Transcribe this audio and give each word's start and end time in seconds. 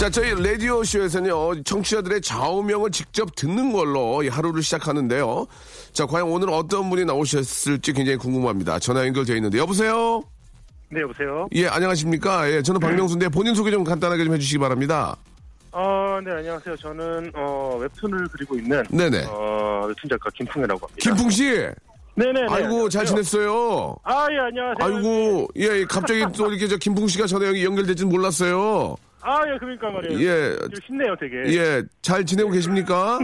자, 0.00 0.08
저희 0.08 0.30
라디오쇼에서는요, 0.30 1.62
청취자들의 1.62 2.22
좌우명을 2.22 2.90
직접 2.90 3.34
듣는 3.36 3.70
걸로 3.70 4.22
이 4.22 4.28
하루를 4.28 4.62
시작하는데요. 4.62 5.46
자, 5.92 6.06
과연 6.06 6.26
오늘 6.28 6.48
어떤 6.48 6.88
분이 6.88 7.04
나오셨을지 7.04 7.92
굉장히 7.92 8.16
궁금합니다. 8.16 8.78
전화 8.78 9.06
연결되어 9.06 9.36
있는데, 9.36 9.58
여보세요? 9.58 10.22
네, 10.88 11.02
여보세요? 11.02 11.46
예, 11.52 11.66
안녕하십니까? 11.68 12.50
예, 12.50 12.62
저는 12.62 12.80
박명수인데 12.80 13.28
본인 13.28 13.54
소개 13.54 13.70
좀 13.70 13.84
간단하게 13.84 14.24
좀 14.24 14.32
해주시기 14.32 14.56
바랍니다. 14.58 15.16
어, 15.70 16.18
네, 16.24 16.30
안녕하세요. 16.32 16.76
저는, 16.78 17.32
어, 17.36 17.76
웹툰을 17.82 18.26
그리고 18.32 18.56
있는, 18.56 18.82
네네. 18.88 19.26
어, 19.28 19.84
웹툰 19.86 20.08
작가 20.08 20.30
김풍이라고 20.34 20.80
합니다. 20.86 20.96
김풍 20.98 21.28
씨! 21.28 21.44
네네네. 22.14 22.46
아이고, 22.48 22.88
잘 22.88 23.02
안녕하세요. 23.02 23.04
지냈어요? 23.06 23.96
아, 24.04 24.26
예, 24.32 24.38
안녕하세요. 24.38 24.76
아이고, 24.80 25.48
예, 25.58 25.80
예, 25.80 25.84
갑자기 25.84 26.24
또 26.34 26.48
이렇게 26.50 26.66
저 26.68 26.78
김풍 26.78 27.06
씨가 27.06 27.26
전화 27.26 27.46
연결- 27.48 27.62
연결될지는 27.64 28.10
몰랐어요. 28.10 28.96
아, 29.22 29.40
예, 29.52 29.58
그러니까 29.58 29.90
말이에요. 29.90 30.20
예. 30.20 30.56
좀 30.58 30.70
쉽네요, 30.86 31.14
되게. 31.20 31.56
예, 31.56 31.82
잘 32.02 32.24
지내고 32.24 32.50
계십니까? 32.50 33.18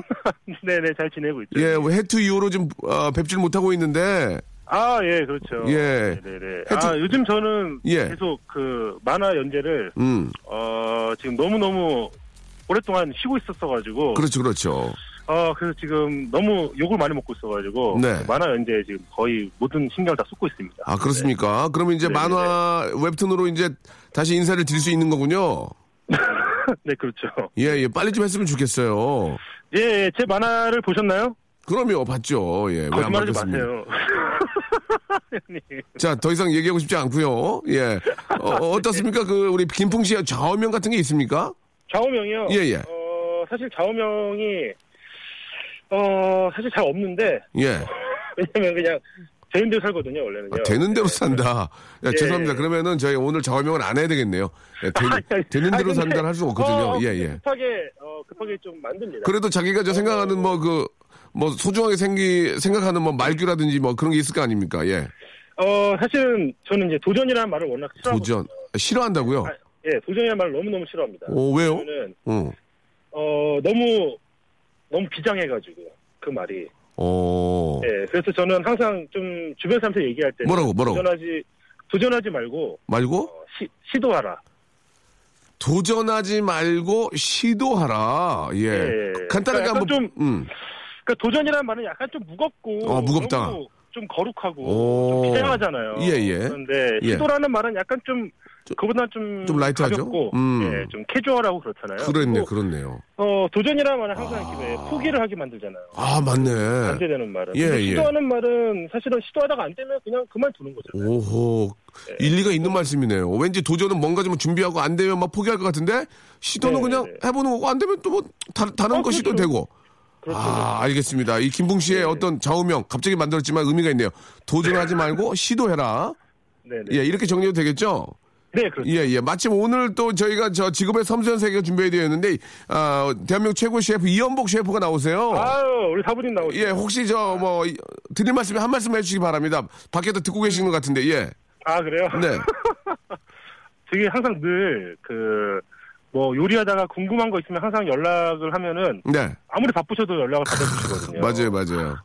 네네, 0.65 0.91
잘 0.99 1.11
지내고 1.11 1.43
있죠. 1.45 1.61
예, 1.61 1.75
해투 1.97 2.21
이후로 2.21 2.51
좀, 2.51 2.69
어, 2.83 3.11
뵙질 3.11 3.39
못하고 3.39 3.73
있는데, 3.73 4.39
아, 4.67 4.99
예, 5.05 5.25
그렇죠. 5.25 5.65
예. 5.69 6.21
네네네. 6.23 6.65
하여튼- 6.69 6.89
아, 6.89 6.99
요즘 6.99 7.25
저는 7.25 7.81
예. 7.87 8.09
계속 8.09 8.41
그 8.47 8.99
만화 9.05 9.29
연재를, 9.37 9.93
음, 9.99 10.31
어, 10.45 11.13
지금 11.19 11.37
너무너무 11.37 12.11
오랫동안 12.69 13.13
쉬고 13.17 13.39
있었어가지고. 13.39 14.15
그렇죠, 14.15 14.43
그렇죠. 14.43 14.93
어, 15.29 15.53
그래서 15.57 15.75
지금 15.81 16.31
너무 16.31 16.73
욕을 16.79 16.97
많이 16.99 17.13
먹고 17.15 17.33
있어가지고. 17.37 17.99
네. 18.01 18.23
만화 18.29 18.47
연재에 18.51 18.83
지금 18.85 18.99
거의 19.15 19.51
모든 19.59 19.89
신경을 19.93 20.17
다 20.17 20.25
쏟고 20.29 20.47
있습니다. 20.49 20.77
아, 20.85 20.97
그렇습니까? 20.97 21.69
그러면 21.73 21.95
이제 21.95 22.09
네네네. 22.09 22.29
만화 22.29 22.91
웹툰으로 23.05 23.49
이제 23.49 23.69
다시 24.13 24.35
인사를 24.37 24.65
드릴 24.65 24.81
수 24.81 24.91
있는 24.91 25.11
거군요. 25.11 25.67
네, 26.85 26.95
그렇죠. 26.95 27.29
예, 27.59 27.77
예, 27.77 27.89
빨리 27.89 28.13
좀 28.13 28.25
했으면 28.25 28.47
좋겠어요. 28.47 29.37
예, 29.77 29.81
예, 29.81 30.11
제 30.19 30.25
만화를 30.27 30.81
보셨나요? 30.83 31.35
그럼요, 31.67 32.05
봤죠. 32.05 32.67
예, 32.71 32.83
왜안 32.83 32.91
거짓말하지 32.91 33.33
봤겠습니까? 33.33 33.85
자, 35.99 36.15
더 36.15 36.31
이상 36.31 36.53
얘기하고 36.53 36.79
싶지 36.79 36.95
않고요. 36.97 37.63
예. 37.69 37.99
어, 38.41 38.81
떻습니까그 38.81 39.49
우리 39.49 39.67
김풍 39.67 40.05
씨의 40.05 40.25
좌우명 40.25 40.71
같은 40.71 40.93
게 40.93 40.97
있습니까? 40.99 41.53
좌우명이요? 41.93 42.49
예, 42.51 42.57
예. 42.71 42.77
어, 42.77 43.45
사실 43.51 43.69
좌우명이, 43.71 44.73
어, 45.91 46.51
사실 46.55 46.71
잘 46.75 46.85
없는데, 46.85 47.41
예. 47.59 47.81
왜냐면 48.55 48.75
그냥 48.75 48.99
되는 49.57 49.71
대로 49.71 49.81
살거든요, 49.81 50.23
원래는요. 50.25 50.51
아, 50.55 50.63
되는 50.63 50.95
대로 50.95 51.07
산다. 51.07 51.69
야, 52.05 52.11
예. 52.11 52.11
죄송합니다. 52.13 52.55
그러면은 52.55 52.99
저희 52.99 53.15
오늘 53.15 53.41
좌우명을 53.41 53.83
안 53.83 53.97
해야 53.97 54.07
되겠네요. 54.07 54.51
예, 54.85 54.91
되, 54.91 54.93
아니, 55.35 55.45
되는 55.49 55.71
대로 55.71 55.95
산다는 55.95 56.27
할수 56.27 56.45
없거든요. 56.49 56.77
어, 56.77 56.99
예, 57.01 57.07
예. 57.07 57.27
급하게, 57.29 57.65
어, 58.01 58.23
급하게 58.27 58.57
좀 58.63 58.81
만듭니다. 58.83 59.25
그래도 59.25 59.49
자기가 59.49 59.83
저 59.83 59.93
생각하는 59.95 60.41
뭐 60.41 60.59
그, 60.59 60.87
뭐 61.33 61.51
소중하게 61.51 61.97
생기, 61.97 62.59
생각하는 62.61 63.01
뭐 63.03 63.13
말규라든지 63.13 63.81
뭐 63.81 63.95
그런 63.95 64.13
게 64.13 64.19
있을 64.19 64.35
거 64.35 64.43
아닙니까? 64.43 64.87
예. 64.87 65.07
어, 65.57 65.97
사실은 65.99 66.53
저는 66.69 66.89
이제 66.89 66.99
도전이라는 67.03 67.49
말을 67.49 67.67
워낙 67.69 67.91
싫어하고. 67.97 68.19
도전. 68.19 68.47
싫어한다고요? 68.77 69.45
아, 69.47 69.51
예, 69.87 69.99
도전이라는 70.01 70.37
말을 70.37 70.53
너무너무 70.53 70.85
싫어합니다. 70.91 71.27
오, 71.31 71.55
왜요? 71.55 71.79
저는, 71.79 72.15
어. 72.27 72.53
어, 73.13 73.59
너무, 73.63 74.17
너무 74.91 75.09
비장해가지고, 75.09 75.83
그 76.21 76.31
말이. 76.31 76.67
어. 76.97 77.81
예, 77.85 78.07
그래서 78.11 78.33
저는 78.33 78.65
항상 78.65 79.07
좀 79.11 79.55
주변 79.57 79.79
사람한테 79.81 80.09
얘기할 80.09 80.33
때 80.33 80.45
뭐라고, 80.45 80.73
뭐라고? 80.73 80.97
도전하지 80.97 81.43
도전하지 81.89 82.31
말고 82.31 82.79
말고? 82.87 83.25
어, 83.25 83.45
시, 83.59 83.69
시도하라. 83.93 84.41
도전하지 85.59 86.43
말고 86.43 87.11
시도하라. 87.15 88.51
예. 88.55 88.67
예. 88.67 89.13
간단하게 89.29 89.65
그러니까 89.65 89.71
한번. 89.71 89.95
약간 89.95 90.11
음. 90.21 90.47
그러니까 91.05 91.15
도전이라는 91.27 91.67
말은 91.67 91.85
약간 91.85 92.09
좀 92.13 92.23
무겁고 92.27 92.91
어, 92.91 93.01
무겁다. 93.01 93.47
너무 93.47 93.67
좀 93.97 94.07
거룩하고 94.09 94.63
오. 94.63 95.11
좀 95.25 95.33
비장하잖아요. 95.33 95.97
예, 96.03 96.07
예. 96.29 96.39
그런데 96.49 96.99
예. 97.03 97.13
시도라는 97.13 97.51
말은 97.51 97.75
약간 97.77 97.99
좀 98.05 98.31
그보다 98.77 99.07
좀, 99.13 99.47
좀 99.47 99.57
라이트하죠? 99.59 99.97
가볍고 99.97 100.33
음. 100.35 100.61
예, 100.65 100.85
좀 100.91 101.03
캐주얼하고 101.09 101.61
그렇잖아요. 101.61 102.07
그렇네, 102.13 102.45
그렇네요. 102.47 103.01
어, 103.17 103.47
도전이라는 103.53 103.99
말은 103.99 104.17
항상 104.19 104.41
이렇게 104.43 104.67
왜 104.67 104.77
포기를 104.91 105.21
하게 105.21 105.35
만들잖아요. 105.37 105.83
아, 105.95 106.21
맞네. 106.21 106.53
반대되는 106.91 107.33
말은. 107.33 107.57
예, 107.57 107.63
예. 107.81 107.87
시도하는 107.91 108.29
말은 108.29 108.89
사실은 108.93 109.19
시도하다가 109.29 109.63
안 109.65 109.75
되면 109.75 109.99
그냥 110.05 110.27
그만 110.29 110.53
두는 110.59 110.75
거잖아요. 110.75 111.11
오호. 111.11 111.71
네. 112.09 112.17
일리가 112.27 112.51
있는 112.51 112.73
말씀이네요. 112.73 113.31
왠지 113.31 113.63
도전은 113.63 113.99
뭔가 113.99 114.23
좀 114.23 114.37
준비하고 114.37 114.81
안 114.81 114.97
되면 114.97 115.19
막 115.19 115.33
포기할 115.33 115.57
것 115.59 115.65
같은데 115.65 116.05
시도는 116.41 116.77
네, 116.77 116.83
그냥 116.83 117.05
네. 117.05 117.13
해보는 117.29 117.51
거고 117.53 117.69
안 117.69 117.79
되면 117.79 117.97
또 118.03 118.11
뭐 118.11 118.23
다른 118.77 118.97
어, 118.99 119.03
거 119.03 119.11
시도 119.11 119.31
그렇죠. 119.31 119.43
되고. 119.49 119.69
그렇죠. 120.27 120.39
아, 120.41 120.83
알겠습니다. 120.83 121.39
이 121.39 121.49
김풍 121.51 121.79
씨의 121.79 122.01
네. 122.01 122.05
어떤 122.05 122.41
좌우명 122.41 122.85
갑자기 122.89 123.15
만들었지만 123.15 123.65
의미가 123.67 123.91
있네요. 123.91 124.09
도전하지 124.45 124.97
말고 124.97 125.35
시도해라. 125.37 126.13
네네. 126.65 126.85
예, 126.93 127.05
이렇게 127.05 127.27
정리해도 127.27 127.55
되겠죠? 127.55 128.09
네, 128.53 128.69
그렇죠. 128.71 128.91
예, 128.91 129.07
예. 129.09 129.21
마침 129.21 129.53
오늘 129.53 129.95
또 129.95 130.13
저희가 130.15 130.51
저 130.51 130.71
직업의 130.71 131.05
섬세한 131.05 131.39
세계가 131.39 131.63
준비되어 131.63 132.03
있는데, 132.05 132.39
아, 132.69 133.15
대한민국 133.29 133.55
최고 133.55 133.81
셰프 133.81 134.09
이연복 134.09 134.49
셰프가 134.49 134.79
나오세요. 134.81 135.33
아유, 135.37 135.93
우리 135.93 136.03
사부님 136.05 136.35
나오시죠. 136.35 136.65
예, 136.65 136.71
혹시 136.71 137.07
저 137.07 137.37
뭐 137.39 137.65
드릴 138.15 138.33
말씀에 138.33 138.59
한 138.59 138.71
말씀 138.71 138.97
해주시기 138.97 139.21
바랍니다. 139.21 139.63
밖에서 139.93 140.21
듣고 140.21 140.41
계시는 140.41 140.67
것 140.69 140.73
같은데, 140.73 141.07
예. 141.09 141.31
아, 141.67 141.81
그래요? 141.83 142.09
네. 142.21 142.39
되게 143.93 144.09
항상 144.09 144.41
늘, 144.41 144.97
그, 145.03 145.61
뭐, 146.17 146.35
요리하다가 146.35 146.87
궁금한 146.87 147.29
거 147.29 147.39
있으면 147.41 147.63
항상 147.63 147.87
연락을 147.87 148.55
하면은, 148.55 149.03
네. 149.05 149.29
아무리 149.49 149.71
바쁘셔도 149.71 150.15
연락을 150.15 150.45
받아주시거든요. 150.49 151.21
맞아요, 151.21 151.51
맞아요. 151.51 151.97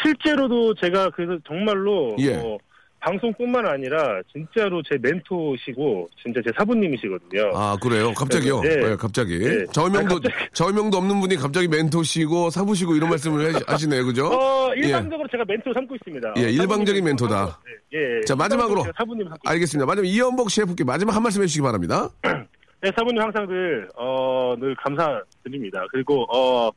실제로도 0.00 0.74
제가 0.74 1.10
그래서 1.10 1.36
정말로, 1.48 2.14
예. 2.20 2.36
뭐, 2.36 2.58
방송뿐만 3.00 3.66
아니라, 3.66 4.20
진짜로 4.32 4.80
제 4.84 4.96
멘토시고, 5.02 6.08
진짜 6.22 6.40
제 6.46 6.52
사부님이시거든요. 6.56 7.50
아, 7.56 7.76
그래요? 7.82 8.12
갑자기요? 8.14 8.60
네. 8.60 8.76
네, 8.76 8.94
갑자기. 8.96 9.36
네. 9.40 9.64
저명도, 9.72 10.20
갑자기. 10.20 10.34
저명도 10.52 10.98
없는 10.98 11.20
분이 11.20 11.34
갑자기 11.34 11.66
멘토시고 11.66 12.50
사부시고 12.50 12.94
이런 12.94 13.10
말씀을 13.10 13.52
하- 13.52 13.58
하시네요, 13.66 14.04
그죠? 14.04 14.26
어, 14.28 14.72
일방적으로 14.76 15.26
제가 15.28 15.44
멘토 15.44 15.72
삼고 15.74 15.96
있습니다. 15.96 16.34
예, 16.36 16.44
어, 16.44 16.48
일방적인 16.48 17.02
멘토다. 17.04 17.58
네, 17.92 17.98
예, 17.98 18.18
예. 18.18 18.20
자, 18.24 18.36
마지막으로. 18.36 18.84
사부님 18.96 19.26
알겠습니다. 19.44 19.86
마지막 19.86 20.06
이연복 20.06 20.50
셰프께 20.52 20.84
마지막 20.84 21.16
한 21.16 21.22
말씀 21.24 21.42
해주시기 21.42 21.62
바랍니다. 21.62 22.08
네, 22.86 22.92
사부님 22.96 23.20
항상 23.20 23.48
늘, 23.48 23.88
어, 23.96 24.54
늘 24.60 24.76
감사드립니다. 24.76 25.84
그리고, 25.90 26.22
어, 26.32 26.70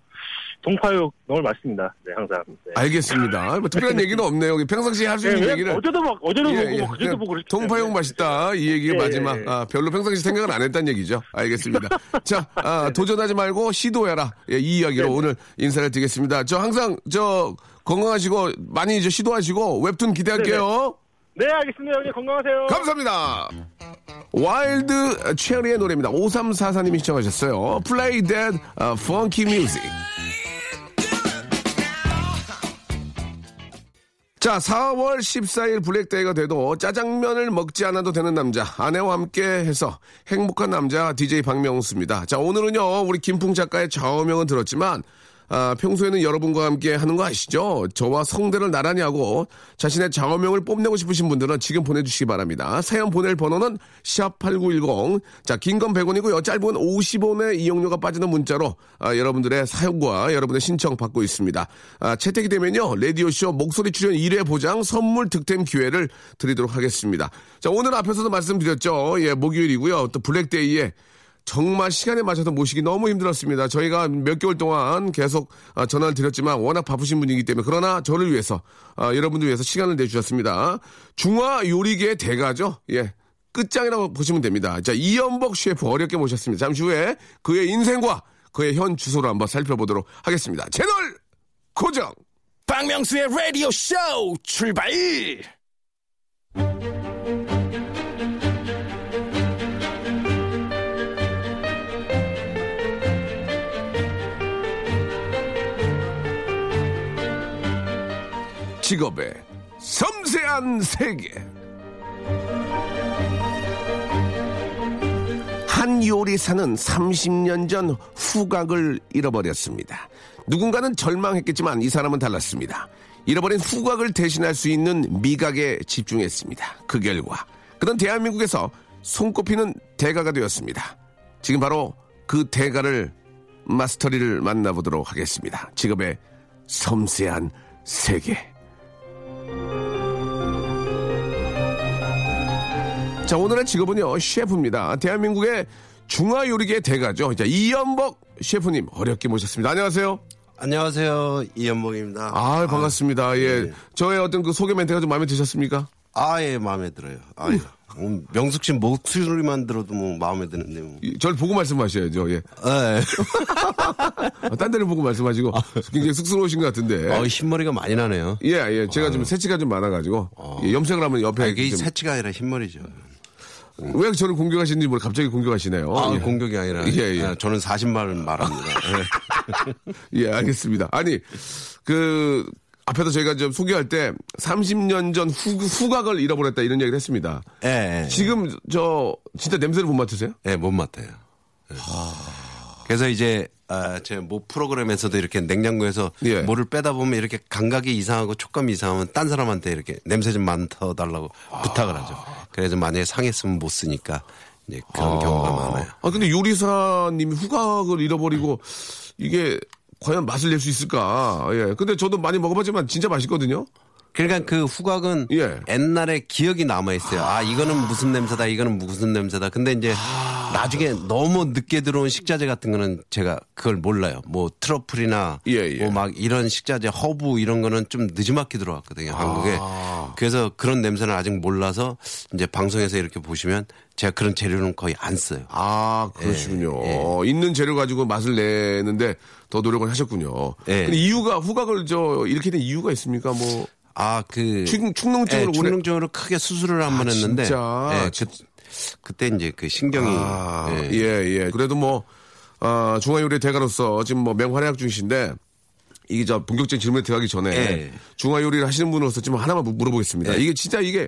동파육 0.64 1.14
너무 1.28 1.40
맛있습니다. 1.42 1.94
네, 2.04 2.14
항상. 2.16 2.44
네. 2.66 2.72
알겠습니다. 2.76 3.60
뭐 3.60 3.70
특별한 3.70 4.00
얘기는 4.02 4.22
없네요. 4.24 4.58
평상시에 4.66 5.06
할수 5.08 5.28
네, 5.28 5.34
있는 5.36 5.42
왜냐면 5.44 5.60
얘기를. 5.60 5.78
어제도 5.78 6.02
막, 6.02 6.18
어제도 6.22 6.52
예, 6.52 6.56
보고, 6.56 6.74
예. 6.76 6.80
뭐, 6.80 6.90
그제도 6.90 7.18
보고 7.18 7.42
동파육. 7.44 7.92
맛있다. 7.92 8.56
이 8.56 8.68
얘기가 8.72 8.96
예, 8.96 8.98
마지막. 8.98 9.38
예. 9.38 9.44
아, 9.48 9.66
별로 9.72 9.92
평상시 9.92 10.22
생각을 10.24 10.52
안 10.52 10.64
했다는 10.64 10.88
얘기죠. 10.90 11.22
알겠습니다. 11.34 11.90
자, 12.26 12.46
아, 12.56 12.90
도전하지 12.94 13.36
말고 13.36 13.72
시도해라. 13.72 14.32
예, 14.52 14.58
이 14.58 14.80
이야기로 14.80 15.04
네, 15.06 15.12
네. 15.12 15.18
오늘 15.18 15.36
인사를 15.58 15.92
드리겠습니다. 15.92 16.44
저 16.46 16.58
항상 16.58 16.98
저 17.12 17.56
건강하시고 17.86 18.50
많이 18.58 18.98
이제 18.98 19.10
시도하시고 19.12 19.82
웹툰 19.86 20.16
기대할게요. 20.16 20.96
네, 21.36 21.46
알겠습니다. 21.46 22.00
형님 22.00 22.12
건강하세요. 22.14 22.68
감사합니다. 22.68 23.50
Wild 24.32 25.36
Cherry의 25.36 25.78
노래입니다. 25.78 26.12
5344님이 26.12 27.00
신청하셨어요. 27.00 27.82
Play 27.86 28.22
that 28.22 28.60
uh, 28.80 28.94
funky 28.94 29.50
music. 29.52 29.82
자, 34.40 34.58
4월 34.58 35.18
14일 35.20 35.84
블랙데이가 35.84 36.32
돼도 36.32 36.78
짜장면을 36.78 37.52
먹지 37.52 37.84
않아도 37.84 38.14
되는 38.14 38.34
남자, 38.34 38.64
아내와 38.78 39.12
함께 39.12 39.44
해서 39.44 40.00
행복한 40.30 40.70
남자 40.70 41.12
DJ 41.12 41.42
박명수입니다. 41.42 42.26
자, 42.26 42.38
오늘은요, 42.38 43.02
우리 43.02 43.20
김풍 43.20 43.54
작가의 43.54 43.90
좌우명은 43.90 44.48
들었지만, 44.48 45.04
아, 45.50 45.76
평소에는 45.80 46.22
여러분과 46.22 46.66
함께 46.66 46.94
하는 46.96 47.16
거 47.16 47.26
아시죠? 47.26 47.88
저와 47.94 48.24
성대를 48.24 48.70
나란히 48.72 49.02
하고 49.02 49.48
자신의 49.78 50.12
좌우명을 50.12 50.64
뽐내고 50.64 50.96
싶으신 50.96 51.28
분들은 51.28 51.60
지금 51.60 51.84
보내주시기 51.84 52.26
바랍니다. 52.26 52.82
사연 52.82 53.10
보낼 53.10 53.36
번호는 53.36 53.78
샵8910. 54.04 55.22
자, 55.44 55.58
긴 55.58 55.80
건 55.80 55.94
100원이고요. 55.94 56.44
짧은 56.44 56.62
50원의 56.62 57.58
이용료가 57.60 57.98
빠지는 57.98 58.30
문자로 58.30 58.76
아, 59.00 59.16
여러분들의 59.16 59.66
사연과 59.66 60.34
여러분의 60.34 60.62
신청 60.62 60.96
받고 60.98 61.24
있습니다. 61.24 61.68
아, 62.00 62.16
채택이 62.16 62.50
되면요. 62.50 62.96
라디오쇼 62.96 63.54
목소리 63.54 63.92
출연 63.92 64.14
1회 64.16 64.46
보장 64.46 64.84
선물 64.84 65.30
득템 65.30 65.64
기회를 65.64 66.10
드리도록 66.38 66.76
하겠습니다. 66.76 67.30
자, 67.60 67.70
오늘 67.70 67.94
앞에서도 67.96 68.30
말씀드렸죠. 68.30 69.16
예, 69.22 69.34
목요일이고요. 69.34 70.10
또 70.12 70.20
블랙데이에 70.20 70.94
정말 71.46 71.92
시간에 71.92 72.22
맞춰서 72.22 72.52
모시기 72.52 72.82
너무 72.82 73.10
힘들었습니다. 73.10 73.68
저희가 73.68 74.08
몇 74.08 74.38
개월 74.40 74.58
동안 74.58 75.12
계속 75.12 75.50
아, 75.74 75.86
전화를 75.86 76.14
드렸지만 76.14 76.60
워낙 76.60 76.84
바쁘신 76.84 77.20
분이기 77.20 77.44
때문에 77.44 77.64
그러나 77.66 78.02
저를 78.02 78.32
위해서 78.32 78.62
아, 78.96 79.16
여러분들 79.16 79.48
위해서 79.48 79.64
시간을 79.64 79.96
내주셨습니다. 79.96 80.80
중화 81.16 81.68
요리계의 81.68 82.18
대가죠. 82.18 82.78
예. 82.92 83.14
끝장이라고 83.52 84.14
보시면 84.14 84.42
됩니다. 84.42 84.80
자, 84.82 84.92
이연복 84.94 85.56
셰프 85.56 85.88
어렵게 85.88 86.18
모셨습니다. 86.18 86.66
잠시 86.66 86.84
후에 86.84 87.16
그의 87.42 87.68
인생과 87.68 88.22
그의 88.52 88.76
현 88.76 88.96
주소를 88.96 89.30
한번 89.30 89.48
살펴보도록 89.48 90.06
하겠습니다. 90.24 90.68
채널 90.70 90.94
고정! 91.74 92.12
박명수의 92.68 93.28
라디오 93.36 93.72
쇼 93.72 93.96
출발! 94.44 94.92
직업의 108.90 109.32
섬세한 109.78 110.82
세계. 110.82 111.30
한 115.68 116.04
요리사는 116.04 116.74
30년 116.74 117.70
전 117.70 117.96
후각을 118.16 119.00
잃어버렸습니다. 119.14 120.10
누군가는 120.48 120.96
절망했겠지만 120.96 121.84
이 121.84 121.90
사람은 121.90 122.18
달랐습니다. 122.18 122.90
잃어버린 123.28 123.60
후각을 123.60 124.12
대신할 124.12 124.56
수 124.56 124.70
있는 124.70 125.06
미각에 125.22 125.78
집중했습니다. 125.86 126.66
그 126.88 127.00
결과 127.00 127.46
그는 127.78 127.96
대한민국에서 127.96 128.72
손꼽히는 129.04 129.76
대가가 129.98 130.32
되었습니다. 130.32 130.98
지금 131.44 131.60
바로 131.60 131.94
그 132.26 132.50
대가를 132.50 133.14
마스터리를 133.66 134.42
만나보도록 134.42 135.12
하겠습니다. 135.12 135.70
직업의 135.76 136.18
섬세한 136.66 137.52
세계. 137.84 138.49
자, 143.30 143.38
오늘의 143.38 143.64
직업은요, 143.66 144.18
셰프입니다. 144.18 144.96
대한민국의 144.96 145.66
중화요리계 146.08 146.80
대가죠. 146.80 147.36
자, 147.36 147.44
이연복 147.46 148.20
셰프님, 148.42 148.88
어렵게 148.92 149.28
모셨습니다. 149.28 149.70
안녕하세요. 149.70 150.20
안녕하세요. 150.58 151.44
이연목입니다. 151.56 152.32
아, 152.34 152.66
반갑습니다. 152.66 153.38
예. 153.38 153.62
네. 153.66 153.72
저의 153.94 154.20
어떤 154.20 154.42
그 154.42 154.52
소개 154.52 154.74
멘트가 154.74 155.00
좀 155.00 155.10
마음에 155.10 155.28
드셨습니까? 155.28 155.88
아, 156.14 156.42
예, 156.42 156.58
마음에 156.58 156.90
들어요. 156.90 157.18
아유, 157.36 157.60
음, 158.00 158.26
명숙 158.34 158.64
씨 158.64 158.74
목소리만 158.74 159.68
들어도 159.68 159.94
뭐 159.94 160.18
마음에 160.18 160.48
드는데 160.50 160.82
뭐. 160.82 160.98
이- 161.04 161.18
저를 161.20 161.36
보고 161.36 161.54
말씀하셔야죠. 161.54 162.32
예. 162.32 162.36
예. 162.36 162.42
아, 162.64 164.56
딴 164.58 164.72
데를 164.72 164.88
보고 164.88 165.04
말씀하시고 165.04 165.52
굉장히 165.94 166.14
쑥스러우신 166.14 166.60
것 166.60 166.66
같은데. 166.66 167.16
어, 167.16 167.24
흰머리가 167.24 167.72
많이 167.72 167.96
나네요. 167.96 168.40
예, 168.44 168.54
예. 168.72 168.88
제가 168.92 169.12
좀 169.12 169.24
새치가 169.24 169.58
좀 169.60 169.70
많아가지고 169.70 170.30
예, 170.64 170.74
염색을 170.74 171.04
하면 171.04 171.22
옆에 171.22 171.44
아, 171.44 171.46
이게 171.46 171.70
좀- 171.70 171.78
새치가 171.78 172.14
아니라 172.14 172.32
흰머리죠. 172.32 172.80
왜 173.94 174.12
저를 174.12 174.36
공격하시는지 174.36 174.88
모르 174.88 175.00
갑자기 175.00 175.28
공격하시네요. 175.28 175.98
아, 175.98 176.14
예. 176.16 176.20
공격이 176.20 176.58
아니라. 176.58 176.88
예, 176.88 177.16
예. 177.16 177.24
아, 177.24 177.36
저는 177.36 177.60
40말 177.60 178.16
말합니다. 178.16 178.68
예. 180.14 180.24
예, 180.26 180.32
알겠습니다. 180.32 180.90
아니, 180.92 181.20
그, 181.84 182.46
앞에서 182.86 183.12
저희가 183.12 183.36
좀 183.36 183.52
소개할 183.52 183.88
때 183.88 184.12
30년 184.40 185.14
전 185.14 185.30
후, 185.30 185.52
후각을 185.52 186.20
잃어버렸다 186.20 186.62
이런 186.64 186.82
얘기를 186.82 186.96
했습니다. 186.96 187.42
예, 187.64 188.04
예. 188.04 188.08
지금 188.10 188.56
저 188.72 189.16
진짜 189.38 189.58
냄새를 189.58 189.88
못 189.88 189.94
맡으세요? 189.94 190.32
예, 190.46 190.56
못 190.56 190.72
맡아요. 190.72 191.08
예. 191.72 191.76
그래서 192.90 193.08
이제 193.08 193.48
아, 193.68 194.00
제모 194.00 194.46
프로그램에서도 194.48 195.16
이렇게 195.16 195.42
냉장고에서 195.42 196.10
예. 196.26 196.42
뭐를 196.42 196.66
빼다 196.66 196.94
보면 196.94 197.20
이렇게 197.20 197.38
감각이 197.48 197.96
이상하고 197.96 198.34
촉감이 198.34 198.74
이상하면 198.74 199.10
딴 199.14 199.30
사람한테 199.30 199.72
이렇게 199.72 199.98
냄새 200.06 200.32
좀 200.32 200.44
맡아달라고 200.44 201.30
부탁을 201.62 201.96
하죠. 201.96 202.18
그래서 202.52 202.76
만약에 202.76 203.06
상했으면 203.06 203.60
못 203.60 203.70
쓰니까 203.70 204.24
이제 204.68 204.82
그런 204.92 205.20
경우가 205.20 205.52
많아요. 205.52 205.86
아, 206.02 206.10
근데 206.10 206.32
요리사님이 206.32 207.36
후각을 207.36 208.02
잃어버리고 208.02 208.60
이게 209.20 209.60
과연 210.00 210.26
맛을 210.26 210.50
낼 210.50 210.60
수 210.60 210.68
있을까? 210.70 211.48
예. 211.52 211.76
근데 211.78 211.96
저도 211.96 212.18
많이 212.18 212.40
먹어봤지만 212.40 212.88
진짜 212.88 213.08
맛있거든요? 213.08 213.68
그러니까 214.14 214.46
그 214.46 214.66
후각은 214.66 215.28
예. 215.32 215.60
옛날에 215.70 216.22
기억이 216.28 216.66
남아 216.66 216.94
있어요. 216.94 217.24
아 217.24 217.42
이거는 217.42 217.76
무슨 217.88 218.12
냄새다, 218.12 218.48
이거는 218.48 218.78
무슨 218.78 219.14
냄새다. 219.14 219.50
근데 219.50 219.72
이제 219.72 219.94
아. 219.96 220.52
나중에 220.54 220.94
너무 221.08 221.46
늦게 221.46 221.82
들어온 221.82 222.10
식자재 222.10 222.46
같은 222.46 222.72
거는 222.72 223.04
제가 223.10 223.40
그걸 223.54 223.78
몰라요. 223.78 224.22
뭐 224.28 224.50
트러플이나 224.60 225.40
예, 225.48 225.54
예. 225.54 225.84
뭐막 225.84 226.14
이런 226.18 226.50
식자재 226.50 226.90
허브 226.90 227.40
이런 227.40 227.62
거는 227.62 227.86
좀 227.90 228.08
늦지막히 228.14 228.58
들어왔거든요 228.58 229.12
한국에. 229.12 229.58
아. 229.60 230.14
그래서 230.18 230.52
그런 230.56 230.82
냄새는 230.82 231.14
아직 231.14 231.32
몰라서 231.40 231.98
이제 232.34 232.46
방송에서 232.46 232.98
이렇게 232.98 233.20
보시면 233.20 233.66
제가 233.96 234.12
그런 234.12 234.34
재료는 234.34 234.78
거의 234.78 234.96
안 234.98 235.18
써요. 235.18 235.42
아, 235.50 236.10
그러시군요. 236.16 236.82
예, 236.86 236.98
어, 236.98 237.26
있는 237.26 237.54
재료 237.54 237.76
가지고 237.76 238.06
맛을 238.06 238.34
내는데 238.34 239.16
더 239.50 239.60
노력을 239.60 239.90
하셨군요. 239.90 240.56
예. 240.70 240.84
근데 240.84 240.96
이유가, 240.96 241.38
후각을 241.40 241.86
저, 241.86 242.24
이렇게 242.26 242.50
된 242.50 242.62
이유가 242.62 242.94
있습니까? 242.94 243.34
뭐, 243.34 243.68
아그 244.00 244.66
축- 244.66 244.96
축농증으로 244.96 245.50
예, 245.50 245.52
축농증으로 245.52 246.08
크게 246.10 246.38
수술을 246.38 246.82
한번 246.84 247.08
아, 247.08 247.12
했는데 247.12 247.44
진짜? 247.44 247.90
예, 247.94 248.10
그, 248.26 248.26
그때 249.02 249.28
이제 249.36 249.52
그 249.56 249.68
신경이 249.68 250.08
아, 250.18 250.68
예. 250.72 250.90
예, 250.94 251.26
예. 251.46 251.50
그래도 251.52 251.76
뭐, 251.76 252.06
아, 252.62 252.98
중화요리 253.02 253.40
대가로서 253.40 254.04
지금 254.06 254.24
뭐 254.24 254.34
맹활약 254.34 254.78
중이신데, 254.78 255.34
이게 256.08 256.24
저 256.26 256.46
본격적인 256.46 256.80
질문에 256.80 257.04
들어가기 257.04 257.28
전에 257.28 257.56
예. 257.56 257.92
중화요리를 258.16 258.66
하시는 258.66 258.90
분으로서 258.90 259.22
지금 259.22 259.38
하나만 259.38 259.64
물- 259.64 259.74
물어보겠습니다. 259.74 260.36
예. 260.36 260.42
이게 260.42 260.54
진짜 260.54 260.80
이게, 260.80 261.08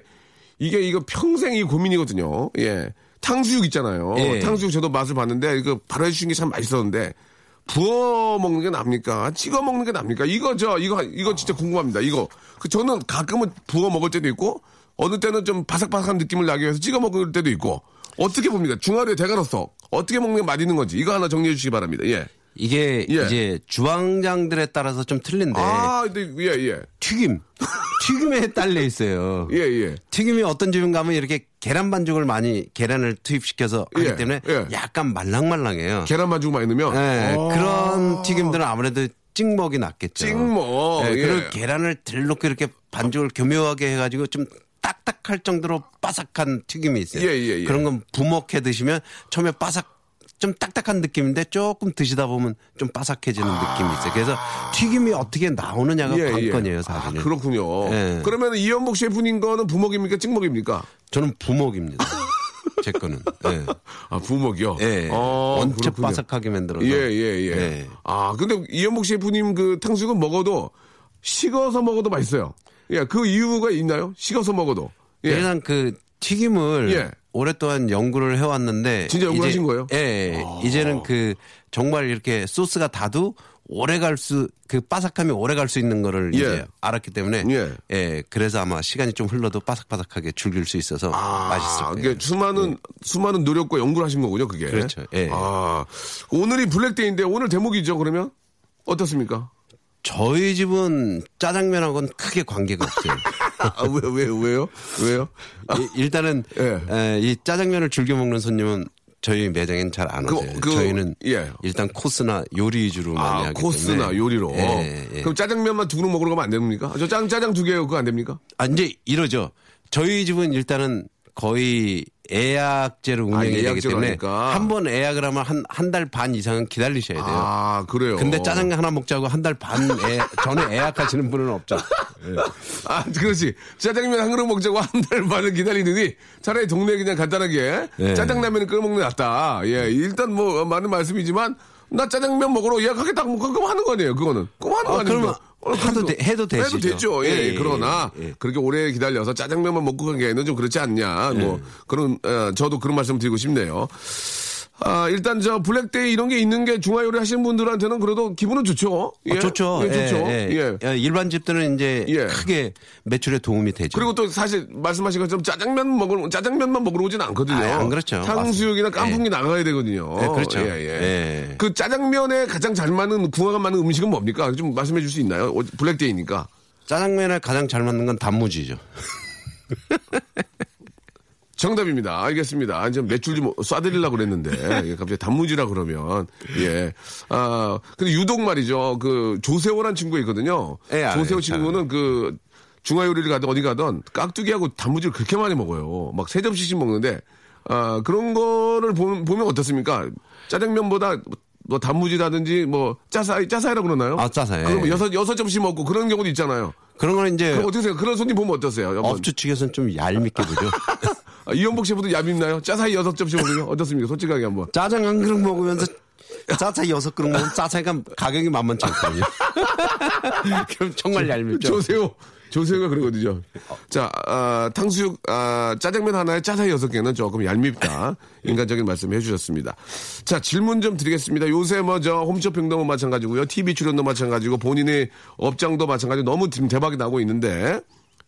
이게 0.59 0.81
이거 0.81 1.01
평생 1.07 1.53
이 1.53 1.63
고민이거든요. 1.63 2.49
예. 2.59 2.89
탕수육 3.21 3.63
있잖아요. 3.65 4.15
예. 4.17 4.39
탕수육 4.39 4.71
저도 4.71 4.89
맛을 4.89 5.15
봤는데, 5.15 5.57
이거 5.59 5.79
바로 5.87 6.05
해주신 6.07 6.27
게 6.29 6.33
참 6.35 6.49
맛있었는데, 6.49 7.13
부어 7.73 8.37
먹는 8.39 8.61
게 8.61 8.69
납니까? 8.69 9.31
찍어 9.31 9.61
먹는 9.61 9.85
게 9.85 9.91
납니까? 9.91 10.25
이거 10.25 10.55
저, 10.57 10.77
이거, 10.77 11.01
이거 11.03 11.33
진짜 11.35 11.55
궁금합니다. 11.55 12.01
이거. 12.01 12.27
그 12.59 12.67
저는 12.67 12.99
가끔은 13.07 13.51
부어 13.67 13.89
먹을 13.89 14.09
때도 14.09 14.27
있고, 14.29 14.61
어느 14.97 15.19
때는 15.19 15.45
좀 15.45 15.63
바삭바삭한 15.63 16.17
느낌을 16.17 16.45
나기 16.45 16.63
위해서 16.63 16.79
찍어 16.79 16.99
먹을 16.99 17.31
때도 17.31 17.49
있고, 17.51 17.81
어떻게 18.17 18.49
봅니까? 18.49 18.75
중화로의 18.79 19.15
대가로서 19.15 19.69
어떻게 19.89 20.19
먹는 20.19 20.37
게 20.37 20.43
맛있는 20.43 20.75
건지, 20.75 20.97
이거 20.97 21.13
하나 21.13 21.29
정리해 21.29 21.55
주시기 21.55 21.71
바랍니다. 21.71 22.05
예. 22.05 22.27
이게 22.55 23.05
예. 23.09 23.25
이제 23.25 23.59
주방장들에 23.67 24.67
따라서 24.67 25.03
좀 25.03 25.19
틀린데 25.21 25.59
아, 25.59 26.03
근데, 26.03 26.33
예, 26.43 26.69
예. 26.69 26.81
튀김 26.99 27.39
튀김에 28.05 28.47
딸려 28.53 28.81
있어요. 28.81 29.47
예, 29.51 29.57
예. 29.59 29.95
튀김이 30.09 30.43
어떤 30.43 30.71
집인 30.71 30.91
가면 30.91 31.13
이렇게 31.13 31.45
계란 31.59 31.91
반죽을 31.91 32.25
많이 32.25 32.65
계란을 32.73 33.17
투입시켜서 33.23 33.85
하기 33.93 34.07
예, 34.07 34.15
때문에 34.15 34.41
예. 34.47 34.65
약간 34.71 35.13
말랑말랑해요. 35.13 36.05
계란 36.07 36.29
반죽 36.29 36.51
많이 36.51 36.67
넣으면. 36.67 36.95
예, 36.95 37.35
아. 37.37 37.47
그런 37.55 38.21
튀김들은 38.23 38.65
아무래도 38.65 39.07
찍먹이 39.33 39.77
낫겠죠. 39.77 40.25
찍먹, 40.25 41.05
예, 41.05 41.11
예. 41.11 41.21
그리고 41.21 41.49
계란을 41.51 41.95
들놓고 42.03 42.47
이렇게 42.47 42.67
반죽을 42.89 43.29
교묘하게 43.33 43.93
해가지고 43.93 44.27
좀 44.27 44.45
딱딱할 44.81 45.39
정도로 45.39 45.83
바삭한 46.01 46.63
튀김이 46.67 46.99
있어요. 46.99 47.23
예, 47.23 47.33
예, 47.33 47.59
예. 47.59 47.63
그런 47.63 47.83
건 47.83 48.01
부먹해 48.11 48.61
드시면 48.61 48.99
처음에 49.29 49.51
바삭 49.51 50.00
좀 50.41 50.55
딱딱한 50.55 51.01
느낌인데 51.01 51.45
조금 51.45 51.93
드시다 51.93 52.25
보면 52.25 52.55
좀 52.75 52.89
바삭해지는 52.89 53.47
느낌이 53.47 53.93
있어요. 53.93 54.11
그래서 54.11 54.35
튀김이 54.73 55.13
어떻게 55.13 55.51
나오느냐가 55.51 56.15
관건이에요, 56.15 56.81
사실은. 56.81 57.19
아, 57.19 57.23
그렇군요. 57.23 57.93
예. 57.93 58.21
그러면 58.25 58.55
이연복 58.55 58.97
셰프님 58.97 59.39
거는 59.39 59.67
부먹입니까? 59.67 60.17
찍먹입니까? 60.17 60.83
저는 61.11 61.35
부먹입니다. 61.37 62.03
제 62.83 62.91
거는. 62.91 63.19
예. 63.45 63.65
아, 64.09 64.17
부먹이요? 64.17 64.77
예. 64.81 65.09
어, 65.11 65.57
원체 65.59 65.75
그렇군요. 65.91 66.07
바삭하게 66.07 66.49
만들어서. 66.49 66.87
예, 66.87 66.91
예, 66.91 67.41
예. 67.41 67.51
예. 67.51 67.87
아, 68.03 68.33
근데 68.37 68.63
이연복 68.71 69.05
셰프님 69.05 69.53
그 69.53 69.79
탕수육은 69.79 70.19
먹어도 70.19 70.71
식어서 71.21 71.83
먹어도 71.83 72.09
맛있어요. 72.09 72.55
예, 72.89 73.03
그 73.03 73.27
이유가 73.27 73.69
있나요? 73.69 74.11
식어서 74.17 74.53
먹어도. 74.53 74.89
예. 75.23 75.29
일단 75.33 75.61
그 75.61 75.95
튀김을 76.19 76.91
예. 76.95 77.11
오랫동안 77.33 77.89
연구를 77.89 78.37
해왔는데 78.37 79.07
진짜 79.07 79.27
연구하신 79.27 79.61
이제- 79.61 79.67
거예요? 79.67 79.87
아. 79.91 79.95
예, 79.95 80.33
예. 80.63 80.67
이제는 80.67 81.03
그 81.03 81.33
정말 81.71 82.09
이렇게 82.09 82.45
소스가 82.47 82.87
다도 82.87 83.35
오래 83.67 83.99
갈 83.99 84.15
수 84.17 84.47
그 84.67 84.79
바삭함이 84.79 85.31
오래 85.31 85.53
갈 85.53 85.67
수 85.67 85.79
있는 85.79 86.01
거를 86.01 86.33
예. 86.33 86.37
이제 86.37 86.65
알았기 86.79 87.11
때문에 87.11 87.43
예. 87.49 87.71
예. 87.91 88.23
그래서 88.29 88.59
아마 88.61 88.81
시간이 88.81 89.11
좀 89.13 89.27
흘러도 89.27 89.59
바삭바삭하게 89.59 90.31
즐길 90.33 90.65
수 90.65 90.77
있어서 90.77 91.09
맛있을 91.09 91.83
아, 91.83 91.89
거예요. 91.91 91.95
그게 91.95 92.15
수많은 92.19 92.77
수많은 93.01 93.43
노력과 93.43 93.79
연구를 93.79 94.05
하신 94.05 94.21
거군요, 94.21 94.47
그게. 94.47 94.67
그렇죠. 94.67 95.03
예. 95.13 95.29
아, 95.31 95.85
오늘이 96.31 96.67
블랙데이인데 96.67 97.23
오늘 97.23 97.49
대목이죠, 97.49 97.97
그러면? 97.97 98.31
어떻습니까? 98.85 99.49
저희 100.03 100.55
집은 100.55 101.21
짜장면하고는 101.39 102.09
크게 102.17 102.43
관계가 102.43 102.85
없어요. 102.85 103.13
아, 103.59 103.83
왜, 103.83 104.01
왜, 104.25 104.25
왜요? 104.49 104.67
왜요? 105.03 105.27
이- 105.77 105.99
일단은 106.01 106.43
예. 106.57 106.81
에, 106.89 107.19
이 107.19 107.35
짜장면을 107.43 107.89
즐겨 107.91 108.15
먹는 108.15 108.39
손님은 108.39 108.85
저희 109.21 109.49
매장엔 109.49 109.91
잘안 109.91 110.25
그- 110.25 110.35
오세요. 110.37 110.57
그- 110.59 110.71
저희는 110.71 111.15
예. 111.27 111.51
일단 111.61 111.87
코스나 111.89 112.43
요리 112.57 112.85
위주로 112.85 113.13
많이 113.13 113.43
아, 113.43 113.47
하기 113.49 113.61
코스나 113.61 113.97
때문에 114.09 114.17
요리로. 114.17 114.51
예, 114.55 115.07
예. 115.13 115.21
그럼 115.21 115.35
짜장면만 115.35 115.87
두 115.87 115.97
그릇 115.97 116.09
먹으러 116.09 116.31
가면 116.31 116.43
안 116.45 116.49
됩니까? 116.49 116.91
저 116.97 117.07
짜, 117.07 117.27
짜장 117.27 117.53
두 117.53 117.63
개요, 117.63 117.85
그거 117.85 117.97
안 117.97 118.05
됩니까? 118.05 118.39
아, 118.57 118.65
이제 118.65 118.91
이러죠. 119.05 119.51
저희 119.91 120.25
집은 120.25 120.53
일단은 120.53 121.07
거의 121.41 122.05
예약제로 122.31 123.25
운영이 123.25 123.45
되기 123.51 123.67
아, 123.67 123.71
예약제로 123.71 123.99
때문에. 123.99 124.17
한 124.53 124.67
번 124.67 124.85
예약을 124.85 125.23
하면 125.25 125.43
한 125.43 125.63
한 125.69 125.91
달 125.91 126.05
반 126.05 126.35
이상은 126.35 126.67
기다리셔야 126.67 127.17
돼요. 127.17 127.35
아, 127.35 127.83
그래요. 127.89 128.15
근데 128.15 128.41
짜장면 128.43 128.77
하나 128.77 128.91
먹자고 128.91 129.27
한 129.27 129.41
달 129.41 129.55
반 129.55 129.87
전에 130.43 130.71
예약하시는 130.75 131.31
분은 131.31 131.49
없죠. 131.49 131.77
아, 132.87 133.03
그렇지. 133.05 133.53
짜장면 133.79 134.19
한 134.19 134.29
그릇 134.31 134.45
먹자고 134.45 134.79
한 134.79 134.87
달 135.09 135.23
반을 135.27 135.53
기다리더니 135.53 136.15
차라리 136.41 136.67
동네에 136.67 136.97
그냥 136.97 137.15
간단하게 137.15 137.87
예. 137.99 138.13
짜장라면을 138.13 138.67
끓여 138.67 138.81
먹는 138.81 138.97
게 138.97 139.03
낫다. 139.03 139.61
예, 139.65 139.89
일단 139.89 140.31
뭐 140.31 140.63
맞는 140.63 140.89
말씀이지만 140.91 141.55
나 141.89 142.07
짜장면 142.07 142.53
먹으러 142.53 142.81
예약하겠다고 142.81 143.29
뭐 143.35 143.51
그럼 143.51 143.67
하는 143.69 143.83
거 143.83 143.93
아니에요, 143.93 144.15
그거는. 144.15 144.47
그럼 144.59 144.75
하는 144.77 144.91
거 144.91 144.99
아? 144.99 145.03
그 145.03 145.35
러면 145.63 145.87
해도 145.87 146.05
돼- 146.05 146.17
해도 146.21 146.43
해도 146.43 146.47
되시죠. 146.47 146.79
됐죠. 146.79 147.25
예, 147.25 147.29
예, 147.29 147.37
예. 147.37 147.47
예, 147.49 147.53
그러나 147.55 148.11
예. 148.19 148.33
그렇게 148.39 148.57
오래 148.59 148.91
기다려서 148.91 149.33
짜장면만 149.33 149.83
먹고 149.85 150.05
가기에는 150.05 150.45
좀 150.45 150.55
그렇지 150.55 150.79
않냐. 150.79 151.33
뭐 151.35 151.59
예. 151.59 151.63
그런 151.87 152.17
어, 152.23 152.51
저도 152.55 152.79
그런 152.79 152.95
말씀 152.95 153.19
드리고 153.19 153.37
싶네요. 153.37 153.87
아, 154.83 155.07
일단 155.09 155.39
저 155.41 155.61
블랙데이 155.61 156.11
이런 156.11 156.27
게 156.27 156.39
있는 156.39 156.65
게 156.65 156.79
중화요리 156.79 157.17
하시는 157.19 157.43
분들한테는 157.43 157.99
그래도 157.99 158.33
기분은 158.33 158.63
좋죠. 158.63 159.13
예. 159.27 159.33
어, 159.33 159.39
좋죠. 159.39 159.81
예, 159.85 159.91
좋죠. 159.91 160.25
예, 160.27 160.47
예. 160.51 160.77
예. 160.83 160.97
일반 160.97 161.29
집들은 161.29 161.75
이제 161.75 162.03
예. 162.09 162.25
크게 162.25 162.73
매출에 163.03 163.37
도움이 163.39 163.73
되죠. 163.73 163.95
그리고 163.95 164.15
또 164.15 164.27
사실 164.27 164.67
말씀하신 164.71 165.21
것처럼 165.21 165.43
짜장면 165.43 165.97
먹으러 165.97 166.27
짜장면만 166.29 166.83
먹으러 166.83 167.05
오진 167.05 167.21
않거든요. 167.21 167.57
아, 167.57 167.79
안 167.79 167.89
그렇죠. 167.89 168.21
탕수육이나 168.23 168.89
깐풍기 168.89 169.29
나가야 169.29 169.63
되거든요. 169.65 170.17
네, 170.19 170.27
그렇죠. 170.27 170.59
예, 170.61 170.65
예. 170.65 170.87
예. 171.51 171.55
그 171.59 171.73
짜장면에 171.75 172.47
가장 172.47 172.73
잘 172.73 172.89
맞는 172.89 173.29
궁합 173.29 173.61
맞는 173.61 173.77
음식은 173.79 174.09
뭡니까? 174.09 174.51
좀 174.53 174.73
말씀해 174.73 174.99
줄 175.01 175.09
수 175.11 175.19
있나요? 175.19 175.49
어, 175.49 175.61
블랙데이니까. 175.77 176.47
짜장면에 176.87 177.37
가장 177.39 177.67
잘 177.67 177.83
맞는 177.83 178.05
건 178.07 178.17
단무지죠. 178.17 178.77
정답입니다. 181.61 182.23
알겠습니다. 182.23 182.89
좀 182.89 183.05
몇줄 183.05 183.35
좀 183.35 183.53
쏴드리려고 183.53 184.11
그랬는데, 184.13 184.49
예, 184.89 184.95
갑자기 184.95 185.17
단무지라 185.17 185.67
그러면, 185.67 186.25
예. 186.57 186.91
아, 187.29 187.77
근데 187.97 188.13
유독 188.13 188.41
말이죠. 188.41 188.97
그, 188.99 189.37
조세호란 189.43 189.93
친구가 189.93 190.19
있거든요. 190.21 190.79
예, 190.91 191.03
알아요. 191.03 191.19
조세호 191.19 191.39
잘 191.39 191.57
친구는 191.59 191.87
그, 191.87 192.35
중화요리를 192.81 193.29
가든 193.29 193.47
어디 193.47 193.61
가든 193.61 194.01
깍두기하고 194.11 194.69
단무지를 194.69 195.13
그렇게 195.13 195.37
많이 195.37 195.53
먹어요. 195.53 196.11
막 196.15 196.29
세 196.29 196.41
접시씩 196.41 196.79
먹는데, 196.79 197.21
아, 197.69 198.01
그런 198.03 198.33
거를 198.33 198.95
보, 198.95 199.23
보면 199.23 199.45
어떻습니까? 199.45 200.09
짜장면보다 200.47 201.17
뭐 201.69 201.77
단무지라든지 201.77 202.65
뭐 202.65 202.97
짜사이, 203.11 203.47
짜사이라고 203.47 203.87
그러나요? 203.87 204.17
아, 204.19 204.27
짜사이. 204.27 204.63
그럼 204.65 204.87
여섯, 204.87 205.13
여섯 205.13 205.35
접시 205.35 205.59
먹고 205.59 205.85
그런 205.85 206.09
경우도 206.09 206.27
있잖아요. 206.29 206.73
그런 206.97 207.15
거는 207.15 207.35
이제 207.35 207.51
그럼 207.51 207.65
어떻게 207.65 207.83
생각해요? 207.83 207.99
그런 208.01 208.17
손님 208.17 208.35
보면 208.35 208.55
어떠세요? 208.55 208.99
업주 209.03 209.31
측에서는 209.33 209.73
좀 209.73 209.95
얄밉게 209.95 210.43
보죠. 210.43 210.69
아, 211.45 211.53
이현복 211.53 211.85
셰프도 211.85 212.11
얇있나요? 212.11 212.61
짜사이 212.61 212.93
여섯 212.93 213.15
접시 213.15 213.35
먹으면 213.35 213.67
어떻습니까? 213.69 214.07
솔직하게 214.07 214.45
한번. 214.45 214.67
짜장 214.71 215.05
한 215.05 215.21
그릇 215.21 215.37
먹으면서 215.39 215.85
짜차 216.59 216.87
여섯 216.89 217.13
그릇 217.15 217.29
먹으면 217.29 217.53
짜차가 217.53 217.93
가격이 218.17 218.49
만만치 218.49 218.85
않거든요. 218.85 219.23
그럼 220.69 220.93
정말 220.95 221.29
얄밉죠. 221.29 221.67
조세호. 221.67 222.15
조세호가 222.51 222.89
그러거든요. 222.89 223.41
자, 223.89 224.11
아, 224.27 224.69
탕수육, 224.75 225.21
아, 225.29 225.75
짜장면 225.79 226.15
하나에 226.15 226.41
짜사이 226.41 226.69
여섯 226.69 226.89
개는 226.89 227.15
조금 227.15 227.43
얄밉다. 227.45 228.15
인간적인 228.43 228.83
말씀 228.85 229.13
해주셨습니다. 229.13 229.73
자, 230.25 230.39
질문 230.39 230.81
좀 230.81 230.97
드리겠습니다. 230.97 231.47
요새 231.47 231.81
뭐, 231.81 232.01
저, 232.01 232.23
홈쇼핑도 232.23 232.75
뭐 232.75 232.85
마찬가지고요. 232.85 233.45
TV 233.45 233.73
출연도 233.73 234.03
마찬가지고, 234.03 234.57
본인의 234.57 235.09
업장도 235.37 235.87
마찬가지고, 235.87 236.29
너무 236.29 236.49
지금 236.49 236.67
대박이 236.67 236.97
나고 236.97 237.21
있는데, 237.21 237.79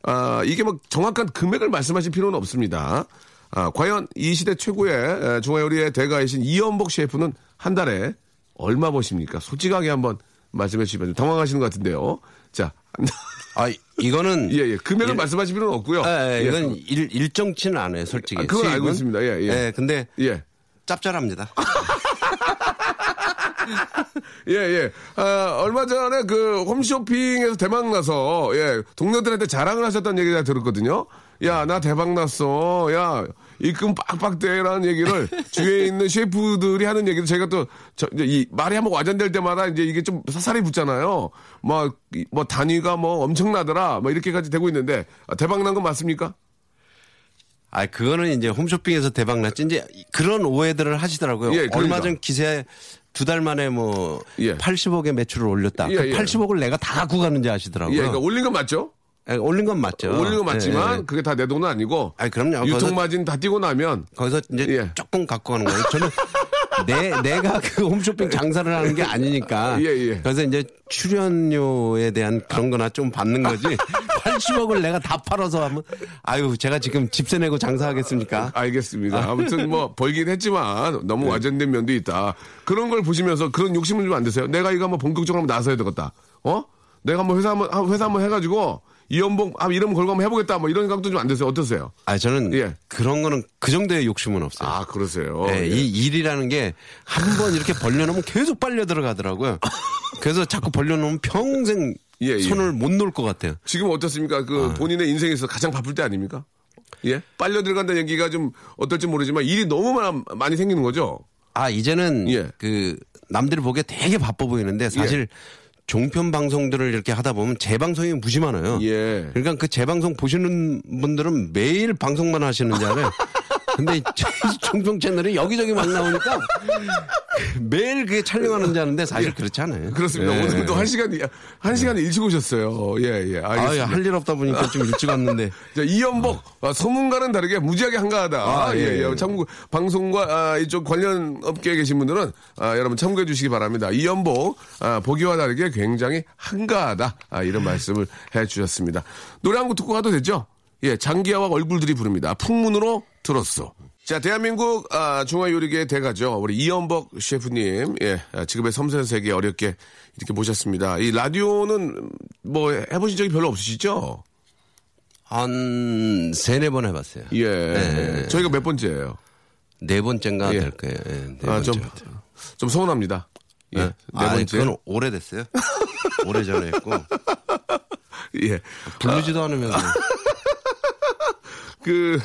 아, 0.03 0.41
이게 0.45 0.63
뭐 0.63 0.79
정확한 0.89 1.27
금액을 1.27 1.69
말씀하실 1.69 2.11
필요는 2.11 2.37
없습니다. 2.37 3.05
아, 3.51 3.69
과연 3.71 4.07
이 4.15 4.33
시대 4.33 4.55
최고의 4.55 4.93
에, 5.37 5.41
중화요리의 5.41 5.91
대가이신 5.93 6.41
이연복 6.43 6.91
셰프는 6.91 7.33
한 7.57 7.75
달에 7.75 8.13
얼마 8.55 8.91
버십니까? 8.91 9.39
솔직하게 9.39 9.89
한번 9.89 10.17
말씀해 10.51 10.85
주시면 10.85 11.07
좀 11.09 11.13
당황하시는 11.15 11.59
것 11.59 11.65
같은데요. 11.65 12.19
자, 12.51 12.71
아, 13.55 13.71
이거는. 13.99 14.51
예, 14.57 14.57
예. 14.71 14.77
금액을 14.77 15.09
일- 15.13 15.15
말씀하실 15.15 15.53
필요는 15.55 15.73
없고요. 15.75 16.03
예, 16.05 16.41
예, 16.41 16.43
예. 16.45 16.47
이건 16.49 16.75
일, 16.75 17.09
일정치는 17.11 17.77
않아요, 17.77 18.05
솔직히. 18.05 18.41
아, 18.41 18.45
그건 18.45 18.57
수익은. 18.63 18.73
알고 18.73 18.89
있습니다. 18.89 19.21
예, 19.23 19.41
예. 19.41 19.71
근데 19.75 20.07
예. 20.19 20.43
짭짤합니다. 20.85 21.49
예, 24.49 24.53
예. 24.55 24.91
아, 25.15 25.59
얼마 25.61 25.85
전에 25.85 26.23
그 26.23 26.63
홈쇼핑에서 26.63 27.55
대박 27.55 27.89
나서, 27.89 28.51
예, 28.55 28.81
동료들한테 28.95 29.47
자랑을 29.47 29.83
하셨다는 29.85 30.19
얘기를 30.19 30.43
들었거든요. 30.43 31.05
야, 31.43 31.65
나 31.65 31.79
대박 31.79 32.13
났어. 32.13 32.87
야, 32.93 33.25
입금 33.59 33.95
빡빡 33.95 34.39
대라는 34.39 34.85
얘기를 34.85 35.27
주위에 35.51 35.85
있는 35.87 36.07
셰프들이 36.07 36.85
하는 36.85 37.07
얘기를 37.07 37.25
제가 37.25 37.47
또, 37.47 37.67
저, 37.95 38.07
이제 38.13 38.25
이 38.25 38.45
말이 38.51 38.75
한번 38.75 38.93
와전될 38.93 39.31
때마다 39.31 39.67
이제 39.67 39.83
이게 39.83 40.01
좀 40.03 40.21
사살이 40.31 40.61
붙잖아요. 40.61 41.29
막, 41.61 41.95
이- 42.15 42.25
뭐 42.31 42.43
단위가 42.45 42.95
뭐 42.97 43.23
엄청나더라. 43.23 43.99
뭐 44.01 44.11
이렇게까지 44.11 44.49
되고 44.49 44.67
있는데, 44.69 45.05
아, 45.27 45.35
대박 45.35 45.61
난 45.63 45.73
건 45.73 45.83
맞습니까? 45.83 46.33
아, 47.71 47.87
그거는 47.87 48.37
이제 48.37 48.49
홈쇼핑에서 48.49 49.09
대박 49.09 49.39
났지. 49.39 49.63
이제 49.63 49.83
그런 50.11 50.45
오해들을 50.45 50.95
하시더라고요. 50.95 51.51
예, 51.53 51.55
그러니까. 51.67 51.79
얼마 51.79 52.01
전 52.01 52.19
기사에 52.19 52.65
두 53.13 53.25
달 53.25 53.41
만에 53.41 53.69
뭐 53.69 54.21
예. 54.39 54.55
80억의 54.57 55.11
매출을 55.13 55.47
올렸다. 55.47 55.89
예, 55.91 55.95
그 55.95 56.09
예. 56.09 56.13
80억을 56.13 56.59
내가 56.59 56.77
다 56.77 56.95
갖고 56.95 57.19
가는지 57.19 57.49
아시더라고요. 57.49 57.93
예, 57.95 57.99
그러니까 57.99 58.19
올린 58.19 58.43
건 58.43 58.53
맞죠? 58.53 58.91
예, 59.29 59.35
올린 59.35 59.65
건 59.65 59.79
맞죠. 59.79 60.19
올린 60.19 60.35
건 60.37 60.45
맞지만 60.45 60.93
예, 60.95 60.97
예. 60.99 61.03
그게 61.05 61.21
다 61.21 61.35
내 61.35 61.45
돈은 61.47 61.67
아니고 61.69 62.13
아니, 62.17 62.29
그럼요. 62.31 62.67
유통 62.67 62.95
마진 62.95 63.23
다 63.23 63.37
띄고 63.37 63.59
나면 63.59 64.05
거기서 64.15 64.41
이제 64.53 64.65
예. 64.69 64.91
조금 64.95 65.25
갖고 65.27 65.53
가는 65.53 65.65
거예요. 65.65 65.83
저는 65.91 66.09
내, 66.85 67.21
내가 67.21 67.59
그 67.59 67.85
홈쇼핑 67.87 68.29
장사를 68.29 68.73
하는 68.73 68.95
게 68.95 69.03
아니니까. 69.03 69.77
예, 69.83 69.85
예. 69.85 70.17
그래서 70.21 70.43
이제 70.43 70.63
출연료에 70.89 72.11
대한 72.11 72.41
그런 72.49 72.69
거나 72.69 72.89
좀 72.89 73.09
받는 73.11 73.43
거지. 73.43 73.63
80억을 74.23 74.81
내가 74.81 74.99
다 74.99 75.17
팔아서 75.17 75.63
하면, 75.65 75.83
아유, 76.23 76.57
제가 76.57 76.79
지금 76.79 77.09
집세 77.09 77.37
내고 77.37 77.57
장사하겠습니까? 77.57 78.51
알겠습니다. 78.53 79.29
아무튼 79.29 79.69
뭐 79.69 79.93
벌긴 79.95 80.29
했지만 80.29 81.05
너무 81.05 81.27
와전된 81.29 81.69
면도 81.71 81.93
있다. 81.93 82.33
그런 82.65 82.89
걸 82.89 83.01
보시면서 83.03 83.49
그런 83.51 83.75
욕심은 83.75 84.05
좀안 84.05 84.23
드세요? 84.23 84.47
내가 84.47 84.71
이거 84.71 84.85
한번 84.85 84.97
본격적으로 84.99 85.41
한번 85.41 85.55
나서야 85.55 85.75
되겠다. 85.75 86.13
어? 86.43 86.63
내가 87.03 87.19
한번 87.19 87.37
회사 87.37 87.49
한번 87.51 87.69
한- 87.71 87.91
회사 87.91 88.05
한번 88.05 88.21
해가지고 88.23 88.81
이연봉 89.09 89.53
아 89.59 89.67
이름 89.71 89.93
걸고 89.93 90.11
한번 90.11 90.25
해보겠다. 90.25 90.57
뭐 90.57 90.69
이런 90.69 90.83
생각도 90.85 91.09
좀 91.09 91.19
안 91.19 91.27
드세요? 91.27 91.47
어떠세요? 91.47 91.91
아, 92.05 92.17
저는 92.17 92.53
예. 92.53 92.73
그런 92.87 93.21
거는 93.21 93.43
그 93.59 93.71
정도의 93.71 94.05
욕심은 94.05 94.41
없어요. 94.43 94.67
아 94.69 94.85
그러세요. 94.85 95.45
네, 95.47 95.63
예. 95.63 95.75
이 95.75 96.05
일이라는 96.05 96.49
게 96.49 96.73
한 97.05 97.37
번 97.37 97.53
이렇게 97.53 97.73
벌려놓으면 97.73 98.23
계속 98.23 98.59
빨려 98.59 98.85
들어가더라고요. 98.85 99.59
그래서 100.19 100.45
자꾸 100.45 100.71
벌려놓으면 100.71 101.19
평생 101.19 101.93
예, 102.21 102.27
예. 102.27 102.39
손을 102.41 102.71
못 102.71 102.91
놓을 102.91 103.11
것 103.11 103.23
같아요. 103.23 103.55
지금 103.65 103.89
어떻습니까? 103.89 104.45
그 104.45 104.71
아. 104.71 104.73
본인의 104.75 105.09
인생에서 105.09 105.47
가장 105.47 105.71
바쁠 105.71 105.93
때 105.93 106.01
아닙니까? 106.03 106.45
예? 107.05 107.21
빨려 107.37 107.61
들어간다는 107.63 108.01
얘기가 108.03 108.29
좀 108.29 108.51
어떨지 108.77 109.07
모르지만 109.07 109.43
일이 109.43 109.65
너무 109.65 109.93
많- 109.93 110.23
많이 110.37 110.55
생기는 110.55 110.81
거죠. 110.81 111.19
아 111.53 111.69
이제는 111.69 112.29
예. 112.31 112.49
그 112.57 112.97
남들이 113.29 113.61
보기에 113.61 113.83
되게 113.83 114.17
바빠 114.17 114.45
보이는데 114.45 114.89
사실 114.89 115.27
종편 115.87 116.31
방송들을 116.31 116.93
이렇게 116.93 117.11
하다 117.11 117.33
보면 117.33 117.57
재방송이 117.59 118.13
무지 118.13 118.39
많아요. 118.39 118.79
예. 118.81 119.29
그러니까 119.33 119.55
그 119.55 119.67
재방송 119.67 120.15
보시는 120.15 120.81
분들은 121.01 121.53
매일 121.53 121.93
방송만 121.93 122.43
하시는 122.43 122.77
줄 122.77 122.87
알아요. 122.87 123.11
근데 123.75 123.97
이 123.97 124.03
종편 124.61 124.99
채널이 124.99 125.35
여기저기 125.35 125.73
막 125.73 125.87
나오니까 125.87 126.39
매일 127.61 128.05
그게 128.05 128.21
촬영하는 128.23 128.73
줄 128.73 128.81
아는데 128.83 129.05
사실 129.05 129.33
그렇지 129.33 129.61
않아요. 129.61 129.91
그렇습니다. 129.91 130.35
예. 130.37 130.43
오늘도 130.43 130.75
한 130.75 130.85
시간, 130.85 131.11
한 131.59 131.75
시간 131.75 131.97
일찍 131.97 132.21
오셨어요. 132.23 132.95
예, 133.01 133.33
예. 133.33 133.39
아, 133.43 133.51
알겠습니다. 133.51 133.85
할일 133.85 134.15
없다 134.15 134.35
보니까 134.35 134.69
좀 134.69 134.85
일찍 134.85 135.09
왔는데. 135.09 135.49
자, 135.75 135.81
이연복, 135.83 136.41
아, 136.61 136.73
소문과는 136.73 137.31
다르게 137.31 137.59
무지하게 137.59 137.97
한가하다. 137.97 138.37
아, 138.37 138.75
예, 138.75 138.79
예, 138.79 139.03
예. 139.03 139.09
예. 139.09 139.15
참, 139.15 139.37
방송과 139.71 140.27
아, 140.53 140.57
이쪽 140.57 140.83
관련 140.83 141.39
업계에 141.43 141.75
계신 141.75 141.97
분들은 141.97 142.31
아, 142.57 142.77
여러분 142.77 142.95
참고해 142.97 143.25
주시기 143.25 143.49
바랍니다. 143.49 143.89
이연복, 143.91 144.57
아, 144.81 144.99
보기와 144.99 145.37
다르게 145.37 145.71
굉장히 145.71 146.23
한가하다. 146.35 147.15
아, 147.29 147.43
이런 147.43 147.63
말씀을 147.63 148.05
해 148.35 148.45
주셨습니다. 148.45 149.03
노래 149.41 149.57
한 149.57 149.63
곡 149.67 149.75
듣고 149.75 149.93
가도 149.93 150.11
되죠? 150.11 150.45
예, 150.83 150.97
장기하와 150.97 151.47
얼굴들이 151.47 151.93
부릅니다. 151.93 152.33
풍문으로 152.33 153.03
들었어. 153.23 153.73
자, 154.05 154.19
대한민국 154.19 154.93
아, 154.93 155.23
중화요리계의 155.23 155.87
대가죠. 155.87 156.35
우리 156.35 156.57
이연복 156.57 157.11
셰프님, 157.21 157.95
예, 158.01 158.21
아, 158.33 158.43
직업의 158.43 158.73
섬세한 158.73 159.05
세계 159.05 159.31
어렵게 159.31 159.77
이렇게 160.17 160.33
모셨습니다. 160.33 160.97
이 160.97 161.11
라디오는 161.11 162.09
뭐 162.41 162.71
해보신 162.71 163.17
적이 163.17 163.29
별로 163.29 163.47
없으시죠? 163.47 164.23
한 165.23 166.31
세네 166.35 166.69
번 166.69 166.85
해봤어요. 166.85 167.23
예. 167.31 167.47
네. 167.47 168.27
저희가 168.27 168.49
몇 168.49 168.61
번째예요? 168.61 169.17
네 169.81 170.01
번째인가 170.01 170.53
예. 170.53 170.59
될 170.59 170.71
거예요. 170.71 170.97
예, 171.07 171.13
네 171.13 171.37
아, 171.43 171.53
번째 171.53 171.71
좀, 171.71 171.81
같아요. 171.81 172.21
좀 172.57 172.69
서운합니다. 172.69 173.29
예. 173.75 173.79
네. 173.79 173.85
네 173.85 173.93
아니, 174.13 174.45
번째. 174.45 174.57
그건 174.57 174.77
오래됐어요. 174.85 175.45
오래전에 176.25 176.67
했고. 176.67 176.91
예. 178.43 178.59
부르지도 178.99 179.43
않으면. 179.43 179.71
그, 181.83 182.19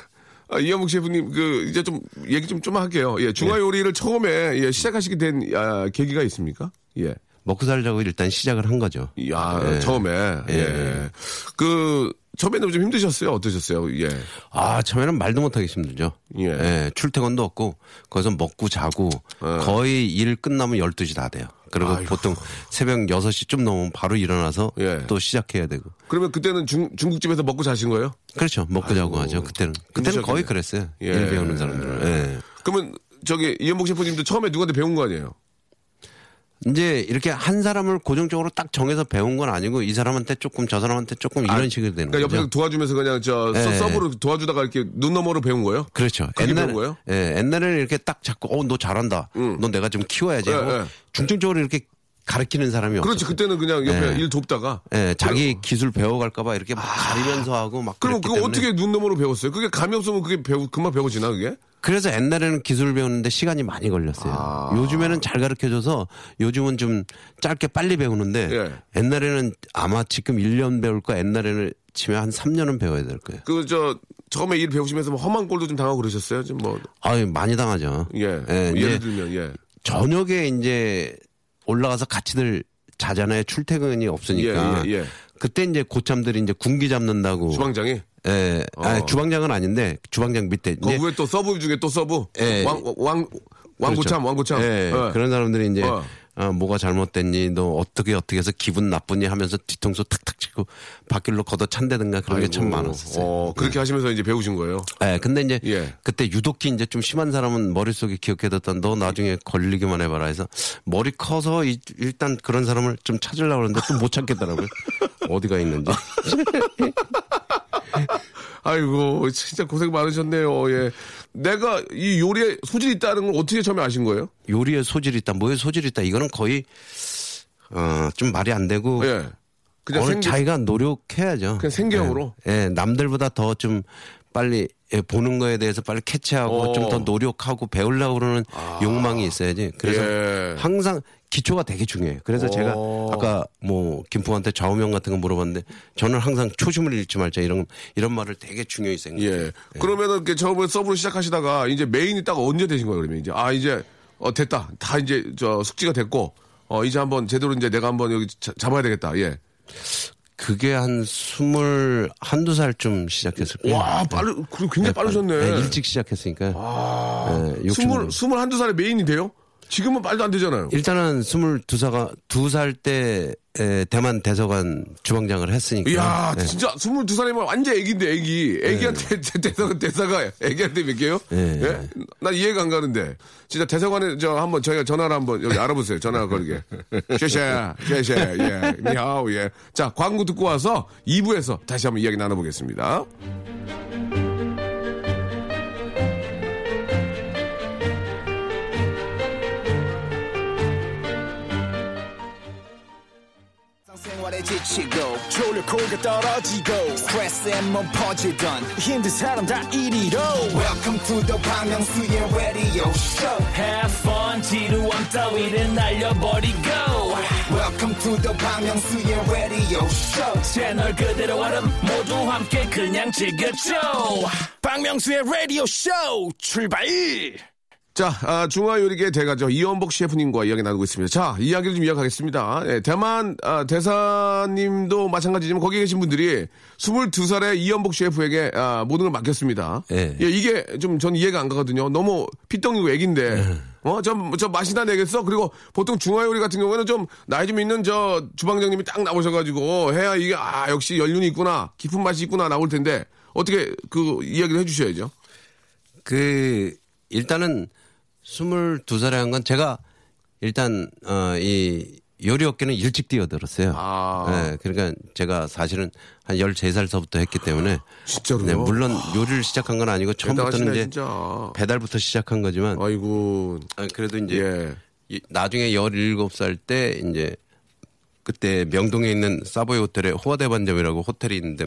아, 0.51 0.59
이현묵 0.59 0.89
셰프님, 0.89 1.31
그, 1.31 1.67
이제 1.69 1.83
좀, 1.83 2.01
얘기 2.29 2.47
좀, 2.47 2.61
좀 2.61 2.77
할게요. 2.77 3.17
예. 3.21 3.33
중화 3.33 3.59
요리를 3.59 3.93
처음에, 3.93 4.29
예, 4.59 4.73
시작하시게 4.73 5.17
된, 5.17 5.43
아, 5.55 5.89
계기가 5.93 6.23
있습니까? 6.23 6.71
예. 6.99 7.15
먹고 7.45 7.67
살자고 7.67 8.01
일단 8.03 8.31
시작을 8.31 8.67
한 8.69 8.79
거죠. 8.79 9.11
야, 9.31 9.61
예. 9.65 9.81
처음에. 9.81 10.11
예. 10.49 11.11
그, 11.57 12.13
처음에는 12.39 12.71
좀 12.71 12.83
힘드셨어요? 12.85 13.33
어떠셨어요? 13.33 13.91
예. 14.01 14.09
아, 14.51 14.81
처음에는 14.81 15.19
말도 15.19 15.41
못하기 15.41 15.67
힘들죠. 15.67 16.13
예. 16.39 16.91
출퇴근도 16.95 17.43
없고, 17.45 17.77
거기서 18.09 18.31
먹고 18.33 18.69
자고, 18.69 19.11
어. 19.41 19.59
거의 19.63 20.11
일 20.11 20.37
끝나면 20.37 20.79
12시 20.79 21.15
다 21.15 21.29
돼요. 21.29 21.47
그리고 21.71 21.91
아이고. 21.93 22.05
보통 22.09 22.35
새벽 22.71 22.99
6시쯤 23.01 23.63
넘으면 23.63 23.91
바로 23.93 24.17
일어나서 24.17 24.73
예. 24.79 25.05
또 25.07 25.19
시작해야 25.19 25.67
되고. 25.67 25.91
그러면 26.09 26.33
그때는 26.33 26.67
중, 26.67 26.95
중국집에서 26.97 27.43
먹고 27.43 27.63
자신 27.63 27.89
거예요? 27.89 28.13
그렇죠. 28.37 28.67
먹고 28.69 28.95
자고 28.95 29.19
하죠. 29.21 29.43
그때는. 29.43 29.75
그때는 29.93 30.23
거의. 30.23 30.45
그랬어요. 30.45 30.89
예. 31.03 31.07
일 31.07 31.31
배우는 31.31 31.57
사람들은. 31.57 32.07
예. 32.07 32.39
그러면, 32.65 32.95
저기, 33.25 33.57
이현묵 33.61 33.89
셰프님도 33.89 34.25
처음에 34.25 34.49
누구한테 34.51 34.73
배운 34.73 34.95
거 34.95 35.05
아니에요? 35.05 35.33
이제 36.67 37.01
이렇게 37.09 37.31
한 37.31 37.63
사람을 37.63 38.01
고정적으로 38.01 38.51
딱 38.51 38.73
정해서 38.73 39.05
배운 39.05 39.37
건 39.37 39.49
아니고 39.49 39.83
이 39.83 39.95
사람한테 39.95 40.35
조금 40.37 40.67
저 40.67 40.81
사람한테 40.81 41.15
조금 41.15 41.45
이런 41.45 41.71
식으로 41.71 41.95
되는 41.95 42.11
그러니까 42.11 42.27
거죠. 42.29 42.37
옆에서 42.37 42.51
도와주면서 42.51 42.95
그냥 42.95 43.23
저 43.23 43.53
서- 43.55 43.73
예. 43.73 43.77
서브로 43.79 44.11
도와주다가 44.17 44.63
이렇게 44.63 44.85
눈 44.93 45.15
너머로 45.15 45.41
배운 45.41 45.63
거예요? 45.63 45.87
그렇죠. 45.93 46.29
옛날에, 46.41 46.73
거예요? 46.73 46.97
예, 47.11 47.37
옛날에는 47.39 47.79
이렇게 47.79 47.97
딱 47.97 48.23
잡고, 48.25 48.49
어, 48.61 48.65
너 48.65 48.77
잘한다. 48.77 49.29
너 49.35 49.69
내가 49.69 49.89
좀 49.89 50.03
키워야지. 50.09 50.51
예, 50.51 50.55
예. 50.55 50.85
중점적으로 51.13 51.61
이렇게 51.61 51.81
가르치는 52.29 52.71
사람이 52.71 53.01
그렇지. 53.01 53.25
없어요. 53.25 53.29
그때는 53.29 53.59
그냥 53.59 53.87
옆에 53.87 54.15
예. 54.15 54.19
일 54.19 54.29
돕다가. 54.29 54.83
예, 54.95 55.15
자기 55.19 55.57
기술 55.63 55.91
배워갈까봐 55.91 56.55
이렇게 56.55 56.75
막 56.75 56.83
가리면서 56.83 57.57
하고 57.57 57.83
막. 57.83 57.93
아. 57.93 57.99
그럼 57.99 58.21
그거 58.21 58.35
때문에. 58.35 58.49
어떻게 58.51 58.77
눈 58.77 58.93
너머로 58.93 59.17
배웠어요? 59.17 59.51
그게 59.51 59.69
감이 59.69 59.97
없으면 59.97 60.23
그게 60.23 60.43
배우, 60.43 60.69
금방 60.69 60.93
배워지나, 60.93 61.31
그게? 61.31 61.57
그래서 61.81 62.13
옛날에는 62.13 62.63
기술을 62.63 62.93
배우는데 62.95 63.31
시간이 63.31 63.63
많이 63.63 63.89
걸렸어요. 63.89 64.33
아. 64.37 64.73
요즘에는 64.77 65.21
잘 65.21 65.41
가르쳐줘서 65.41 66.07
요즘은 66.41 66.77
좀 66.77 67.05
짧게 67.41 67.69
빨리 67.69 67.97
배우는데 67.97 68.49
예. 68.51 69.01
옛날에는 69.01 69.53
아마 69.75 70.05
지금 70.05 70.37
1년 70.37 70.83
배울 70.83 71.01
거 71.01 71.17
옛날에는 71.17 71.73
치면 71.95 72.21
한 72.21 72.31
3년은 72.31 72.79
배워야 72.79 73.05
될 73.05 73.19
거예요. 73.19 73.43
그, 73.45 73.65
저, 73.65 73.99
처음에 74.31 74.59
일 74.59 74.69
배우시면서 74.69 75.11
뭐 75.11 75.21
험한 75.21 75.49
꼴도 75.49 75.67
좀 75.69 75.77
당하고 75.77 75.97
그러셨어요? 75.97 76.45
좀 76.45 76.59
뭐, 76.59 76.79
아유, 77.01 77.27
많이 77.27 77.57
당하죠. 77.57 78.07
예. 78.17 78.43
예, 78.49 78.71
뭐 78.71 78.81
예를 78.81 78.99
들면, 78.99 79.33
예. 79.35 79.53
저녁에 79.85 80.49
이제 80.49 81.17
올라가서 81.69 82.07
같이들 82.07 82.65
자잖아요. 82.97 83.45
출퇴근이 83.45 84.09
없으니까. 84.09 84.83
예, 84.85 84.91
예, 84.91 84.95
예. 84.97 85.05
그때 85.39 85.63
이제 85.63 85.85
고참들이 85.85 86.41
이제 86.41 86.53
군기 86.53 86.89
잡는다고. 86.89 87.51
주방장이? 87.51 88.01
예. 88.27 88.65
아니, 88.77 89.03
어. 89.03 89.07
주방장은 89.07 89.53
아닌데 89.53 89.99
주방장 90.11 90.49
밑에. 90.49 90.75
그 90.75 90.93
이제 90.93 91.15
또 91.17 91.27
sub 91.27 91.59
중에 91.61 91.77
또 91.79 91.89
sub? 91.89 92.25
예. 92.41 92.65
왕, 92.65 92.83
왕, 92.97 93.27
왕고참, 93.79 94.23
그렇죠. 94.23 94.27
왕고참. 94.27 94.63
예. 94.63 94.93
예. 94.93 95.13
그런 95.13 95.31
사람들이 95.31 95.71
이제 95.71 95.83
어. 95.85 96.03
어, 96.39 96.53
뭐가 96.53 96.79
잘못됐니, 96.79 97.51
너 97.51 97.73
어떻게 97.73 98.15
어떻게 98.15 98.39
해서 98.39 98.53
기분 98.57 98.91
나쁘니 98.91 99.27
하면서 99.27 99.57
뒤통수 99.67 100.05
탁탁 100.05 100.39
치고 100.39 100.67
발길로 101.09 101.43
걷어 101.43 101.67
찬다든가 101.67 102.21
그런 102.21 102.41
게 102.41 102.49
참 102.49 102.71
많았었어요. 102.71 103.25
어, 103.25 103.53
그렇게 103.57 103.79
하시면서 103.81 104.11
이제 104.13 104.23
배우신 104.23 104.55
거예요? 104.55 104.85
예, 105.03 105.19
근데 105.21 105.41
이제 105.43 105.59
예. 105.65 105.93
그때 106.05 106.25
유독히 106.31 106.69
이제 106.69 106.87
좀 106.87 107.03
심한 107.03 107.33
사람은 107.33 107.75
머릿속에 107.75 108.17
기억해뒀던 108.21 108.81
너 108.81 108.95
나중에 108.95 109.37
걸리기만 109.45 110.01
해봐라 110.01 110.27
해서 110.27 110.47
머리 110.85 111.11
커서 111.11 111.65
이- 111.65 111.81
일단 111.99 112.37
그런 112.37 112.65
사람을 112.65 112.99
좀 113.03 113.19
찾으려고 113.19 113.57
그러는데 113.63 113.81
또 113.89 113.99
못 113.99 114.13
찾겠더라고요. 114.13 114.67
어디가 115.29 115.59
있는지. 115.59 115.91
아이고, 118.63 119.31
진짜 119.31 119.65
고생 119.65 119.91
많으셨네요. 119.91 120.71
예. 120.71 120.91
내가 121.33 121.83
이 121.93 122.21
요리에 122.21 122.59
소질이 122.67 122.93
있다는 122.95 123.33
걸 123.33 123.41
어떻게 123.41 123.63
처음에 123.63 123.83
아신 123.83 124.05
거예요? 124.05 124.29
요리에 124.49 124.83
소질이 124.83 125.19
있다, 125.19 125.35
뭐에 125.35 125.57
소질이 125.57 125.89
있다, 125.89 126.03
이거는 126.03 126.29
거의, 126.29 126.65
어, 127.71 128.09
좀 128.17 128.33
말이 128.33 128.53
안 128.53 128.69
되고. 128.69 129.05
예. 129.07 129.27
그냥 129.85 130.03
어느 130.03 130.13
생기, 130.13 130.29
자기가 130.29 130.59
노력해야죠. 130.59 131.59
그냥 131.59 131.71
생경으로? 131.71 132.35
예, 132.47 132.65
예, 132.65 132.69
남들보다 132.69 133.31
더 133.31 133.55
좀 133.55 133.83
빨리 134.35 134.69
예, 134.93 135.01
보는 135.03 135.39
거에 135.39 135.57
대해서 135.57 135.81
빨리 135.83 136.01
캐치하고 136.03 136.61
어. 136.63 136.71
아. 136.71 136.73
좀더 136.75 136.99
노력하고 136.99 137.67
배우려고 137.67 138.19
그러는 138.19 138.45
욕망이 138.83 139.27
있어야지. 139.27 139.73
그래서 139.79 140.03
예. 140.03 140.57
항상 140.59 141.01
기초가 141.31 141.63
되게 141.63 141.85
중요해요. 141.85 142.21
그래서 142.25 142.47
어. 142.47 142.51
제가 142.51 142.71
아까 143.13 143.45
뭐 143.61 144.03
김풍한테 144.11 144.51
좌우명 144.53 144.91
같은 144.91 145.13
거 145.13 145.19
물어봤는데 145.19 145.63
저는 145.95 146.19
항상 146.19 146.51
초심을 146.57 146.93
잃지 146.95 147.19
말자 147.19 147.41
이런 147.43 147.67
이런 147.97 148.13
말을 148.15 148.35
되게 148.37 148.65
중요히 148.65 148.97
생각해요. 148.97 149.31
예. 149.47 149.53
그러면은 149.79 150.17
이렇게 150.17 150.35
처음에 150.35 150.67
서브로 150.67 150.95
시작하시다가 150.95 151.69
이제 151.69 151.85
메인이 151.85 152.25
딱 152.25 152.39
언제 152.39 152.67
되신 152.67 152.87
거예요, 152.87 153.03
그러면 153.03 153.21
이제? 153.21 153.31
아, 153.35 153.53
이제, 153.53 153.83
어, 154.19 154.33
됐다. 154.33 154.71
다 154.79 154.99
이제, 154.99 155.23
저, 155.37 155.63
숙지가 155.63 155.93
됐고, 155.93 156.35
어, 156.69 156.85
이제 156.85 156.99
한번 156.99 157.27
제대로 157.29 157.53
이제 157.53 157.69
내가 157.69 157.89
한번 157.89 158.11
여기 158.13 158.27
자- 158.41 158.53
잡아야 158.59 158.81
되겠다. 158.83 159.17
예. 159.19 159.39
그게 160.37 160.73
한 160.73 161.05
스물 161.05 162.09
한두 162.21 162.55
살쯤 162.55 163.09
시작했을 163.09 163.57
거예요. 163.59 163.77
와, 163.77 164.05
빠르, 164.05 164.35
그리고 164.51 164.71
굉장히 164.71 164.95
빠르셨네. 164.95 165.35
예, 165.35 165.59
일찍 165.59 165.85
시작했으니까. 165.85 166.47
예, 166.47 167.67
욕심도 167.67 167.95
스물, 167.95 168.13
스물 168.13 168.39
한두 168.39 168.57
살에 168.57 168.73
메인이 168.73 169.05
돼요? 169.05 169.31
지금은 169.69 170.03
말도 170.03 170.25
안 170.25 170.31
되잖아요. 170.31 170.69
일단은 170.73 171.23
스물두 171.23 171.77
살가 171.77 172.11
두살때 172.29 173.35
대만 173.91 174.23
대사관 174.23 174.85
주방장을 175.03 175.53
했으니까. 175.53 175.91
이야, 175.91 176.35
예. 176.39 176.45
진짜 176.45 176.73
스물두 176.79 177.15
살이면 177.15 177.45
완전 177.45 177.75
애기인데, 177.75 178.13
애기. 178.13 178.61
애기한테 178.63 179.21
대사가, 179.41 179.79
대사가 179.79 180.31
애기한테 180.41 180.85
몇 180.85 180.97
개요? 180.97 181.21
예. 181.33 181.61
예? 181.63 181.89
난 182.21 182.35
이해가 182.35 182.63
안 182.63 182.69
가는데. 182.69 183.17
진짜 183.49 183.65
대사관에 183.65 184.17
저 184.19 184.37
한번 184.37 184.63
저희가 184.63 184.85
전화를 184.85 185.17
한번 185.17 185.43
여기 185.43 185.59
알아보세요. 185.59 185.99
전화 185.99 186.27
걸게. 186.27 186.63
쉐쉐, 187.19 187.75
쉐쉐, 187.89 188.37
예. 188.39 188.77
니하오, 188.91 189.33
예. 189.33 189.51
자, 189.73 189.91
광고 189.95 190.25
듣고 190.25 190.45
와서 190.45 190.87
2부에서 191.07 191.59
다시 191.67 191.87
한번 191.87 192.03
이야기 192.03 192.17
나눠보겠습니다. 192.17 193.05
지치고, 204.43 205.19
떨어지고, 206.01 206.97
퍼지던, 207.93 208.65
welcome 210.55 210.99
to 211.07 211.21
the 211.27 211.39
Bang 211.43 211.69
Myung-soo's 211.69 212.35
radio 212.35 212.91
show 212.93 213.39
Have 213.55 213.93
fun 213.93 214.43
지루함 214.43 215.09
따위를 215.11 215.75
날려버리고 215.75 216.69
welcome 217.51 217.95
to 218.01 218.17
the 218.23 218.33
Bang 218.39 218.65
Myung-soo's 218.65 219.31
radio 219.31 219.85
show 219.89 220.43
모두 221.83 222.31
함께 222.31 222.65
그냥 222.71 223.11
즐겨줘 223.13 223.75
박명수의 224.63 225.23
라디오 225.25 225.67
쇼 225.67 225.91
출발 226.39 226.87
자, 227.99 228.17
아, 228.23 228.47
중화요리계 228.47 229.11
대가죠. 229.11 229.51
이연복 229.51 229.93
셰프님과 229.93 230.45
이야기 230.45 230.63
나누고 230.63 230.85
있습니다. 230.85 231.11
자, 231.11 231.37
이야기를 231.41 231.75
좀 231.75 231.85
이어가겠습니다. 231.85 232.63
예, 232.67 232.79
대만, 232.81 233.37
아, 233.43 233.65
대사님도 233.65 235.09
마찬가지지만 235.09 235.61
거기 235.61 235.81
계신 235.81 235.99
분들이 235.99 236.47
22살의 236.77 237.57
이연복 237.57 237.93
셰프에게 237.97 238.53
아, 238.55 238.85
모든 238.87 239.07
걸 239.07 239.11
맡겼습니다. 239.11 239.83
예. 239.91 240.17
이게 240.21 240.65
좀 240.79 241.01
전 241.01 241.17
이해가 241.17 241.41
안 241.41 241.49
가거든요. 241.49 241.89
너무 241.89 242.29
피덩이고 242.49 242.89
애긴데. 242.89 243.59
어, 243.83 244.01
저, 244.01 244.15
저 244.39 244.49
맛이나 244.49 244.85
내겠어? 244.85 245.25
그리고 245.25 245.51
보통 245.73 245.99
중화요리 245.99 246.39
같은 246.39 246.61
경우에는 246.61 246.87
좀 246.87 247.09
나이 247.27 247.49
좀 247.49 247.59
있는 247.59 247.83
저 247.83 248.25
주방장님이 248.37 248.85
딱 248.85 249.03
나오셔가지고 249.03 249.93
해야 249.93 250.15
이게 250.15 250.37
아, 250.37 250.71
역시 250.71 250.99
연륜이 250.99 251.27
있구나. 251.27 251.73
깊은 251.79 252.01
맛이 252.01 252.23
있구나 252.23 252.49
나올 252.49 252.69
텐데 252.69 253.05
어떻게 253.35 253.75
그 253.91 254.21
이야기를 254.23 254.61
해주셔야죠. 254.61 255.11
그 256.05 256.77
일단은 257.11 257.69
22살에 258.29 259.13
한 259.13 259.31
건 259.31 259.43
제가 259.45 259.79
일단 260.41 260.91
어 261.07 261.37
이 261.39 262.01
요리 262.27 262.45
업계는 262.45 262.75
일찍 262.75 263.07
뛰어들었어요. 263.07 263.75
아. 263.77 264.27
네, 264.51 264.57
그러니까 264.61 264.93
제가 265.15 265.47
사실은 265.47 265.89
한 266.25 266.37
13살서부터 266.37 267.19
했기 267.21 267.39
때문에 267.39 267.79
진짜로요? 268.07 268.45
네, 268.45 268.55
물론 268.57 268.91
요리를 269.15 269.45
시작한 269.45 269.79
건 269.79 269.89
아니고 269.89 270.15
처음부터는 270.15 270.73
이제 270.73 270.81
진짜. 270.83 271.53
배달부터 271.55 271.99
시작한 271.99 272.43
거지만 272.43 272.77
아이고. 272.83 273.61
아, 273.77 273.87
그래도 273.95 274.19
이제 274.19 274.37
예. 274.41 274.75
이- 275.09 275.21
나중에 275.31 275.71
17살 275.71 276.59
때 276.67 277.01
이제 277.09 277.37
그때 278.25 278.65
명동에 278.65 279.09
있는 279.13 279.41
사보이 279.47 279.79
호텔에 279.79 280.11
호화대반점이라고 280.11 281.03
호텔이 281.03 281.37
있는데 281.37 281.67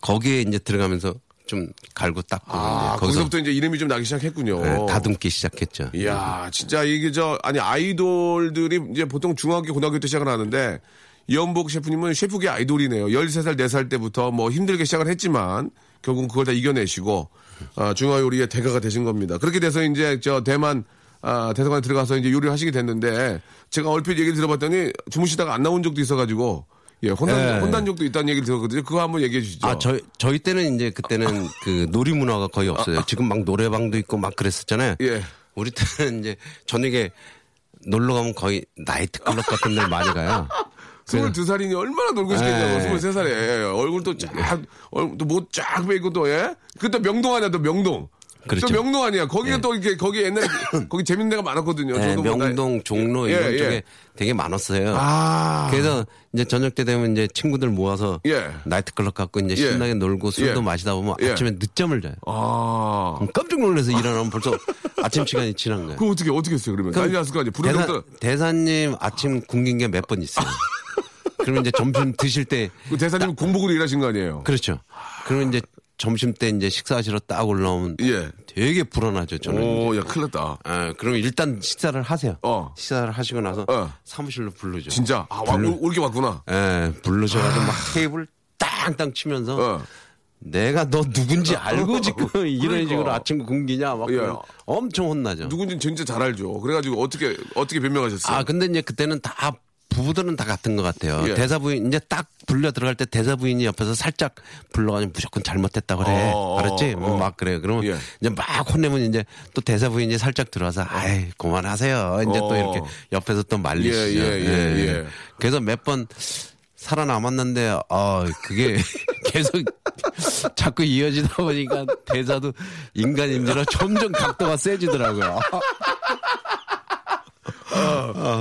거기에 0.00 0.40
이제 0.40 0.58
들어가면서 0.58 1.14
좀 1.52 1.68
갈고 1.94 2.22
닦고 2.22 2.50
아, 2.50 2.96
거기서부터 2.96 3.38
이제 3.38 3.52
이름이 3.52 3.78
좀 3.78 3.86
나기 3.86 4.06
시작했군요. 4.06 4.64
네, 4.64 4.86
다듬기 4.88 5.28
시작했죠. 5.28 5.90
이야, 5.94 6.48
진짜 6.50 6.82
이게 6.82 7.12
저, 7.12 7.38
아니, 7.42 7.60
아이돌들이 7.60 8.80
이제 8.90 9.04
보통 9.04 9.36
중학교, 9.36 9.74
고등학교 9.74 9.98
때 9.98 10.08
시작을 10.08 10.28
하는데, 10.28 10.80
이연복 11.26 11.70
셰프님은 11.70 12.14
셰프계 12.14 12.48
아이돌이네요. 12.48 13.08
13살, 13.08 13.58
4살 13.58 13.90
때부터 13.90 14.30
뭐 14.30 14.50
힘들게 14.50 14.86
시작을 14.86 15.08
했지만, 15.08 15.70
결국은 16.00 16.26
그걸 16.26 16.46
다 16.46 16.52
이겨내시고, 16.52 17.28
아, 17.76 17.92
중화 17.92 18.20
요리의 18.20 18.48
대가가 18.48 18.80
되신 18.80 19.04
겁니다. 19.04 19.36
그렇게 19.36 19.60
돼서 19.60 19.82
이제 19.82 20.20
저 20.20 20.42
대만, 20.42 20.84
아, 21.20 21.52
대사관에 21.54 21.82
들어가서 21.82 22.16
이제 22.16 22.32
요리를 22.32 22.50
하시게 22.50 22.70
됐는데, 22.70 23.42
제가 23.68 23.90
얼핏 23.90 24.12
얘기를 24.12 24.34
들어봤더니 24.36 24.90
주무시다가 25.10 25.52
안 25.52 25.62
나온 25.62 25.82
적도 25.82 26.00
있어가지고, 26.00 26.64
예, 27.04 27.08
네. 27.08 27.58
혼난 27.58 27.84
적도 27.84 28.04
있다는 28.04 28.28
얘기를 28.28 28.46
들었거든요. 28.46 28.82
그거 28.82 29.00
한번 29.02 29.22
얘기해 29.22 29.42
주시죠. 29.42 29.66
아, 29.66 29.78
저희, 29.78 30.00
저희 30.18 30.38
때는 30.38 30.76
이제 30.76 30.90
그때는 30.90 31.48
그 31.64 31.86
놀이 31.90 32.12
문화가 32.12 32.46
거의 32.46 32.68
없어요. 32.68 33.02
지금 33.06 33.28
막 33.28 33.42
노래방도 33.44 33.98
있고 33.98 34.16
막 34.16 34.36
그랬었잖아요. 34.36 34.96
예. 35.00 35.22
우리 35.54 35.70
때는 35.70 36.20
이제 36.20 36.36
저녁에 36.66 37.10
놀러 37.86 38.14
가면 38.14 38.34
거의 38.34 38.64
나이트클럽 38.76 39.44
같은 39.44 39.74
데 39.74 39.86
많이 39.86 40.08
가요. 40.14 40.46
22살이니 41.06 41.76
얼마나 41.76 42.12
놀고 42.12 42.36
싶겠냐고, 42.36 42.78
네. 42.78 42.92
23살에. 42.94 43.76
얼굴도 43.78 44.16
쫙, 44.18 44.60
얼굴도 44.92 45.24
못 45.24 45.52
쫙 45.52 45.86
빼고 45.86 46.10
또, 46.10 46.28
예? 46.28 46.54
그또 46.78 47.00
명동 47.00 47.34
아니야, 47.34 47.50
또 47.50 47.58
명동. 47.58 48.08
그렇죠. 48.48 48.66
또 48.66 48.72
명동 48.72 49.04
아니야. 49.04 49.26
거기가 49.26 49.56
예. 49.56 49.60
또 49.60 49.74
이렇게, 49.74 49.96
거기 49.96 50.22
옛날에, 50.22 50.46
거기 50.88 51.04
재밌는 51.04 51.30
데가 51.30 51.42
많았거든요. 51.42 51.96
네, 51.96 52.08
저도 52.10 52.22
뭐 52.22 52.36
나- 52.36 52.44
명동, 52.46 52.82
종로 52.82 53.28
예, 53.30 53.34
이런 53.34 53.52
예. 53.52 53.58
쪽에 53.58 53.82
되게 54.16 54.32
많았어요. 54.32 54.94
아. 54.96 55.68
그래서 55.70 56.04
이제 56.32 56.44
저녁 56.44 56.74
때 56.74 56.84
되면 56.84 57.12
이제 57.12 57.28
친구들 57.32 57.68
모아서 57.68 58.20
예. 58.26 58.50
나이트클럽 58.64 59.14
갖고 59.14 59.40
이제 59.40 59.52
예. 59.52 59.70
신나게 59.70 59.94
놀고 59.94 60.30
술도 60.30 60.60
예. 60.60 60.64
마시다 60.64 60.94
보면 60.94 61.14
예. 61.22 61.30
아침에 61.32 61.52
늦잠을 61.52 62.00
자요. 62.02 62.14
아. 62.26 63.18
깜짝 63.32 63.60
놀라서 63.60 63.90
일어나면 63.92 64.30
벌써 64.30 64.52
아침 65.02 65.24
시간이 65.26 65.54
지난 65.54 65.84
거예요. 65.84 65.96
그거 65.98 66.10
어떻게, 66.10 66.30
어떻게 66.30 66.54
했어요, 66.54 66.74
그러면? 66.76 66.92
난리 66.92 67.12
났을 67.12 67.32
거 67.32 67.40
아니에요. 67.40 67.52
대사. 67.52 68.02
대사님 68.20 68.96
아침 69.00 69.40
굶긴 69.42 69.78
게 69.78 69.88
몇 69.88 70.06
번 70.06 70.22
있어요. 70.22 70.46
그러면 71.38 71.62
이제 71.62 71.72
점심 71.76 72.12
드실 72.16 72.44
때 72.44 72.70
그 72.88 72.96
대사님 72.96 73.34
공복으로 73.34 73.72
일하신 73.72 73.98
거 74.00 74.08
아니에요? 74.08 74.42
그렇죠. 74.44 74.78
그러면 75.26 75.48
이제 75.48 75.60
점심 75.98 76.34
때 76.34 76.48
이제 76.48 76.68
식사하시러 76.68 77.20
딱 77.20 77.46
올라오면 77.48 77.96
예. 78.02 78.28
되게 78.46 78.82
불안하죠. 78.82 79.38
저는. 79.38 79.62
오, 79.62 79.96
야, 79.96 80.02
큰일 80.02 80.22
났다. 80.32 80.58
아, 80.64 80.92
그럼 80.98 81.14
일단 81.16 81.60
식사를 81.62 82.00
하세요. 82.02 82.36
어. 82.42 82.74
식사를 82.76 83.10
하시고 83.12 83.40
나서 83.40 83.64
어. 83.68 83.92
사무실로 84.04 84.50
부르죠. 84.50 84.90
진짜. 84.90 85.26
아, 85.30 85.36
와, 85.46 85.56
불러- 85.56 85.70
올- 85.70 85.78
올게 85.80 86.00
왔구나. 86.00 86.42
예, 86.50 86.92
부르셔가지고 87.02 87.64
막 87.64 87.74
테이블 87.94 88.26
땅땅 88.58 89.14
치면서 89.14 89.56
어. 89.76 89.82
내가 90.40 90.90
너 90.90 91.02
누군지 91.02 91.54
알고 91.54 92.00
지금 92.00 92.26
이런 92.48 92.58
그러니까. 92.68 92.88
식으로 92.88 93.12
아침 93.12 93.46
굶기냐 93.46 93.94
막 93.94 94.12
예. 94.12 94.18
엄청 94.66 95.08
혼나죠. 95.08 95.44
누군지는 95.46 95.78
진짜 95.78 96.04
잘 96.04 96.20
알죠. 96.20 96.60
그래가지고 96.60 97.00
어떻게, 97.00 97.36
어떻게 97.54 97.78
변명하셨어요? 97.78 98.36
아 98.36 98.42
근데 98.42 98.66
이제 98.66 98.80
그때는 98.80 99.20
다 99.20 99.52
부부들은 99.94 100.36
다 100.36 100.44
같은 100.44 100.76
것 100.76 100.82
같아요. 100.82 101.24
예. 101.28 101.34
대사 101.34 101.58
부인 101.58 101.86
이제 101.86 101.98
딱 102.08 102.26
불려 102.46 102.70
들어갈 102.72 102.94
때 102.94 103.04
대사 103.04 103.36
부인이 103.36 103.64
옆에서 103.64 103.94
살짝 103.94 104.34
불러가지고 104.72 105.12
무조건 105.14 105.42
잘못했다 105.42 105.96
그래. 105.96 106.08
어, 106.32 106.36
어, 106.36 106.58
알았지? 106.60 106.94
어. 106.94 106.98
뭐막 106.98 107.36
그래. 107.36 107.58
그러면 107.60 107.84
예. 107.84 107.96
이제 108.20 108.30
막 108.30 108.44
혼내면 108.72 109.00
이제 109.02 109.24
또 109.54 109.60
대사 109.60 109.88
부인이 109.88 110.16
살짝 110.18 110.50
들어와서 110.50 110.84
아이 110.88 111.30
그만하세요. 111.38 112.24
이제 112.28 112.38
어. 112.38 112.48
또 112.48 112.54
이렇게 112.56 112.80
옆에서 113.12 113.42
또 113.44 113.58
말리시죠. 113.58 114.18
예, 114.20 114.40
예, 114.40 114.46
예, 114.46 114.86
예. 114.88 115.06
그래서 115.38 115.60
몇 115.60 115.82
번 115.84 116.06
살아남았는데 116.76 117.78
아 117.88 118.24
그게 118.44 118.76
계속 119.26 119.52
자꾸 120.56 120.82
이어지다 120.82 121.36
보니까 121.36 121.86
대사도 122.06 122.52
인간인지라 122.94 123.64
점점 123.70 124.10
각도가 124.12 124.56
세지더라고요. 124.56 125.38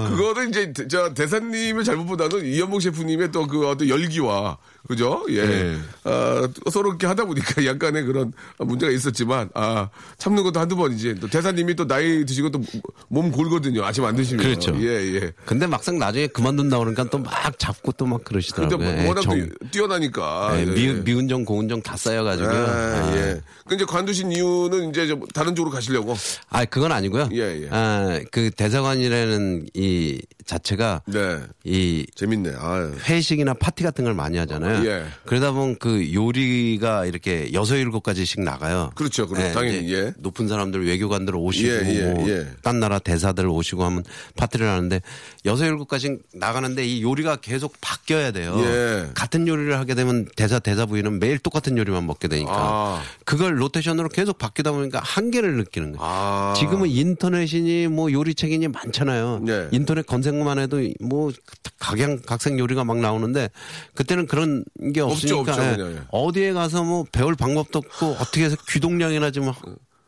그거는 0.10 0.50
이제 0.50 0.74
대- 0.74 0.88
저 0.88 1.14
대사님의 1.14 1.84
잘못보다는 1.86 2.46
이현복 2.46 2.82
셰프님의 2.82 3.32
또 3.32 3.48
그 3.48 3.68
어떤 3.68 3.88
열기와 3.88 4.58
그죠? 4.92 5.26
예. 5.30 5.46
네. 5.46 5.78
아, 6.04 6.48
서로 6.72 6.90
이렇게 6.90 7.08
하다 7.08 7.26
보니까 7.26 7.64
약간의 7.66 8.04
그런 8.04 8.34
문제가 8.60 8.92
있었지만 8.92 9.50
아 9.54 9.90
참는 10.18 10.44
것도 10.44 10.60
한두 10.60 10.76
번이지. 10.76 11.16
또 11.16 11.28
대사님이 11.28 11.76
또 11.76 11.88
나이 11.88 12.26
드시고 12.26 12.50
또 12.52 12.62
몸 13.08 13.30
골거든요. 13.32 13.84
아침 13.84 14.06
안 14.06 14.16
드시면. 14.16 14.44
그렇죠. 14.46 14.74
예 14.82 15.16
예. 15.16 15.32
근데 15.46 15.68
막상 15.68 15.98
나중에 16.00 16.28
그만둔다 16.28 16.78
그러니까 16.80 17.04
또 17.06 17.18
막 17.20 17.58
잡고 17.60 17.92
또막 17.94 18.20
근데 18.20 18.30
그러시더라고요. 18.30 18.78
뭐 18.78 19.04
예, 19.04 19.08
워낙 19.08 19.22
정- 19.22 19.40
또 19.50 19.68
뛰어나니까. 19.72 20.52
예, 20.56 20.62
예, 20.62 20.66
미, 20.66 20.88
예. 20.88 20.94
미운정 20.94 21.44
고운정 21.46 21.82
다 21.82 21.96
쌓여가지고요. 21.98 22.52
아, 22.52 22.72
아, 22.72 23.14
예. 23.18 23.42
그 23.68 23.76
이제 23.76 23.86
관두신 23.86 24.32
이유는 24.32 24.90
이제 24.90 25.08
좀 25.08 25.26
다른 25.34 25.56
쪽으로 25.56 25.74
가시려고. 25.74 26.16
아, 26.50 26.66
그건 26.66 26.92
아니고요. 26.92 27.30
예, 27.34 27.64
예. 27.64 27.68
아, 27.72 28.20
그 28.32 28.50
대사관이라는 28.52 29.68
이 29.74 30.22
자체가 30.46 31.02
네. 31.06 31.40
이 31.64 32.06
재밌네. 32.16 32.54
아 32.58 32.92
회식이나 33.10 33.54
파티 33.54 33.84
같은 33.84 34.04
걸 34.06 34.14
많이 34.14 34.38
하잖아요. 34.38 34.81
예. 34.86 35.06
그러다 35.26 35.52
보면 35.52 35.78
그 35.80 36.14
요리가 36.14 37.06
이렇게 37.06 37.52
여섯 37.54 37.76
일곱 37.78 38.02
가지씩 38.02 38.42
나가요. 38.42 38.92
그렇죠. 38.96 39.28
그렇죠. 39.28 39.54
당연히, 39.54 39.86
이제 39.86 39.96
예. 39.96 40.14
높은 40.18 40.48
사람들 40.48 40.86
외교관들 40.88 41.36
오시고 41.36 41.70
예, 41.70 41.96
예, 41.96 42.14
뭐 42.14 42.30
예. 42.30 42.48
딴 42.62 42.80
나라 42.80 43.00
대사들 43.00 43.48
오시고 43.48 43.84
하면 43.84 44.04
파티를 44.36 44.68
하는데 44.68 45.02
여섯 45.46 45.66
일곱 45.66 45.88
가지씩 45.88 46.20
나가는데 46.34 46.86
이 46.86 47.02
요리가 47.02 47.38
계속 47.38 47.76
바뀌어야 47.82 48.32
돼요. 48.32 48.56
예. 48.60 49.10
같은 49.14 49.48
요리를 49.48 49.78
하게 49.78 49.96
되면 49.96 50.28
대사 50.36 50.60
대사 50.60 50.86
부인은 50.86 51.20
매일 51.20 51.40
똑같은 51.40 51.78
요리만 51.78 52.06
먹게 52.06 52.28
되니까 52.28 52.52
아. 52.54 53.02
그걸 53.26 53.62
로테이션으로 53.62 54.10
계속 54.10 54.38
바뀌다 54.38 54.72
보니까 54.72 55.00
한계를 55.04 55.58
느끼는 55.58 55.94
거예요. 55.94 56.00
아. 56.04 56.54
지금은 56.58 56.90
인터넷이니 56.90 57.88
뭐 57.88 58.12
요리책이니 58.12 58.68
많잖아요. 58.70 59.42
네. 59.44 59.68
인터넷 59.72 60.06
검색만 60.06 60.60
해도 60.60 60.82
뭐 61.00 61.32
각양 61.80 62.20
각색 62.26 62.60
요리가 62.60 62.84
막 62.84 62.98
나오는데 62.98 63.50
그때는 63.96 64.28
그런 64.28 64.64
게 64.94 65.02
없죠, 65.02 65.40
없으니까 65.40 65.52
없죠, 65.52 65.64
예. 65.64 65.76
그냥, 65.76 65.92
예. 65.94 66.02
어디에 66.12 66.54
가서 66.54 66.84
뭐 66.84 67.06
배울 67.12 67.36
방법도 67.36 67.80
없고 67.80 68.06
어떻게 68.20 68.46
해서 68.46 68.56
귀동량이나 68.70 69.32
좀 69.32 69.50
하- 69.50 69.56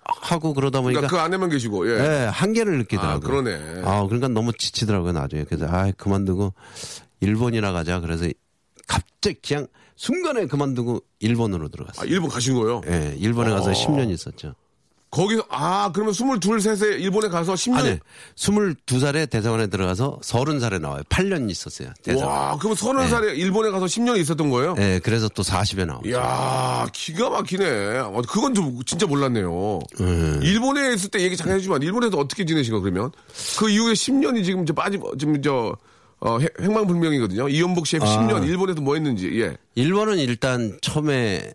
하고 0.05 0.53
그러다 0.53 0.81
보니까 0.81 1.01
그러니까 1.01 1.17
그 1.17 1.21
안에만 1.23 1.49
계시고. 1.49 1.89
예. 1.89 1.99
예, 1.99 2.25
한계를 2.25 2.77
느끼더라고요. 2.79 3.15
아, 3.15 3.19
그러네. 3.19 3.81
아, 3.85 4.03
그러니까 4.05 4.27
너무 4.29 4.51
지치더라고요, 4.53 5.11
나중에. 5.13 5.43
그래서 5.43 5.65
아, 5.67 5.91
그만두고 5.95 6.53
일본이나 7.21 7.71
가자. 7.71 7.99
그래서 7.99 8.27
갑자기 8.87 9.37
그냥 9.45 9.67
순간에 9.95 10.45
그만두고 10.47 11.01
일본으로 11.19 11.65
아, 11.65 11.69
들어갔어요. 11.69 12.09
일본 12.09 12.29
가신 12.29 12.55
거예요? 12.55 12.81
예, 12.87 13.15
일본에 13.17 13.49
가서 13.51 13.71
10년 13.71 14.09
있었죠. 14.11 14.55
거기서 15.13 15.43
아 15.49 15.91
그러면 15.93 16.11
22, 16.11 16.39
3세 16.39 16.99
일본에 16.99 17.27
가서 17.27 17.53
10년 17.53 17.75
아니, 17.75 17.99
22살에 18.35 19.29
대사관에 19.29 19.67
들어가서 19.67 20.19
30살에 20.23 20.81
나와요. 20.81 21.03
8년 21.07 21.51
있었어요. 21.51 21.89
대사관. 22.03 22.27
와 22.27 22.57
그럼 22.57 22.75
30살에 22.75 23.37
일본에 23.37 23.69
가서 23.69 23.85
10년 23.85 24.17
있었던 24.19 24.49
거예요? 24.49 24.73
예, 24.79 24.99
그래서 25.03 25.29
또 25.29 25.43
40에 25.43 25.85
나오죠. 25.85 26.09
이야 26.09 26.87
기가 26.91 27.29
막히네. 27.29 27.99
어, 27.99 28.21
그건 28.27 28.55
좀 28.55 28.81
진짜 28.85 29.05
몰랐네요. 29.05 29.79
음. 30.01 30.39
일본에 30.41 30.93
있을 30.95 31.09
때 31.11 31.19
얘기 31.21 31.37
잠깐 31.37 31.57
해주면 31.57 31.83
일본에서 31.83 32.17
어떻게 32.17 32.43
지내신 32.43 32.73
거 32.73 32.79
그러면? 32.81 33.11
그 33.59 33.69
이후에 33.69 33.93
10년이 33.93 34.43
지금 34.43 34.65
저 34.65 34.73
빠지 34.73 34.99
지금 35.19 35.39
저 35.43 35.75
어, 36.21 36.39
해- 36.39 36.47
행방불명이거든요. 36.59 37.49
이연복 37.49 37.85
셰프 37.85 38.05
아. 38.05 38.17
10년 38.17 38.45
일본에서 38.47 38.81
뭐 38.81 38.95
했는지 38.95 39.29
예. 39.41 39.57
일본은 39.75 40.17
일단 40.17 40.77
처음에 40.81 41.53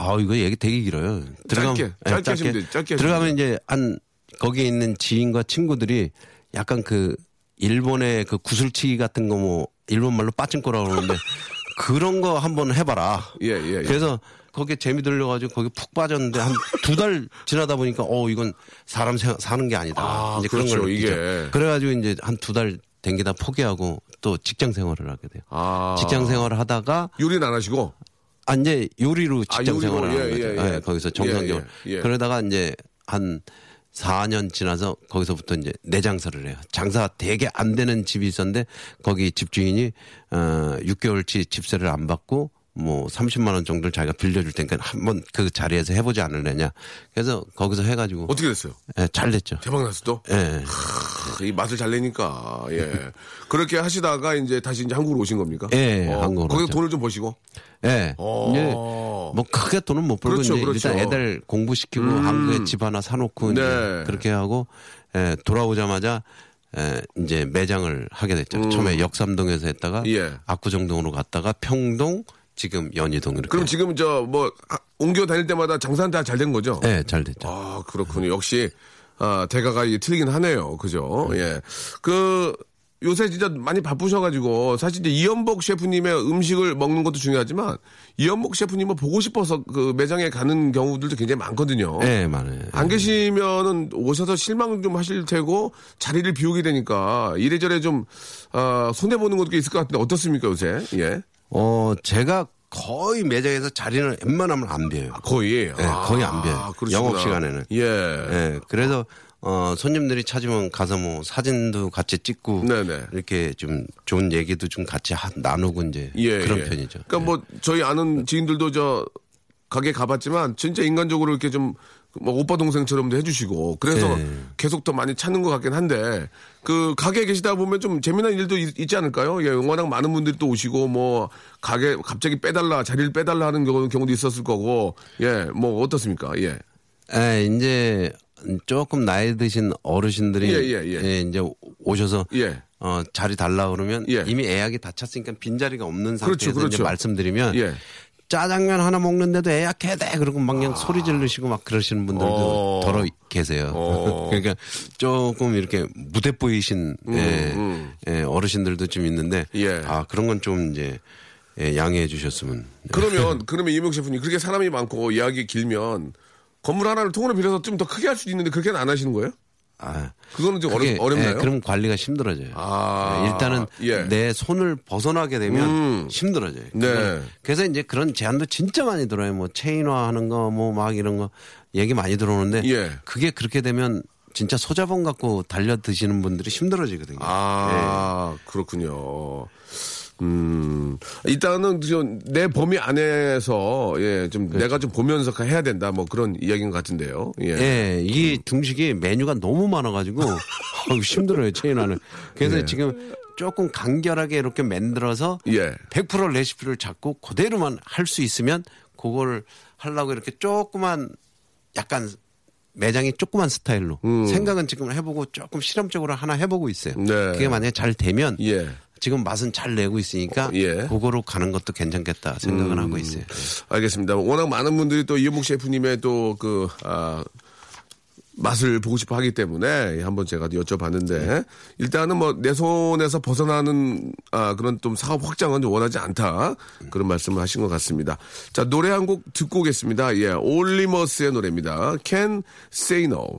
아 0.00 0.16
이거 0.20 0.36
얘기 0.36 0.56
되게 0.56 0.80
길어요. 0.80 1.22
들어가면 1.48 1.76
짧게, 1.76 1.94
짧게 2.08 2.30
하시면 2.30 2.52
돼요. 2.54 2.62
짧게 2.70 2.94
하시면 2.94 2.98
들어가면 2.98 3.34
이제 3.34 3.58
한 3.66 3.98
거기에 4.38 4.64
있는 4.66 4.96
지인과 4.96 5.42
친구들이 5.44 6.10
약간 6.54 6.82
그 6.82 7.14
일본의 7.58 8.24
그 8.24 8.38
구슬치기 8.38 8.96
같은 8.96 9.28
거 9.28 9.36
뭐 9.36 9.66
일본 9.88 10.14
말로 10.16 10.30
빠찡꼬라고 10.30 10.88
그러는데 10.88 11.14
그런 11.78 12.20
거 12.20 12.38
한번 12.38 12.72
해봐라. 12.74 13.24
예, 13.42 13.48
예, 13.48 13.78
예. 13.78 13.82
그래서 13.82 14.20
거기에 14.52 14.76
재미 14.76 15.02
들려가지고 15.02 15.52
거기 15.54 15.68
푹 15.74 15.92
빠졌는데 15.94 16.38
한 16.40 16.52
두 16.82 16.96
달 16.96 17.28
지나다 17.46 17.76
보니까 17.76 18.04
어 18.08 18.28
이건 18.30 18.52
사람 18.86 19.16
생- 19.16 19.36
사는 19.38 19.68
게 19.68 19.76
아니다. 19.76 20.02
아, 20.02 20.36
이제 20.40 20.48
그런 20.48 20.66
그렇죠, 20.66 20.82
걸 20.82 20.90
느끼죠. 20.92 21.06
이게. 21.08 21.48
그래가지고 21.50 21.92
이제 21.92 22.16
한 22.22 22.36
두 22.38 22.52
달 22.52 22.78
댕기다 23.02 23.32
포기하고 23.34 24.02
또 24.20 24.36
직장 24.38 24.72
생활을 24.72 25.08
하게 25.10 25.26
돼요. 25.28 25.42
아. 25.48 25.96
직장 25.98 26.26
생활을 26.26 26.58
하다가 26.58 27.10
요리는 27.18 27.42
안 27.46 27.52
하시고 27.54 27.94
아, 28.50 28.54
이제 28.54 28.88
요리로 29.00 29.44
직장 29.44 29.76
요리로, 29.76 29.80
생활을 29.80 30.08
하는 30.10 30.26
예, 30.26 30.30
거죠. 30.30 30.42
예, 30.42 30.70
예. 30.70 30.74
예, 30.74 30.80
거기서 30.80 31.10
정상적으로. 31.10 31.64
예, 31.86 31.90
예, 31.90 31.96
예. 31.96 32.00
그러다가 32.00 32.40
이제 32.40 32.74
한 33.06 33.40
4년 33.92 34.52
지나서 34.52 34.96
거기서부터 35.08 35.54
이제 35.56 35.72
내 35.82 36.00
장사를 36.00 36.46
해요. 36.46 36.56
장사 36.70 37.08
되게 37.18 37.48
안 37.54 37.74
되는 37.74 38.04
집이 38.04 38.26
있었는데 38.26 38.66
거기 39.02 39.32
집주인이 39.32 39.92
어 40.30 40.76
6개월치 40.80 41.50
집세를 41.50 41.88
안 41.88 42.06
받고 42.06 42.50
뭐 42.72 43.06
30만 43.08 43.52
원 43.52 43.64
정도를 43.64 43.90
자기가 43.92 44.12
빌려줄 44.14 44.52
테니까 44.52 44.76
한번 44.80 45.22
그 45.32 45.50
자리에서 45.50 45.92
해보지 45.92 46.20
않을래냐. 46.20 46.70
그래서 47.12 47.44
거기서 47.56 47.82
해가지고 47.82 48.26
어떻게 48.28 48.48
됐어요? 48.48 48.72
예, 48.98 49.08
잘 49.12 49.30
됐죠. 49.30 49.58
대박 49.60 49.82
났어 49.82 50.02
또? 50.04 50.22
예. 50.30 50.62
이 51.44 51.52
맛을 51.52 51.76
잘 51.76 51.90
내니까 51.90 52.64
예 52.70 53.10
그렇게 53.48 53.78
하시다가 53.78 54.34
이제 54.34 54.60
다시 54.60 54.84
이제 54.84 54.94
한국으로 54.94 55.20
오신 55.20 55.38
겁니까? 55.38 55.68
예, 55.72 56.06
한국으로 56.08 56.48
거기서 56.48 56.62
왔죠. 56.62 56.72
돈을 56.72 56.90
좀 56.90 57.00
버시고 57.00 57.36
예. 57.84 58.14
어. 58.18 58.50
이제 58.50 58.64
뭐 58.72 59.44
크게 59.50 59.80
돈은 59.80 60.04
못 60.04 60.20
벌고 60.20 60.36
그렇죠, 60.36 60.54
이제 60.54 60.64
그렇죠. 60.64 60.88
일단 60.88 60.98
애들 60.98 61.42
공부시키고 61.46 62.04
한국에 62.04 62.64
집 62.64 62.82
하나 62.82 63.00
사놓고 63.00 63.52
이제 63.52 63.60
네. 63.62 64.04
그렇게 64.04 64.30
하고 64.30 64.66
예, 65.16 65.36
돌아오자마자 65.44 66.22
예, 66.78 67.02
이제 67.18 67.44
매장을 67.46 68.08
하게 68.12 68.36
됐죠. 68.36 68.68
처음에 68.68 69.00
역삼동에서 69.00 69.66
했다가 69.66 70.00
음. 70.00 70.06
예. 70.06 70.32
압구정동으로 70.46 71.10
갔다가 71.10 71.52
평동 71.60 72.22
지금 72.60 72.90
연희동 72.94 73.32
이렇게. 73.34 73.48
그럼 73.48 73.64
지금 73.64 73.96
저 73.96 74.22
뭐 74.28 74.52
옮겨 74.98 75.24
다닐 75.24 75.46
때마다 75.46 75.78
장사는 75.78 76.10
다 76.10 76.22
잘 76.22 76.36
된 76.36 76.52
거죠? 76.52 76.78
예, 76.84 77.02
잘 77.06 77.24
됐죠. 77.24 77.48
아 77.48 77.82
그렇군요. 77.86 78.28
역시 78.28 78.68
아 79.18 79.46
대가가 79.48 79.84
이게 79.84 79.96
틀리긴 79.98 80.28
하네요. 80.28 80.76
그죠? 80.76 81.28
예. 81.32 81.60
그 82.02 82.54
요새 83.02 83.30
진짜 83.30 83.48
많이 83.48 83.80
바쁘셔가지고 83.80 84.76
사실 84.76 85.00
이제 85.00 85.08
이연복 85.08 85.62
셰프님의 85.62 86.30
음식을 86.30 86.74
먹는 86.74 87.02
것도 87.02 87.18
중요하지만 87.18 87.78
이연복 88.18 88.54
셰프님을 88.56 88.94
보고 88.96 89.22
싶어서 89.22 89.62
그 89.62 89.94
매장에 89.96 90.28
가는 90.28 90.70
경우들도 90.70 91.16
굉장히 91.16 91.38
많거든요. 91.38 91.98
예, 92.02 92.26
많아요. 92.26 92.60
안 92.72 92.88
계시면은 92.88 93.88
오셔서 93.94 94.36
실망 94.36 94.82
좀 94.82 94.96
하실 94.98 95.24
테고 95.24 95.72
자리를 95.98 96.30
비우게 96.34 96.60
되니까 96.60 97.32
이래저래 97.38 97.80
좀 97.80 98.04
아, 98.52 98.92
손해 98.94 99.16
보는 99.16 99.38
것도 99.38 99.56
있을 99.56 99.72
것 99.72 99.78
같은데 99.78 99.98
어떻습니까 99.98 100.48
요새? 100.48 100.84
예, 100.98 101.22
어, 101.50 101.94
제가 102.02 102.46
거의 102.70 103.24
매장에서 103.24 103.70
자리는 103.70 104.16
웬만하면 104.24 104.68
안 104.68 104.88
비어요. 104.88 105.12
거의 105.24 105.52
예, 105.66 105.72
거의 105.72 106.22
안 106.24 106.42
비어요. 106.42 106.72
그러시구나. 106.78 106.92
영업 106.92 107.20
시간에는. 107.20 107.64
예, 107.72 107.80
예, 107.82 108.60
그래서 108.68 109.04
어 109.42 109.74
손님들이 109.76 110.22
찾으면 110.22 110.70
가서 110.70 110.96
뭐 110.98 111.22
사진도 111.24 111.90
같이 111.90 112.18
찍고 112.18 112.64
네네. 112.66 113.06
이렇게 113.12 113.52
좀 113.54 113.86
좋은 114.04 114.32
얘기도 114.32 114.68
좀 114.68 114.84
같이 114.84 115.14
하- 115.14 115.30
나누고 115.34 115.82
이제 115.84 116.12
예, 116.16 116.38
그런 116.40 116.60
예. 116.60 116.64
편이죠. 116.64 117.00
그러니까 117.08 117.18
뭐 117.18 117.42
저희 117.60 117.82
아는 117.82 118.24
지인들도 118.26 118.70
저 118.70 119.04
가게 119.68 119.90
가봤지만 119.92 120.56
진짜 120.56 120.82
인간적으로 120.82 121.32
이렇게 121.32 121.50
좀 121.50 121.74
뭐 122.18 122.34
오빠 122.34 122.56
동생처럼도 122.56 123.16
해주시고 123.16 123.76
그래서 123.78 124.16
네. 124.16 124.26
계속 124.56 124.82
더 124.82 124.92
많이 124.92 125.14
찾는 125.14 125.42
것 125.42 125.50
같긴 125.50 125.72
한데 125.74 126.28
그 126.64 126.94
가게에 126.96 127.24
계시다 127.24 127.54
보면 127.54 127.80
좀 127.80 128.00
재미난 128.00 128.32
일도 128.32 128.58
있, 128.58 128.88
지 128.88 128.96
않을까요? 128.96 129.44
예, 129.44 129.50
워낙 129.50 129.88
많은 129.88 130.12
분들이 130.12 130.36
또 130.38 130.48
오시고 130.48 130.88
뭐 130.88 131.30
가게 131.60 131.96
갑자기 132.02 132.40
빼달라 132.40 132.82
자리를 132.82 133.12
빼달라 133.12 133.46
하는 133.46 133.64
경우, 133.64 133.88
경우도 133.88 134.12
있었을 134.12 134.42
거고 134.42 134.96
예, 135.20 135.44
뭐 135.54 135.82
어떻습니까? 135.82 136.32
예, 136.38 136.58
예, 137.14 137.44
이제 137.44 138.12
조금 138.66 139.04
나이 139.04 139.36
드신 139.36 139.72
어르신들이 139.82 140.52
예, 140.52 140.56
예, 140.56 141.02
예. 141.04 141.20
이제 141.20 141.40
오셔서 141.84 142.26
예. 142.34 142.62
어, 142.80 143.02
자리 143.12 143.36
달라 143.36 143.68
그러면 143.68 144.06
예. 144.08 144.24
이미 144.26 144.44
예약이 144.44 144.78
다 144.78 144.90
찼으니까 144.90 145.32
빈 145.38 145.58
자리가 145.58 145.84
없는 145.84 146.16
그렇죠, 146.16 146.26
상태에서 146.26 146.58
그렇죠. 146.58 146.74
이제 146.76 146.82
말씀드리면 146.82 147.54
예. 147.56 147.74
짜장면 148.30 148.80
하나 148.80 148.98
먹는데도 148.98 149.50
예약해야 149.50 149.96
돼. 149.96 150.16
그러고 150.18 150.38
막 150.38 150.54
그냥 150.54 150.74
소리 150.76 151.04
지르시고 151.04 151.48
막 151.48 151.64
그러시는 151.64 152.06
분들도 152.06 152.32
어. 152.32 152.80
더러 152.82 153.04
계세요. 153.28 153.72
어. 153.74 154.28
그러니까 154.32 154.54
조금 154.96 155.54
이렇게 155.56 155.84
무대 155.94 156.32
보이신 156.32 156.96
예, 157.10 157.54
예, 158.08 158.22
어르신들도 158.22 158.86
좀 158.86 159.04
있는데 159.04 159.44
음, 159.54 159.60
예. 159.60 159.82
아 159.84 160.04
그런 160.08 160.26
건 160.26 160.40
좀 160.40 160.70
이제 160.72 160.98
예, 161.60 161.76
양해해 161.76 162.06
주셨으면. 162.06 162.64
그러면 162.92 163.42
그러면 163.46 163.74
이명 163.74 163.92
셰프님 163.92 164.20
그렇게 164.20 164.38
사람이 164.38 164.70
많고 164.70 165.12
예약이 165.12 165.46
길면 165.48 166.12
건물 166.62 166.86
하나를 166.88 167.12
통으로 167.12 167.34
빌려서 167.34 167.60
좀 167.62 167.76
더 167.76 167.86
크게 167.86 168.06
할 168.06 168.16
수도 168.16 168.30
있는데 168.30 168.50
그렇게는 168.50 168.78
안 168.78 168.88
하시는 168.88 169.12
거예요? 169.12 169.32
아, 169.82 170.12
그거는 170.34 170.60
좀 170.60 170.72
그게, 170.72 170.92
어렵, 170.92 171.00
어렵 171.00 171.18
나요? 171.18 171.30
예, 171.30 171.34
그럼 171.34 171.60
관리가 171.60 171.96
힘들어져요. 171.96 172.48
아, 172.54 173.22
예, 173.24 173.30
일단은 173.30 173.66
예. 173.82 174.02
내 174.08 174.32
손을 174.32 174.76
벗어나게 174.76 175.38
되면 175.38 175.68
음. 175.68 176.08
힘들어져요. 176.10 176.64
네. 176.74 177.22
그래서 177.42 177.64
이제 177.64 177.82
그런 177.82 178.12
제안도 178.14 178.46
진짜 178.46 178.84
많이 178.84 179.08
들어요. 179.08 179.32
뭐 179.34 179.48
체인화 179.48 180.06
하는 180.08 180.28
거 180.28 180.50
뭐 180.50 180.72
막 180.72 180.96
이런 180.96 181.16
거 181.16 181.30
얘기 181.74 181.94
많이 181.94 182.16
들어오는데 182.16 182.62
예. 182.68 182.90
그게 183.04 183.30
그렇게 183.30 183.60
되면 183.62 184.02
진짜 184.34 184.56
소자본 184.56 185.02
갖고 185.02 185.42
달려 185.42 185.76
드시는 185.76 186.22
분들이 186.22 186.50
힘들어지거든요. 186.50 187.18
아, 187.22 188.34
예. 188.36 188.38
그렇군요. 188.50 189.46
음, 190.22 190.98
일단은 191.24 191.80
좀내 191.80 192.48
범위 192.48 192.78
안에서, 192.78 193.94
예, 193.98 194.28
좀 194.28 194.50
내가 194.50 194.78
좀 194.78 194.90
보면서 194.90 195.32
해야 195.42 195.62
된다, 195.62 195.90
뭐 195.92 196.04
그런 196.04 196.36
이야기인 196.40 196.70
것 196.70 196.76
같은데요. 196.76 197.32
예. 197.42 197.48
예, 197.58 198.02
이 198.04 198.38
중식이 198.44 198.94
메뉴가 198.94 199.34
너무 199.34 199.68
많아가지고 199.68 200.22
힘들어요 201.02 201.50
체인화는. 201.52 201.98
그래서 202.34 202.58
예. 202.58 202.64
지금 202.64 203.14
조금 203.36 203.70
간결하게 203.72 204.36
이렇게 204.36 204.62
만들어서 204.62 205.38
예. 205.48 205.74
100% 205.90 206.32
레시피를 206.32 206.76
잡고 206.76 207.14
그대로만 207.20 207.78
할 207.84 208.06
수 208.06 208.22
있으면 208.22 208.64
그걸 208.98 209.44
하려고 209.76 210.12
이렇게 210.12 210.32
조그만 210.38 211.08
약간 211.76 212.10
매장이 212.72 213.14
조그만 213.14 213.48
스타일로 213.48 213.98
생각은 214.28 214.66
지금 214.66 214.92
해보고 214.92 215.26
조금 215.26 215.60
실험적으로 215.60 216.14
하나 216.14 216.34
해보고 216.34 216.68
있어요. 216.68 216.94
음. 216.98 217.06
네. 217.06 217.32
그게 217.32 217.48
만약에 217.48 217.70
잘 217.70 217.94
되면 217.94 218.36
예. 218.40 218.68
지금 219.00 219.24
맛은 219.24 219.52
잘 219.52 219.74
내고 219.74 219.98
있으니까 219.98 220.50
예. 220.54 220.86
그거로 220.86 221.22
가는 221.22 221.50
것도 221.52 221.72
괜찮겠다 221.72 222.38
생각은 222.38 222.78
하고 222.78 222.98
있어요. 222.98 223.24
알겠습니다. 223.68 224.16
워낙 224.16 224.48
많은 224.48 224.76
분들이 224.76 225.04
또 225.04 225.16
이현복 225.18 225.44
셰프님의 225.44 226.00
또 226.02 226.36
그, 226.38 226.68
아, 226.84 227.24
맛을 228.36 228.80
보고 228.80 228.96
싶어 228.96 229.16
하기 229.16 229.32
때문에 229.32 230.00
한번 230.02 230.24
제가 230.24 230.48
여쭤봤는데 230.48 231.44
일단은 231.78 232.16
뭐 232.16 232.32
내 232.40 232.54
손에서 232.54 233.18
벗어나는 233.20 234.12
아, 234.30 234.54
그런 234.54 234.78
좀 234.80 234.96
사업 234.96 235.22
확장은 235.26 235.62
원하지 235.64 235.98
않다 235.98 236.54
그런 236.90 237.06
말씀을 237.08 237.42
하신 237.42 237.60
것 237.60 237.68
같습니다. 237.68 238.16
자 238.52 238.64
노래 238.64 238.90
한 238.90 239.04
곡 239.06 239.24
듣고 239.34 239.60
오겠습니다. 239.60 240.16
예, 240.18 240.30
올리머스의 240.32 241.32
노래입니다. 241.32 241.96
Can 242.04 242.42
Say 242.72 243.04
No. 243.04 243.38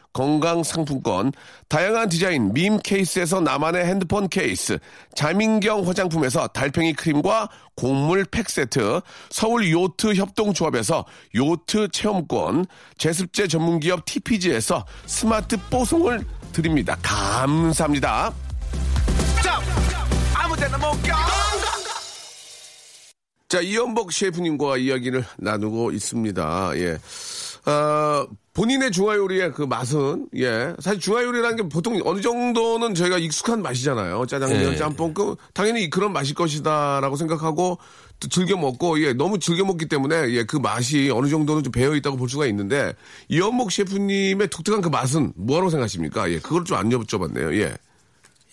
건강 0.13 0.63
상품권, 0.63 1.31
다양한 1.67 2.09
디자인 2.09 2.53
밈 2.53 2.79
케이스에서 2.79 3.39
나만의 3.39 3.85
핸드폰 3.85 4.27
케이스, 4.27 4.77
자민경 5.15 5.87
화장품에서 5.87 6.47
달팽이 6.47 6.93
크림과 6.93 7.49
곡물 7.75 8.25
팩 8.25 8.49
세트, 8.49 9.01
서울 9.29 9.71
요트 9.71 10.15
협동조합에서 10.15 11.05
요트 11.35 11.89
체험권, 11.89 12.65
제습제 12.97 13.47
전문기업 13.47 14.05
TPG에서 14.05 14.85
스마트 15.05 15.57
뽀송을 15.69 16.25
드립니다. 16.51 16.97
감사합니다. 17.01 18.33
자, 23.47 23.59
이연복 23.59 24.13
셰프님과 24.13 24.77
이야기를 24.77 25.25
나누고 25.37 25.91
있습니다. 25.91 26.71
예. 26.75 26.97
어, 27.65 28.25
본인의 28.53 28.91
중화 28.91 29.15
요리의 29.15 29.53
그 29.53 29.61
맛은 29.61 30.27
예. 30.35 30.73
사실 30.79 30.99
중화 30.99 31.23
요리라는 31.23 31.55
게 31.55 31.63
보통 31.69 31.99
어느 32.03 32.19
정도는 32.19 32.95
저희가 32.95 33.17
익숙한 33.17 33.61
맛이잖아요. 33.61 34.25
짜장면 34.25 34.73
예. 34.73 34.75
짬뽕 34.75 35.13
그 35.13 35.35
당연히 35.53 35.89
그런 35.89 36.11
맛일 36.11 36.35
것이다라고 36.35 37.15
생각하고 37.15 37.77
또 38.19 38.27
즐겨 38.27 38.57
먹고 38.57 39.01
예 39.03 39.13
너무 39.13 39.39
즐겨 39.39 39.63
먹기 39.63 39.87
때문에 39.87 40.31
예 40.33 40.43
그 40.43 40.57
맛이 40.57 41.09
어느 41.13 41.27
정도는 41.27 41.63
좀 41.63 41.71
배어 41.71 41.95
있다고 41.95 42.17
볼 42.17 42.27
수가 42.29 42.45
있는데 42.47 42.93
이연목 43.29 43.71
셰프님의 43.71 44.49
독특한 44.49 44.81
그 44.81 44.89
맛은 44.89 45.31
뭐라고 45.37 45.69
생각하십니까? 45.69 46.29
예 46.29 46.39
그걸 46.39 46.65
좀 46.65 46.77
안 46.77 46.89
여쭤봤네요. 46.89 47.55
예 47.57 47.77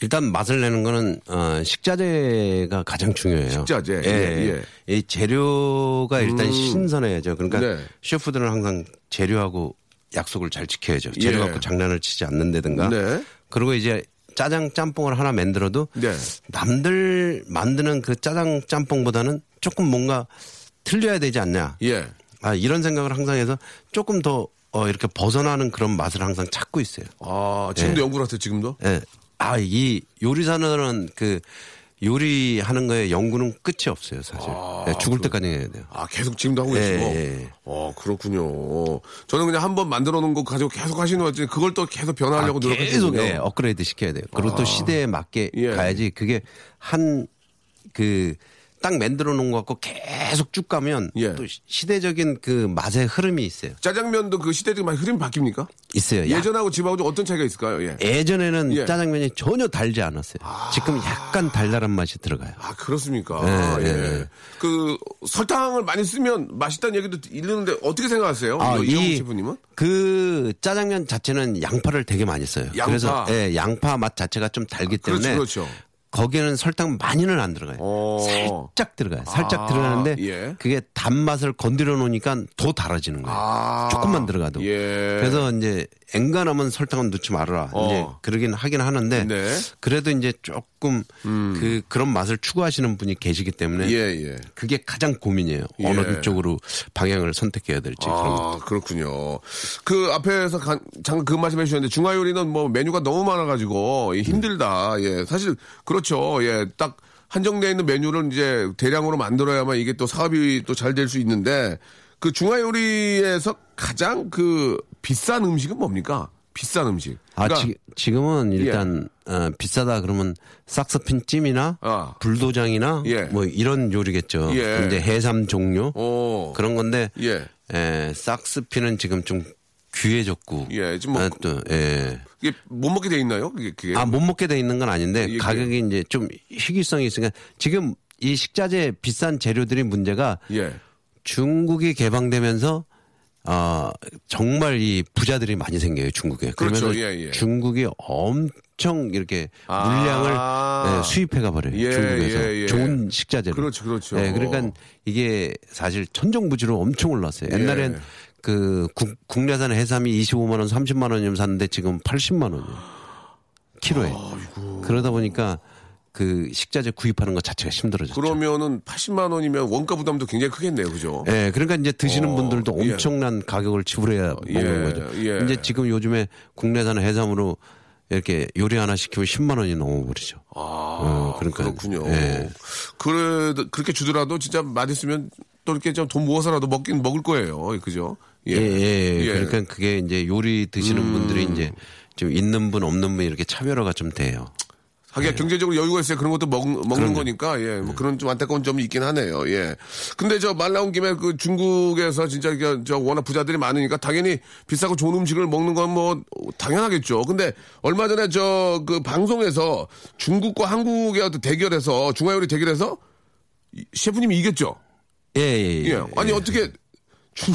일단 0.00 0.30
맛을 0.30 0.60
내는 0.60 0.82
거는 0.82 1.20
어, 1.28 1.62
식자재가 1.64 2.84
가장 2.84 3.12
중요해요. 3.14 3.50
식자재. 3.50 4.02
예. 4.04 4.08
예, 4.08 4.62
예. 4.88 4.94
이 4.94 5.02
재료가 5.02 6.20
일단 6.20 6.46
음. 6.46 6.52
신선해야죠. 6.52 7.36
그러니까 7.36 7.60
네. 7.60 7.84
셰프들은 8.02 8.48
항상 8.48 8.84
재료하고 9.10 9.74
약속을 10.14 10.50
잘 10.50 10.66
지켜야죠. 10.66 11.12
재료 11.12 11.38
예. 11.38 11.44
갖고 11.44 11.60
장난을 11.60 12.00
치지 12.00 12.24
않는다든가. 12.24 12.88
네. 12.88 13.24
그리고 13.50 13.74
이제 13.74 14.02
짜장 14.36 14.70
짬뽕을 14.72 15.18
하나 15.18 15.32
만들어도 15.32 15.88
네. 15.94 16.14
남들 16.48 17.44
만드는 17.48 18.02
그 18.02 18.14
짜장 18.14 18.62
짬뽕보다는 18.66 19.40
조금 19.60 19.86
뭔가 19.86 20.26
틀려야 20.84 21.18
되지 21.18 21.40
않냐. 21.40 21.76
예. 21.82 22.06
아, 22.40 22.54
이런 22.54 22.84
생각을 22.84 23.12
항상 23.12 23.36
해서 23.36 23.58
조금 23.90 24.22
더 24.22 24.46
어, 24.70 24.86
이렇게 24.86 25.08
벗어나는 25.12 25.70
그런 25.70 25.96
맛을 25.96 26.22
항상 26.22 26.46
찾고 26.50 26.80
있어요. 26.80 27.06
아 27.20 27.72
지금도 27.74 28.00
예. 28.00 28.04
연구를 28.04 28.24
하세요 28.24 28.38
지금도 28.38 28.76
예. 28.84 29.00
아, 29.38 29.56
이 29.58 30.00
요리사는 30.22 31.08
그 31.14 31.40
요리하는 32.02 32.86
거에 32.86 33.10
연구는 33.10 33.54
끝이 33.62 33.88
없어요, 33.88 34.22
사실. 34.22 34.48
예, 34.86 34.94
죽을 35.00 35.20
때까지 35.20 35.46
해야 35.46 35.68
돼요. 35.68 35.84
아 35.90 36.06
계속 36.06 36.38
지금도 36.38 36.62
하고 36.62 36.76
예, 36.76 36.80
계시고 36.80 37.04
예. 37.16 37.50
어 37.64 37.92
그렇군요 37.96 39.00
저는 39.26 39.46
그냥 39.46 39.62
한 39.64 39.74
번 39.74 39.88
만들어 39.88 40.20
놓은 40.20 40.32
거 40.32 40.44
가지고 40.44 40.70
계속 40.70 40.98
하시는 41.00 41.22
거지 41.24 41.46
그걸 41.46 41.74
또 41.74 41.86
계속 41.86 42.14
변화하려고 42.14 42.58
아, 42.58 42.60
노력하시는 42.60 42.90
계속 43.12 43.16
예, 43.16 43.34
업그레이드 43.36 43.82
시켜야 43.82 44.12
돼요. 44.12 44.22
그리고 44.32 44.54
또 44.54 44.64
시대에 44.64 45.06
맞게 45.06 45.50
예. 45.54 45.70
가야지 45.74 46.10
그게 46.10 46.40
한 46.78 47.26
그 47.92 48.34
딱 48.80 48.96
만들어 48.96 49.32
놓은 49.34 49.50
거 49.50 49.58
갖고 49.58 49.78
계속 49.80 50.52
쭉 50.52 50.68
가면 50.68 51.10
예. 51.16 51.34
또 51.34 51.46
시- 51.46 51.60
시대적인 51.66 52.38
그 52.40 52.50
맛의 52.68 53.06
흐름이 53.06 53.44
있어요. 53.44 53.72
짜장면도 53.80 54.38
그 54.38 54.52
시대적 54.52 54.84
많이 54.84 54.98
흐름이 54.98 55.18
바뀝니까? 55.18 55.66
있어요. 55.94 56.30
약- 56.30 56.38
예전하고 56.38 56.70
지금하고 56.70 56.96
좀 56.98 57.06
어떤 57.06 57.24
차이가 57.24 57.44
있을까요? 57.44 57.82
예. 57.82 57.96
예전에는 58.00 58.72
예. 58.76 58.86
짜장면이 58.86 59.30
전혀 59.36 59.66
달지 59.68 60.02
않았어요. 60.02 60.38
지금 60.72 60.96
약간 60.98 61.50
달달한 61.50 61.90
맛이 61.90 62.18
들어가요. 62.18 62.52
아 62.58 62.74
그렇습니까? 62.76 63.78
예, 63.80 63.84
예. 63.84 63.88
예. 64.20 64.28
그 64.58 64.96
설탕을 65.26 65.82
많이 65.84 66.04
쓰면 66.04 66.58
맛있다는 66.58 66.96
얘기도 66.96 67.18
있는데 67.32 67.76
어떻게 67.82 68.08
생각하세요? 68.08 68.58
아, 68.60 68.78
이 68.78 69.16
셰프님은? 69.16 69.56
그 69.74 70.52
짜장면 70.60 71.06
자체는 71.06 71.62
양파를 71.62 72.04
되게 72.04 72.24
많이 72.24 72.44
써요. 72.46 72.66
양파. 72.76 72.86
그래서 72.86 73.26
예, 73.30 73.54
양파 73.54 73.96
맛 73.96 74.16
자체가 74.16 74.48
좀 74.48 74.66
달기 74.66 74.96
그렇죠, 74.96 75.22
때문에 75.22 75.34
그렇죠. 75.36 75.68
거기에는 76.18 76.56
설탕 76.56 76.98
많이는 77.00 77.38
안 77.38 77.54
들어가요. 77.54 77.76
어. 77.80 78.18
살짝 78.20 78.96
들어가요. 78.96 79.22
살짝 79.26 79.62
아, 79.62 79.66
들어가는데 79.66 80.16
예. 80.20 80.54
그게 80.58 80.80
단맛을 80.94 81.52
건드려 81.52 81.96
놓으니까 81.96 82.44
더 82.56 82.72
달아지는 82.72 83.22
거예요. 83.22 83.38
아. 83.38 83.88
조금만 83.90 84.26
들어가도. 84.26 84.62
예. 84.64 85.18
그래서 85.20 85.52
이제 85.52 85.86
엔간하면 86.14 86.70
설탕은 86.70 87.10
넣지 87.10 87.32
말아라. 87.32 87.68
어. 87.72 87.86
이제 87.86 88.06
그러긴 88.22 88.54
하긴 88.54 88.80
하는데 88.80 89.24
네. 89.24 89.56
그래도 89.80 90.10
이제 90.10 90.32
조금 90.42 91.04
그 91.22 91.82
그런 91.88 92.08
맛을 92.12 92.38
추구하시는 92.38 92.96
분이 92.96 93.16
계시기 93.20 93.50
때문에 93.52 93.90
예, 93.90 93.96
예. 94.24 94.36
그게 94.54 94.78
가장 94.86 95.14
고민이에요. 95.14 95.64
예. 95.80 95.86
어느 95.86 96.20
쪽으로 96.22 96.58
방향을 96.94 97.34
선택해야 97.34 97.80
될지. 97.80 98.06
아, 98.08 98.58
그렇군요. 98.64 99.38
그 99.84 100.08
앞에서 100.12 100.58
간- 100.58 100.80
잠깐 101.04 101.24
그 101.26 101.34
말씀 101.34 101.60
해 101.60 101.64
주셨는데 101.66 101.92
중화 101.92 102.14
요리는 102.14 102.48
뭐 102.48 102.68
메뉴가 102.68 103.00
너무 103.00 103.24
많아가지고 103.24 104.14
이 104.14 104.22
힘들다. 104.22 104.96
예, 105.00 105.24
사실 105.26 105.56
그렇죠. 105.84 106.42
예, 106.42 106.64
딱 106.78 106.96
한정되어 107.28 107.70
있는 107.70 107.84
메뉴를 107.84 108.32
이제 108.32 108.66
대량으로 108.78 109.18
만들어야만 109.18 109.76
이게 109.76 109.92
또 109.92 110.06
사업이 110.06 110.62
또 110.66 110.74
잘 110.74 110.94
될 110.94 111.06
수 111.08 111.18
있는데 111.18 111.78
그 112.20 112.32
중화 112.32 112.58
요리에서 112.60 113.54
가장 113.76 114.30
그 114.30 114.78
비싼 115.02 115.44
음식은 115.44 115.78
뭡니까? 115.78 116.28
비싼 116.54 116.86
음식. 116.88 117.18
아, 117.36 117.46
그러니까 117.46 117.78
지, 117.94 118.10
금은 118.10 118.52
일단 118.52 119.08
어, 119.26 119.48
비싸다 119.58 120.00
그러면 120.00 120.34
싹스핀 120.66 121.22
찜이나 121.26 121.78
아. 121.80 122.14
불도장이나 122.20 123.04
예. 123.06 123.22
뭐 123.24 123.44
이런 123.44 123.92
요리겠죠. 123.92 124.50
예. 124.56 124.86
이제 124.86 125.00
해삼 125.00 125.46
종류 125.46 125.92
오. 125.94 126.52
그런 126.56 126.74
건데 126.74 127.10
예. 127.20 127.46
에, 127.72 128.12
싹스핀은 128.12 128.98
지금 128.98 129.22
좀 129.22 129.44
귀해졌고 129.94 130.68
예, 130.72 130.98
지금 130.98 131.14
뭐 131.14 131.22
아, 131.22 131.30
또 131.40 131.60
예. 131.70 132.20
이게 132.42 132.56
못 132.68 132.90
먹게 132.90 133.08
돼 133.08 133.18
있나요? 133.20 133.52
그게, 133.52 133.70
그게? 133.70 133.96
아, 133.96 134.04
못 134.04 134.20
먹게 134.20 134.46
돼 134.48 134.58
있는 134.58 134.78
건 134.80 134.88
아닌데 134.88 135.26
이게- 135.28 135.38
가격이 135.38 135.78
이제 135.86 136.04
좀 136.08 136.26
희귀성이 136.50 137.06
있으니까 137.06 137.32
지금 137.58 137.94
이 138.20 138.34
식자재 138.34 138.94
비싼 139.00 139.38
재료들이 139.38 139.84
문제가 139.84 140.38
예. 140.50 140.74
중국이 141.24 141.94
개방되면서 141.94 142.84
어, 143.50 143.90
정말 144.26 144.78
이 144.78 145.02
부자들이 145.14 145.56
많이 145.56 145.78
생겨요 145.78 146.10
중국에. 146.10 146.50
그렇죠. 146.50 146.84
그러면서 146.84 147.00
예, 147.00 147.18
예. 147.18 147.30
중국이 147.30 147.88
엄청 147.96 149.08
이렇게 149.14 149.48
아. 149.66 149.88
물량을 149.88 150.98
예, 150.98 151.02
수입해 151.02 151.40
가 151.40 151.50
버려요 151.50 151.74
예, 151.74 151.90
중국에서 151.90 152.38
예, 152.40 152.62
예. 152.62 152.66
좋은 152.66 153.08
식자재를. 153.10 153.54
그렇죠, 153.54 153.84
그렇죠. 153.84 154.20
예, 154.20 154.32
그러니까 154.32 154.70
이게 155.06 155.54
사실 155.66 156.06
천정부지로 156.08 156.78
엄청 156.78 157.12
올랐어요. 157.12 157.48
옛날엔 157.50 157.94
예. 157.94 157.98
그 158.42 158.86
국, 158.94 159.16
국내산 159.26 159.72
해삼이 159.72 160.12
25만 160.20 160.58
원, 160.58 160.66
30만 160.66 161.10
원이면 161.10 161.34
샀는데 161.34 161.68
지금 161.68 161.98
80만 162.00 162.52
원이에요. 162.52 162.98
키로에. 163.80 164.12
그러다 164.82 165.10
보니까 165.10 165.58
그 166.18 166.50
식자재 166.52 166.90
구입하는 166.96 167.32
것 167.32 167.44
자체가 167.44 167.70
힘들어졌죠. 167.70 168.20
그러면은 168.20 168.80
80만 168.80 169.30
원이면 169.30 169.68
원가 169.68 169.94
부담도 169.94 170.26
굉장히 170.26 170.50
크겠네요. 170.50 170.90
그죠? 170.90 171.24
예, 171.28 171.52
그러니까 171.54 171.76
이제 171.76 171.92
드시는 171.92 172.30
어, 172.30 172.34
분들도 172.34 172.76
예. 172.82 172.92
엄청난 172.92 173.40
가격을 173.46 173.84
지불해야 173.84 174.34
먹는 174.34 174.48
예, 174.48 174.82
거죠. 174.82 175.08
예. 175.24 175.44
이제 175.44 175.62
지금 175.62 175.88
요즘에 175.88 176.26
국내산 176.56 176.98
해삼으로 176.98 177.56
이렇게 178.10 178.48
요리 178.56 178.76
하나 178.76 178.96
시키면 178.96 179.26
10만 179.26 179.58
원이 179.58 179.76
넘어버리죠. 179.76 180.38
아, 180.56 180.60
어, 180.60 181.36
그러니까, 181.38 181.62
그렇군요. 181.62 182.02
예. 182.08 182.50
그래도 182.98 183.68
그렇게 183.70 183.92
주더라도 183.92 184.40
진짜 184.40 184.60
맛있으면 184.60 185.30
또 185.64 185.70
이렇게 185.70 185.92
좀 185.92 186.08
돈 186.08 186.26
모아서라도 186.26 186.66
먹긴 186.66 187.00
먹을 187.00 187.22
거예요. 187.22 187.78
그죠? 187.80 188.16
예, 188.48 188.54
예. 188.54 189.20
예. 189.20 189.24
그러니까 189.44 189.72
그게 189.72 189.98
이제 189.98 190.26
요리 190.26 190.66
드시는 190.68 191.00
음. 191.00 191.12
분들이 191.12 191.44
이제 191.44 191.70
좀 192.16 192.32
있는 192.32 192.72
분 192.72 192.82
없는 192.82 193.16
분 193.16 193.24
이렇게 193.24 193.44
차별화가 193.44 193.92
좀 193.92 194.10
돼요. 194.10 194.46
하기가 195.18 195.34
경제적으로 195.36 195.76
여유가 195.76 196.00
있어야 196.00 196.16
그런 196.18 196.30
것도 196.32 196.46
먹, 196.46 196.66
먹는 196.66 196.88
예. 196.90 196.94
그럼요. 196.96 197.14
거니까, 197.14 197.60
예, 197.60 197.80
뭐 197.80 197.94
그런 197.94 198.18
좀 198.18 198.28
안타까운 198.28 198.62
점이 198.62 198.82
있긴 198.84 199.02
하네요, 199.02 199.48
예. 199.50 199.76
근데 200.16 200.38
저 200.38 200.54
말 200.54 200.72
나온 200.72 200.90
김에 200.92 201.14
그 201.14 201.36
중국에서 201.36 202.26
진짜 202.28 202.50
저 202.86 202.98
워낙 202.98 203.22
부자들이 203.22 203.58
많으니까 203.58 203.96
당연히 203.98 204.38
비싸고 204.66 204.96
좋은 204.96 205.14
음식을 205.20 205.46
먹는 205.46 205.74
건 205.74 205.90
뭐 205.90 206.20
당연하겠죠. 206.58 207.22
근데 207.22 207.52
얼마 207.82 208.08
전에 208.08 208.28
저 208.28 208.82
그 208.86 209.00
방송에서 209.00 209.86
중국과 210.18 210.66
한국의 210.66 211.22
어떤 211.22 211.40
대결에서 211.40 212.12
중화요리 212.12 212.46
대결에서 212.46 212.96
이- 213.72 213.84
셰프님이 213.94 214.38
이겼죠. 214.38 214.76
예, 215.36 215.40
예. 215.42 215.84
예. 215.90 216.04
아니 216.16 216.32
어떻게 216.32 216.70
중, 217.34 217.54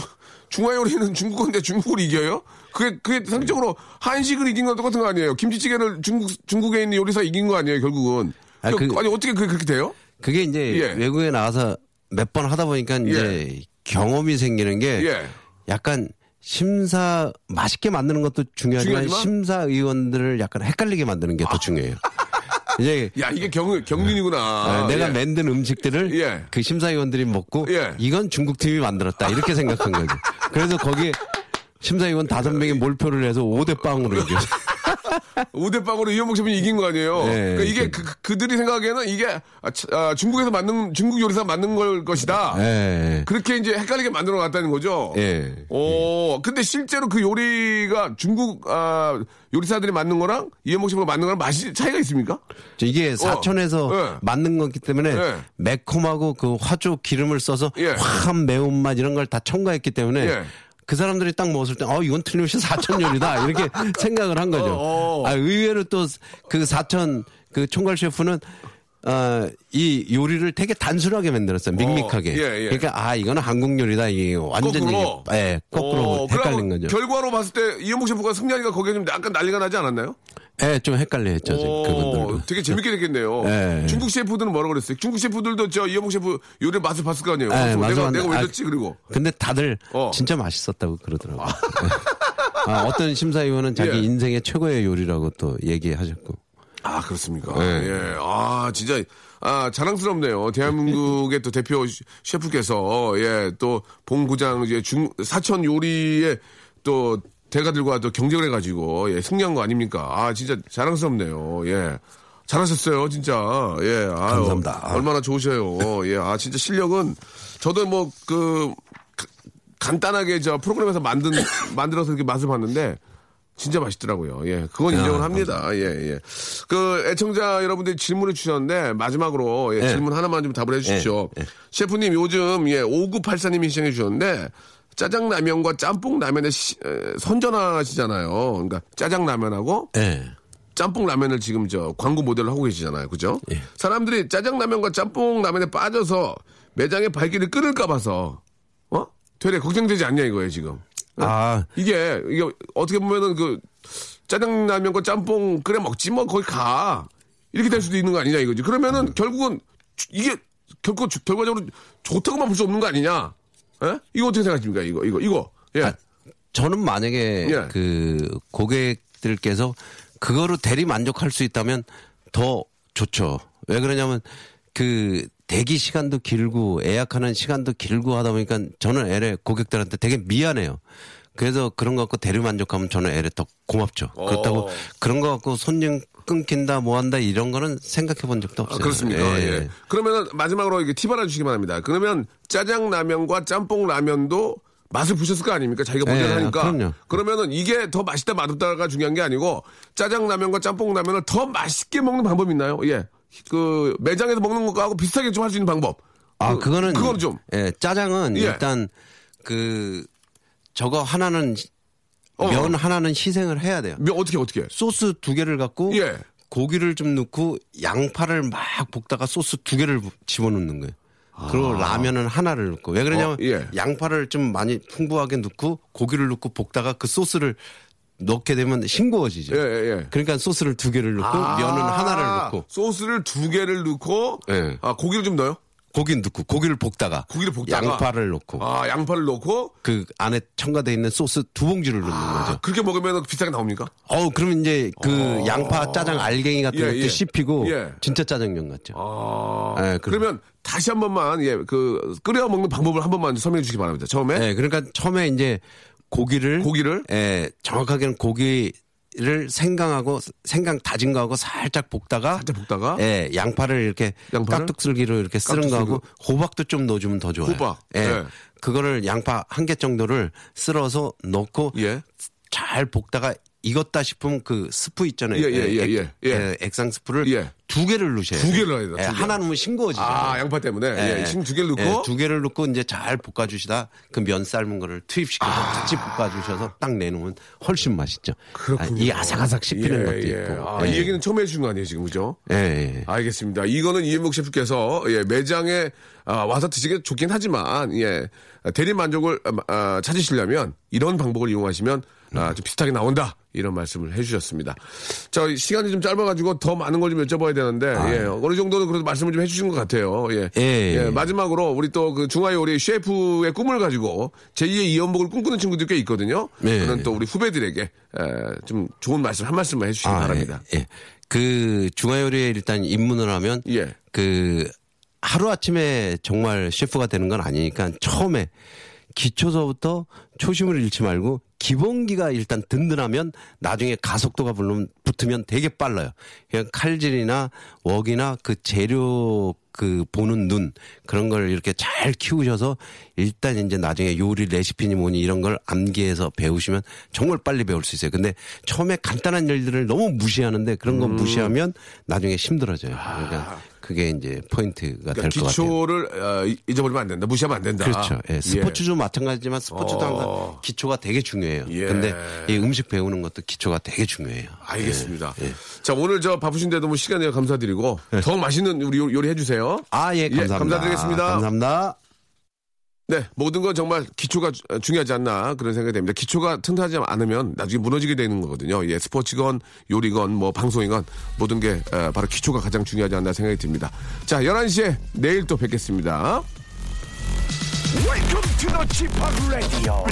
중화요리는 0.49 1.13
중국 1.13 1.37
건데 1.37 1.61
중국을 1.61 1.99
이겨요? 1.99 2.41
그게 2.73 2.97
그게 3.01 3.23
상적으로 3.29 3.75
한식을 4.01 4.47
이긴 4.47 4.65
건 4.65 4.75
똑같은 4.75 4.99
거 4.99 5.07
아니에요? 5.07 5.35
김치찌개를 5.35 6.01
중국 6.01 6.29
중국에 6.47 6.83
있는 6.83 6.97
요리사 6.97 7.21
이긴 7.21 7.47
거 7.47 7.55
아니에요? 7.57 7.79
결국은. 7.81 8.33
아, 8.61 8.71
그, 8.71 8.87
그- 8.87 8.97
아니 8.97 9.07
어떻게 9.07 9.33
그, 9.33 9.45
그렇게 9.47 9.65
돼요? 9.65 9.93
그게 10.21 10.41
이제 10.43 10.75
예. 10.77 10.93
외국에 10.93 11.31
나가서 11.31 11.77
몇 12.09 12.31
번 12.33 12.45
하다 12.45 12.65
보니까 12.65 12.97
이제 12.97 13.61
경험이 13.83 14.37
생기는 14.37 14.79
게 14.79 15.05
예. 15.05 15.25
약간 15.67 16.07
심사 16.39 17.31
맛있게 17.47 17.89
만드는 17.89 18.21
것도 18.21 18.43
중요하지만, 18.55 19.03
중요하지만? 19.07 19.21
심사위원들을 19.21 20.39
약간 20.39 20.61
헷갈리게 20.63 21.05
만드는 21.05 21.37
게더 21.37 21.57
중요해요. 21.59 21.95
이제 22.79 23.09
야 23.19 23.29
이게 23.31 23.49
경 23.49 23.83
경륜이구나. 23.83 24.37
아, 24.37 24.87
내가 24.87 25.09
예. 25.09 25.11
만든 25.11 25.47
음식들을 25.47 26.19
예. 26.19 26.43
그 26.51 26.61
심사위원들이 26.61 27.25
먹고 27.25 27.65
예. 27.69 27.93
이건 27.97 28.29
중국 28.29 28.57
팀이 28.57 28.79
만들었다 28.79 29.29
이렇게 29.29 29.53
생각한 29.55 29.91
거죠. 29.91 30.07
그래서 30.51 30.77
거기에 30.77 31.11
심사위원 31.87 32.27
다섯 32.27 32.51
명이 32.53 32.73
몰표를 32.73 33.25
해서 33.25 33.41
5대 33.41 33.79
빵으로 33.81 34.17
이겨. 34.17 34.35
5대 35.53 35.83
빵으로 35.85 36.11
이현복 36.11 36.37
셰프님 36.37 36.57
이긴 36.57 36.77
거 36.77 36.87
아니에요? 36.87 37.23
예, 37.27 37.31
그러니까 37.55 37.63
이게 37.63 37.89
그- 37.89 38.03
그, 38.03 38.13
그들이 38.21 38.55
생각에는 38.57 39.07
이게 39.07 39.25
아, 39.61 39.69
차- 39.71 39.87
아, 39.91 40.15
중국에서 40.15 40.49
만든 40.49 40.93
중국 40.93 41.19
요리사 41.19 41.43
만든 41.43 41.75
걸 41.75 42.05
것이다. 42.05 42.55
예. 42.59 43.23
그렇게 43.25 43.57
이제 43.57 43.73
헷갈리게 43.73 44.09
만들어 44.09 44.37
놨다는 44.37 44.71
거죠. 44.71 45.13
예. 45.17 45.65
오, 45.69 46.41
근데 46.41 46.61
실제로 46.63 47.09
그 47.09 47.21
요리가 47.21 48.13
중국 48.17 48.65
아, 48.69 49.21
요리사들이 49.53 49.91
만든 49.91 50.19
거랑 50.19 50.49
이현복 50.63 50.89
셰프가 50.89 51.05
만든 51.05 51.25
거랑 51.27 51.37
맛이 51.37 51.73
차이가 51.73 51.97
있습니까? 51.99 52.39
저 52.77 52.85
이게 52.85 53.15
사천에서 53.15 53.89
예. 53.93 54.17
만든 54.21 54.57
거기 54.57 54.79
때문에 54.79 55.09
예. 55.15 55.35
매콤하고 55.57 56.35
그 56.35 56.55
화조 56.59 56.99
기름을 57.03 57.39
써서 57.41 57.71
예. 57.77 57.89
화한 57.89 58.45
매운맛 58.45 58.97
이런 58.99 59.13
걸 59.15 59.25
다 59.25 59.39
첨가했기 59.39 59.91
때문에 59.91 60.27
예. 60.27 60.43
그 60.85 60.95
사람들이 60.95 61.33
딱 61.33 61.49
먹었을 61.51 61.75
때, 61.75 61.85
어, 61.85 62.01
이건 62.03 62.23
틀림없이 62.23 62.59
사천 62.59 63.01
요리다. 63.01 63.45
이렇게 63.47 63.69
생각을 63.99 64.37
한 64.39 64.51
거죠. 64.51 64.65
어, 64.73 65.21
어. 65.23 65.27
아, 65.27 65.33
의외로 65.33 65.83
또 65.83 66.05
그 66.49 66.65
사천 66.65 67.23
그 67.51 67.67
총괄 67.67 67.97
셰프는 67.97 68.39
어, 69.05 69.49
이 69.73 70.07
요리를 70.15 70.51
되게 70.53 70.73
단순하게 70.73 71.31
만들었어요. 71.31 71.75
밍밍하게. 71.75 72.37
예, 72.37 72.37
예. 72.37 72.63
그러니까 72.69 72.91
아, 72.93 73.15
이거는 73.15 73.41
한국 73.41 73.77
요리다. 73.77 74.07
이게 74.09 74.35
완전히 74.35 74.79
거꾸로? 74.79 75.23
예, 75.33 75.59
거꾸로 75.71 76.01
어, 76.03 76.27
헷갈린 76.31 76.69
거죠. 76.69 76.87
결과로 76.87 77.29
봤을 77.31 77.51
때 77.51 77.83
이현복 77.83 78.07
셰프가 78.07 78.33
승리하니까 78.33 78.71
거기에 78.71 78.93
좀 78.93 79.05
약간 79.09 79.33
난리가 79.33 79.59
나지 79.59 79.75
않았나요? 79.77 80.15
예, 80.61 80.77
좀 80.79 80.95
헷갈려 80.95 81.31
했죠. 81.31 81.55
오, 81.55 81.83
그분들도. 81.83 82.41
되게 82.45 82.61
재밌게 82.61 82.91
됐겠네요. 82.91 83.43
예. 83.45 83.87
중국 83.87 84.09
셰프들은 84.11 84.51
뭐라 84.51 84.67
그랬어요? 84.69 84.95
중국 84.99 85.17
셰프들도 85.17 85.69
저 85.69 85.87
이현복 85.87 86.11
셰프 86.11 86.37
요리 86.61 86.79
맛을 86.79 87.03
봤을 87.03 87.25
거 87.25 87.33
아니에요. 87.33 87.49
예, 87.51 87.75
맞아, 87.75 87.75
내가, 87.75 87.87
맞아. 87.87 88.11
내가 88.11 88.27
왜 88.29 88.37
아, 88.37 88.41
줬지? 88.41 88.63
그리고. 88.63 88.95
근데 89.11 89.31
다들 89.31 89.77
어. 89.93 90.11
진짜 90.13 90.35
맛있었다고 90.35 90.97
그러더라고요. 90.97 91.45
아, 92.67 92.83
어떤 92.83 93.15
심사위원은 93.15 93.73
자기 93.75 93.91
예. 93.97 93.97
인생의 94.03 94.41
최고의 94.43 94.85
요리라고 94.85 95.31
또 95.39 95.57
얘기하셨고. 95.63 96.35
아, 96.83 97.01
그렇습니까? 97.01 97.57
네. 97.57 97.87
예. 97.89 98.15
아, 98.19 98.69
진짜, 98.73 99.01
아, 99.41 99.71
자랑스럽네요. 99.73 100.51
대한민국의 100.51 101.41
또 101.41 101.49
대표 101.49 101.85
시- 101.87 102.03
셰프께서, 102.23 103.13
예, 103.17 103.51
또, 103.57 103.81
봉구장, 104.05 104.63
이제 104.65 104.81
중, 104.81 105.09
사천 105.23 105.63
요리에 105.65 106.37
또, 106.83 107.17
대가들과 107.53 107.99
또 107.99 108.09
경쟁을 108.11 108.45
해가지고, 108.45 109.15
예, 109.15 109.21
승리한 109.21 109.53
거 109.53 109.61
아닙니까? 109.61 110.09
아, 110.11 110.33
진짜 110.33 110.57
자랑스럽네요. 110.71 111.67
예. 111.67 111.99
잘하셨어요, 112.47 113.07
진짜. 113.09 113.33
예. 113.81 114.05
아유, 114.09 114.09
감사합니다. 114.09 114.81
얼마나 114.93 115.21
좋으셔요. 115.21 116.07
예. 116.07 116.17
아, 116.17 116.35
진짜 116.37 116.57
실력은, 116.57 117.15
저도 117.59 117.85
뭐, 117.85 118.11
그, 118.25 118.73
가- 119.15 119.27
간단하게 119.79 120.39
저 120.39 120.57
프로그램에서 120.57 120.99
만든, 120.99 121.31
만들어서 121.75 122.09
이렇게 122.11 122.23
맛을 122.23 122.47
봤는데, 122.47 122.97
진짜 123.55 123.79
맛있더라고요. 123.79 124.41
예. 124.47 124.67
그건 124.73 124.95
인정을 124.95 125.21
합니다. 125.21 125.67
예, 125.73 125.81
예. 126.13 126.19
그 126.67 127.03
애청자 127.07 127.63
여러분들이 127.63 127.95
질문을 127.97 128.33
주셨는데 128.33 128.93
마지막으로 128.93 129.75
예, 129.75 129.83
예. 129.83 129.89
질문 129.89 130.13
하나만 130.13 130.41
좀 130.41 130.53
답을 130.53 130.73
해 130.73 130.81
주십시오. 130.81 131.29
예, 131.37 131.41
예. 131.43 131.45
셰프님 131.69 132.13
요즘 132.15 132.67
예, 132.67 132.81
5984님이 132.81 133.69
시청해 133.69 133.91
주셨는데 133.91 134.49
짜장라면과 134.95 135.77
짬뽕라면의 135.77 136.51
선전하시잖아요. 137.19 138.29
그러니까 138.53 138.81
짜장라면하고 138.95 139.89
예. 139.97 140.23
짬뽕라면을 140.75 141.39
지금 141.39 141.67
저 141.67 141.93
광고 141.97 142.21
모델을 142.21 142.49
하고 142.49 142.63
계시잖아요. 142.63 143.07
그죠? 143.09 143.39
예. 143.51 143.61
사람들이 143.77 144.27
짜장라면과 144.29 144.91
짬뽕라면에 144.91 145.67
빠져서 145.67 146.35
매장의 146.75 147.09
발길을 147.09 147.51
끊을까 147.51 147.85
봐서 147.87 148.41
어? 148.89 149.05
되레 149.39 149.59
걱정되지 149.59 150.03
않냐 150.05 150.23
이거예요, 150.23 150.49
지금. 150.49 150.79
아, 151.17 151.63
이게 151.75 152.19
이게 152.29 152.41
어떻게 152.73 152.97
보면은 152.97 153.35
그 153.35 153.59
짜장라면과 154.27 155.01
짬뽕 155.03 155.61
끓여 155.61 155.79
먹지 155.79 156.09
뭐 156.09 156.25
거기 156.25 156.43
가 156.45 157.07
이렇게 157.51 157.69
될 157.69 157.81
수도 157.81 157.95
있는 157.97 158.11
거 158.13 158.19
아니냐 158.19 158.39
이거지. 158.39 158.63
그러면은 158.63 159.13
결국은 159.13 159.59
주- 159.95 160.07
이게 160.11 160.35
주- 160.83 161.23
결과적으로 161.23 161.65
좋다고만 162.01 162.47
볼 162.47 162.55
수 162.55 162.63
없는 162.63 162.79
거 162.79 162.87
아니냐? 162.87 163.31
예? 163.83 163.99
이거 164.13 164.27
어떻게 164.27 164.43
생각하십니까? 164.43 164.83
이거 164.83 165.03
이거 165.05 165.19
이거 165.19 165.51
예. 165.75 165.83
아, 165.83 165.93
저는 166.53 166.79
만약에 166.79 167.47
예. 167.49 167.67
그 167.71 168.39
고객들께서 168.51 169.73
그거로 170.19 170.57
대리 170.57 170.85
만족할 170.85 171.31
수 171.31 171.43
있다면 171.43 171.83
더 172.31 172.63
좋죠. 172.93 173.39
왜 173.67 173.79
그러냐면 173.79 174.21
그 174.73 175.27
대기 175.47 175.77
시간도 175.77 176.19
길고 176.19 176.83
예약하는 176.83 177.33
시간도 177.33 177.73
길고 177.77 178.15
하다 178.15 178.31
보니까 178.31 178.59
저는 178.79 179.11
애래 179.11 179.35
고객들한테 179.43 179.97
되게 179.97 180.17
미안해요. 180.17 180.79
그래서 181.35 181.71
그런 181.75 181.95
거 181.95 182.03
갖고 182.03 182.17
대리 182.17 182.39
만족하면 182.39 182.89
저는 182.89 183.11
애래 183.11 183.29
더 183.33 183.45
고맙죠. 183.67 184.09
그렇다고 184.13 184.59
어. 184.61 184.69
그런 184.99 185.19
거 185.19 185.29
갖고 185.31 185.55
손님 185.55 186.01
끊긴다 186.25 186.79
뭐 186.81 186.97
한다 186.97 187.17
이런 187.17 187.51
거는 187.51 187.79
생각해 187.81 188.21
본 188.21 188.39
적도 188.39 188.63
아, 188.63 188.65
없어요. 188.65 188.79
그렇습니까? 188.79 189.21
예. 189.39 189.43
예. 189.43 189.69
그러면은 189.89 190.27
마지막으로 190.33 190.81
이게 190.81 190.93
팁 190.93 191.09
하나 191.11 191.23
주시기 191.23 191.43
바랍니다. 191.43 191.81
그러면 191.81 192.25
짜장라면과 192.47 193.45
짬뽕라면도 193.45 194.55
맛을 194.89 195.15
보셨을 195.15 195.43
거 195.43 195.51
아닙니까? 195.51 195.83
자기가 195.83 196.05
모델을 196.09 196.29
예, 196.29 196.33
하니까. 196.35 196.61
그럼요. 196.71 196.93
그러면은 197.07 197.51
이게 197.51 197.89
더 197.89 198.03
맛있다 198.03 198.35
맛없다가 198.35 198.87
중요한 198.87 199.15
게 199.15 199.21
아니고 199.23 199.63
짜장라면과 199.95 200.59
짬뽕라면을 200.59 201.23
더 201.25 201.47
맛있게 201.47 201.99
먹는 202.01 202.23
방법이 202.23 202.51
있나요? 202.51 202.79
예. 202.85 203.07
그 203.49 203.95
매장에서 203.99 204.39
먹는 204.39 204.71
것하고 204.71 204.95
비슷하게 204.95 205.31
좀 205.31 205.43
할 205.43 205.49
수 205.49 205.57
있는 205.57 205.65
방법. 205.65 205.97
아, 206.37 206.53
그, 206.53 206.59
그거는 206.59 206.93
그거는 206.93 207.19
좀. 207.19 207.37
예, 207.53 207.71
짜장은 207.79 208.37
예. 208.37 208.41
일단 208.41 208.87
그 209.43 210.05
저거 210.73 211.01
하나는 211.01 211.55
어. 212.37 212.47
면 212.49 212.75
하나는 212.75 213.11
희생을 213.11 213.61
해야 213.61 213.81
돼요. 213.81 213.95
면 213.99 214.17
어떻게 214.17 214.37
어떻게? 214.37 214.65
소스 214.69 215.13
두 215.21 215.33
개를 215.33 215.57
갖고 215.57 215.95
예. 215.95 216.17
고기를 216.49 216.95
좀 216.95 217.15
넣고 217.15 217.57
양파를 217.81 218.43
막 218.43 218.61
볶다가 218.91 219.25
소스 219.25 219.57
두 219.63 219.77
개를 219.77 220.01
집어넣는 220.25 220.79
거예요. 220.79 220.93
그리고 221.49 221.73
라면은 221.73 222.27
하나를 222.27 222.69
넣고 222.71 222.91
왜 222.91 223.03
그러냐면 223.03 223.31
아. 223.31 223.33
어, 223.33 223.37
예. 223.41 223.67
양파를 223.75 224.29
좀 224.29 224.51
많이 224.51 224.79
풍부하게 224.79 225.37
넣고 225.37 225.79
고기를 225.91 226.27
넣고 226.27 226.49
볶다가 226.49 226.93
그 226.93 227.07
소스를 227.07 227.55
넣게 228.19 228.55
되면 228.55 228.85
싱거워지죠. 228.85 229.55
예, 229.55 229.59
예, 229.59 229.89
예. 229.89 230.07
그러니까 230.11 230.37
소스를 230.37 230.75
두 230.75 230.91
개를 230.91 231.15
넣고 231.15 231.37
아, 231.37 231.57
면은 231.57 231.81
하나를 231.81 232.23
넣고 232.23 232.65
소스를 232.67 233.23
두 233.23 233.49
개를 233.49 233.83
넣고 233.83 234.39
예. 234.49 234.77
아 234.81 234.95
고기를 234.95 235.23
좀 235.23 235.35
넣어요? 235.35 235.57
고기 235.93 236.15
넣고 236.15 236.43
고기를 236.43 236.75
볶다가 236.75 237.23
고기를 237.29 237.53
볶다가 237.53 237.85
양파를 237.87 238.29
넣고 238.31 238.63
아 238.65 238.87
양파를 238.87 239.25
넣고 239.25 239.73
그 239.83 240.05
안에 240.17 240.41
첨가돼 240.55 240.91
있는 240.91 241.09
소스 241.11 241.43
두 241.53 241.67
봉지를 241.67 242.01
넣는 242.01 242.13
아, 242.13 242.45
거죠. 242.45 242.59
그렇게 242.61 242.81
먹으면 242.81 243.21
비싸게 243.23 243.51
나옵니까? 243.51 243.85
어우, 244.07 244.31
그러면 244.33 244.61
이제 244.61 244.91
그 245.01 245.43
양파 245.45 245.91
짜장 245.91 246.19
알갱이 246.19 246.63
같은 246.63 246.79
예, 246.79 246.85
것도 246.85 246.97
예. 246.97 247.07
씹히고 247.07 247.69
예. 247.71 247.89
진짜 248.01 248.23
짜장면 248.23 248.69
같죠. 248.69 248.93
아, 248.97 249.75
예, 249.77 249.97
그럼- 249.99 249.99
그러면 250.01 250.41
다시 250.63 250.89
한 250.89 250.99
번만 250.99 251.41
예그 251.43 252.15
끓여 252.23 252.47
먹는 252.47 252.69
방법을 252.69 253.03
한 253.03 253.11
번만 253.11 253.35
설명해 253.35 253.61
주시기 253.61 253.77
바랍니다. 253.77 254.07
처음에 254.07 254.39
네, 254.39 254.53
그러니까 254.55 254.81
처음에 254.93 255.27
이제 255.27 255.59
고기를 256.09 256.61
고기를? 256.63 257.03
예, 257.11 257.51
정확하게는 257.61 258.15
고기 258.17 258.71
를 259.17 259.49
생강하고 259.49 260.19
생강 260.43 260.79
다진 260.79 261.13
거하고 261.13 261.35
살짝 261.35 261.89
볶다가 261.89 262.35
살짝 262.37 262.55
볶다가 262.55 262.97
예, 262.99 263.29
양파를 263.35 263.81
이렇게 263.81 264.13
양파를? 264.33 264.65
깍둑슬기로 264.65 265.19
이렇게 265.19 265.37
쓰는 265.39 265.69
거하고 265.69 266.01
호박도 266.27 266.63
좀 266.63 266.87
넣어주면 266.87 267.19
더 267.19 267.31
좋아요. 267.31 267.51
호박. 267.51 267.79
예. 267.95 267.99
예. 267.99 268.23
그거를 268.61 269.05
양파 269.05 269.43
한 269.49 269.65
개 269.65 269.75
정도를 269.75 270.31
쓸어서 270.55 271.11
넣고 271.23 271.73
예. 271.77 272.01
잘 272.49 272.85
볶다가 272.85 273.33
익었다 273.65 274.03
싶으면 274.03 274.41
그 274.43 274.67
스프 274.71 275.07
있잖아요. 275.07 275.41
예, 275.41 275.45
예, 275.49 275.73
예, 275.77 275.83
액- 275.83 275.89
예, 275.91 276.09
예. 276.25 276.57
액상 276.59 276.91
스프를 276.91 277.31
예. 277.31 277.49
두 277.67 277.85
개를 277.87 278.13
넣으셔야 278.13 278.39
두 278.39 278.47
돼요. 278.47 278.55
개를 278.57 278.67
넣어야 278.67 278.85
돼요, 278.87 278.95
예, 278.99 279.03
두 279.07 279.13
개. 279.13 279.19
하나 279.21 279.37
넣으면 279.37 279.55
싱거워지죠. 279.55 280.03
아 280.03 280.37
양파 280.37 280.59
때문에 280.59 281.21
예, 281.21 281.25
싱두 281.25 281.53
개를 281.55 281.69
넣고 281.69 281.81
예, 281.81 282.01
두 282.05 282.15
개를 282.17 282.41
넣고 282.41 282.65
이제 282.67 282.83
잘 282.83 283.17
볶아주시다 283.17 283.87
그 284.11 284.19
면 284.23 284.43
삶은 284.43 284.79
거를 284.79 285.01
투입시켜서 285.07 285.51
같이 285.51 285.95
볶아주셔서 285.95 286.75
딱 286.79 286.93
내놓으면 286.95 287.35
훨씬 287.67 287.95
맛있죠. 287.95 288.33
그렇군요. 288.51 289.01
아, 289.01 289.03
이 289.03 289.11
아삭아삭 289.11 289.63
씹히는 289.63 289.99
예, 290.01 290.03
것도 290.05 290.23
예. 290.23 290.53
있고. 290.53 290.69
아, 290.69 290.85
예. 290.85 290.91
이 290.91 290.97
얘기는 290.97 291.19
처음 291.21 291.39
해주신 291.39 291.61
거 291.61 291.69
아니에요 291.69 291.85
지금 291.85 292.03
그죠? 292.03 292.35
예, 292.51 292.55
예. 292.55 293.03
알겠습니다. 293.07 293.63
이거는 293.65 294.03
이현목 294.03 294.33
셰프께서 294.35 295.03
예, 295.07 295.23
매장에 295.23 295.89
아, 296.25 296.43
와서 296.43 296.67
드시기 296.69 297.01
좋긴 297.03 297.29
하지만 297.31 297.93
예, 297.97 298.27
대리 298.73 298.93
만족을 298.93 299.39
아, 299.45 299.51
아, 299.67 300.01
찾으시려면 300.03 300.73
이런 300.91 301.15
방법을 301.17 301.49
이용하시면 301.49 302.03
아, 302.35 302.53
좀 302.53 302.63
비슷하게 302.63 302.91
나온다 302.91 303.35
이런 303.53 303.73
말씀을 303.73 304.13
해주셨습니다. 304.13 304.75
자 305.31 305.41
시간이 305.55 305.91
좀 305.91 306.01
짧아가지고 306.01 306.59
더 306.59 306.75
많은 306.75 306.99
걸 306.99 307.11
좀 307.11 307.23
여쭤봐야 307.25 307.53
되는데 307.53 307.87
예, 307.87 308.25
어느 308.25 308.55
정도는 308.55 308.87
그래도 308.87 309.03
말씀을 309.05 309.31
좀 309.33 309.41
해주신 309.43 309.67
것 309.67 309.75
같아요. 309.75 310.27
예, 310.31 310.49
예, 310.57 311.05
예. 311.05 311.09
마지막으로 311.11 311.71
우리 311.71 311.89
또 311.89 312.13
그 312.13 312.27
중화요 312.27 312.61
우리 312.61 312.77
셰프의 312.79 313.53
꿈을 313.53 313.79
가지고 313.79 314.31
제2의 314.55 314.85
이연복을 314.85 315.29
꿈꾸는 315.29 315.59
친구들 315.59 315.85
꽤 315.87 315.95
있거든요. 315.97 316.49
네. 316.59 316.79
그런 316.79 317.03
또 317.03 317.11
우리 317.13 317.25
후배들에게 317.25 317.81
에, 317.81 317.89
좀 318.65 318.87
좋은 318.99 319.21
말씀 319.21 319.45
한 319.45 319.55
말씀만 319.55 319.89
해주시기 319.89 320.07
바랍니다. 320.09 320.61
예, 320.73 320.79
예. 320.79 320.87
그 321.29 321.89
중화요리에 321.95 322.49
일단 322.49 322.83
입문을 322.83 323.29
하면 323.29 323.61
예. 323.69 323.93
그 324.11 324.67
하루 325.21 325.49
아침에 325.49 326.17
정말 326.21 326.69
셰프가 326.71 327.07
되는 327.07 327.29
건 327.29 327.41
아니니까 327.41 327.91
처음에 328.01 328.49
기초서부터 329.15 330.05
초심을 330.39 330.81
잃지 330.81 331.03
말고 331.03 331.41
기본기가 331.63 332.31
일단 332.31 332.61
든든하면 332.67 333.31
나중에 333.59 333.95
가속도가 334.01 334.51
물론 334.51 334.89
붙으면 335.05 335.45
되게 335.47 335.69
빨라요. 335.69 336.09
그냥 336.51 336.67
칼질이나 336.73 337.49
웍이나 337.85 338.37
그 338.43 338.61
재료 338.63 339.55
그 339.71 340.03
보는 340.11 340.49
눈 340.49 340.73
그런 341.07 341.29
걸 341.29 341.49
이렇게 341.49 341.71
잘 341.71 342.11
키우셔서 342.11 342.75
일단 343.15 343.57
이제 343.57 343.77
나중에 343.77 344.17
요리 344.17 344.45
레시피니 344.45 344.95
뭐니 344.95 345.21
이런 345.21 345.39
걸 345.39 345.57
암기해서 345.65 346.31
배우시면 346.35 346.81
정말 347.13 347.37
빨리 347.37 347.63
배울 347.63 347.81
수 347.85 347.95
있어요. 347.95 348.11
근데 348.11 348.35
처음에 348.65 348.97
간단한 349.01 349.47
일들을 349.47 349.87
너무 349.87 350.11
무시하는데 350.11 350.75
그런 350.75 350.99
거 350.99 351.07
무시하면 351.07 351.73
나중에 352.05 352.35
힘들어져요. 352.35 352.93
그러니까 352.93 353.61
그게 353.83 354.09
이제 354.11 354.41
포인트가 354.49 355.13
될 355.13 355.29
그러니까 355.29 355.41
것 355.41 355.47
같아요. 355.47 355.47
기초를 355.49 356.21
어, 356.23 356.45
이- 356.45 356.55
잊어버리면 356.67 357.01
안 357.01 357.07
된다. 357.09 357.27
무시하면 357.27 357.57
안 357.57 357.61
된다. 357.63 357.83
그렇죠. 357.83 358.17
예, 358.29 358.39
스포츠도 358.39 358.95
마찬가지지만 358.95 359.59
스포츠도 359.59 359.99
어. 359.99 360.05
항상 360.05 360.61
기초가 360.61 360.95
되게 360.95 361.21
중요해요. 361.21 361.65
예. 361.69 361.85
근데 361.87 362.15
이 362.47 362.55
음식 362.57 362.87
배우는 362.87 363.21
것도 363.21 363.41
기초가 363.45 363.79
되게 363.79 364.05
중요해요. 364.05 364.49
알겠습니다. 364.65 365.35
예, 365.41 365.47
예. 365.47 365.53
자, 365.81 365.93
오늘 365.93 366.21
저 366.21 366.39
바쁘신데도 366.39 366.87
뭐 366.87 366.95
시간에 366.95 367.29
감사드리고 367.29 367.99
더 368.23 368.37
맛있는 368.37 368.81
우리 368.81 368.97
요- 368.99 369.11
요리 369.11 369.27
해주세요. 369.27 369.79
아, 369.91 370.15
예, 370.15 370.29
감사합니다. 370.29 370.57
감사드리겠습니다. 370.59 371.23
감사합니다. 371.25 371.97
네, 373.13 373.23
모든 373.35 373.61
건 373.61 373.75
정말 373.75 374.07
기초가 374.15 374.49
주- 374.49 374.63
중요하지 374.81 375.13
않나 375.13 375.53
그런 375.53 375.75
생각이 375.75 375.93
됩니다. 375.93 376.13
기초가 376.13 376.57
튼튼하지 376.61 376.97
않으면 377.05 377.53
나중에 377.55 377.79
무너지게 377.79 378.15
되는 378.15 378.41
거거든요. 378.41 378.83
예, 378.89 378.97
스포츠건 378.97 379.61
요리건 379.91 380.31
뭐 380.31 380.51
방송이건 380.51 381.05
모든 381.37 381.59
게 381.59 381.73
에, 381.93 382.11
바로 382.11 382.25
기초가 382.27 382.59
가장 382.59 382.83
중요하지 382.83 383.13
않나 383.15 383.31
생각이 383.31 383.57
듭니다. 383.57 383.91
자, 384.25 384.41
11시에 384.41 384.97
내일 385.11 385.45
또 385.45 385.55
뵙겠습니다. 385.57 386.41
Welcome 388.03 388.41
to 388.57 388.69
the 388.71 388.87
Chip 388.91 389.13
Radio. 389.51 390.03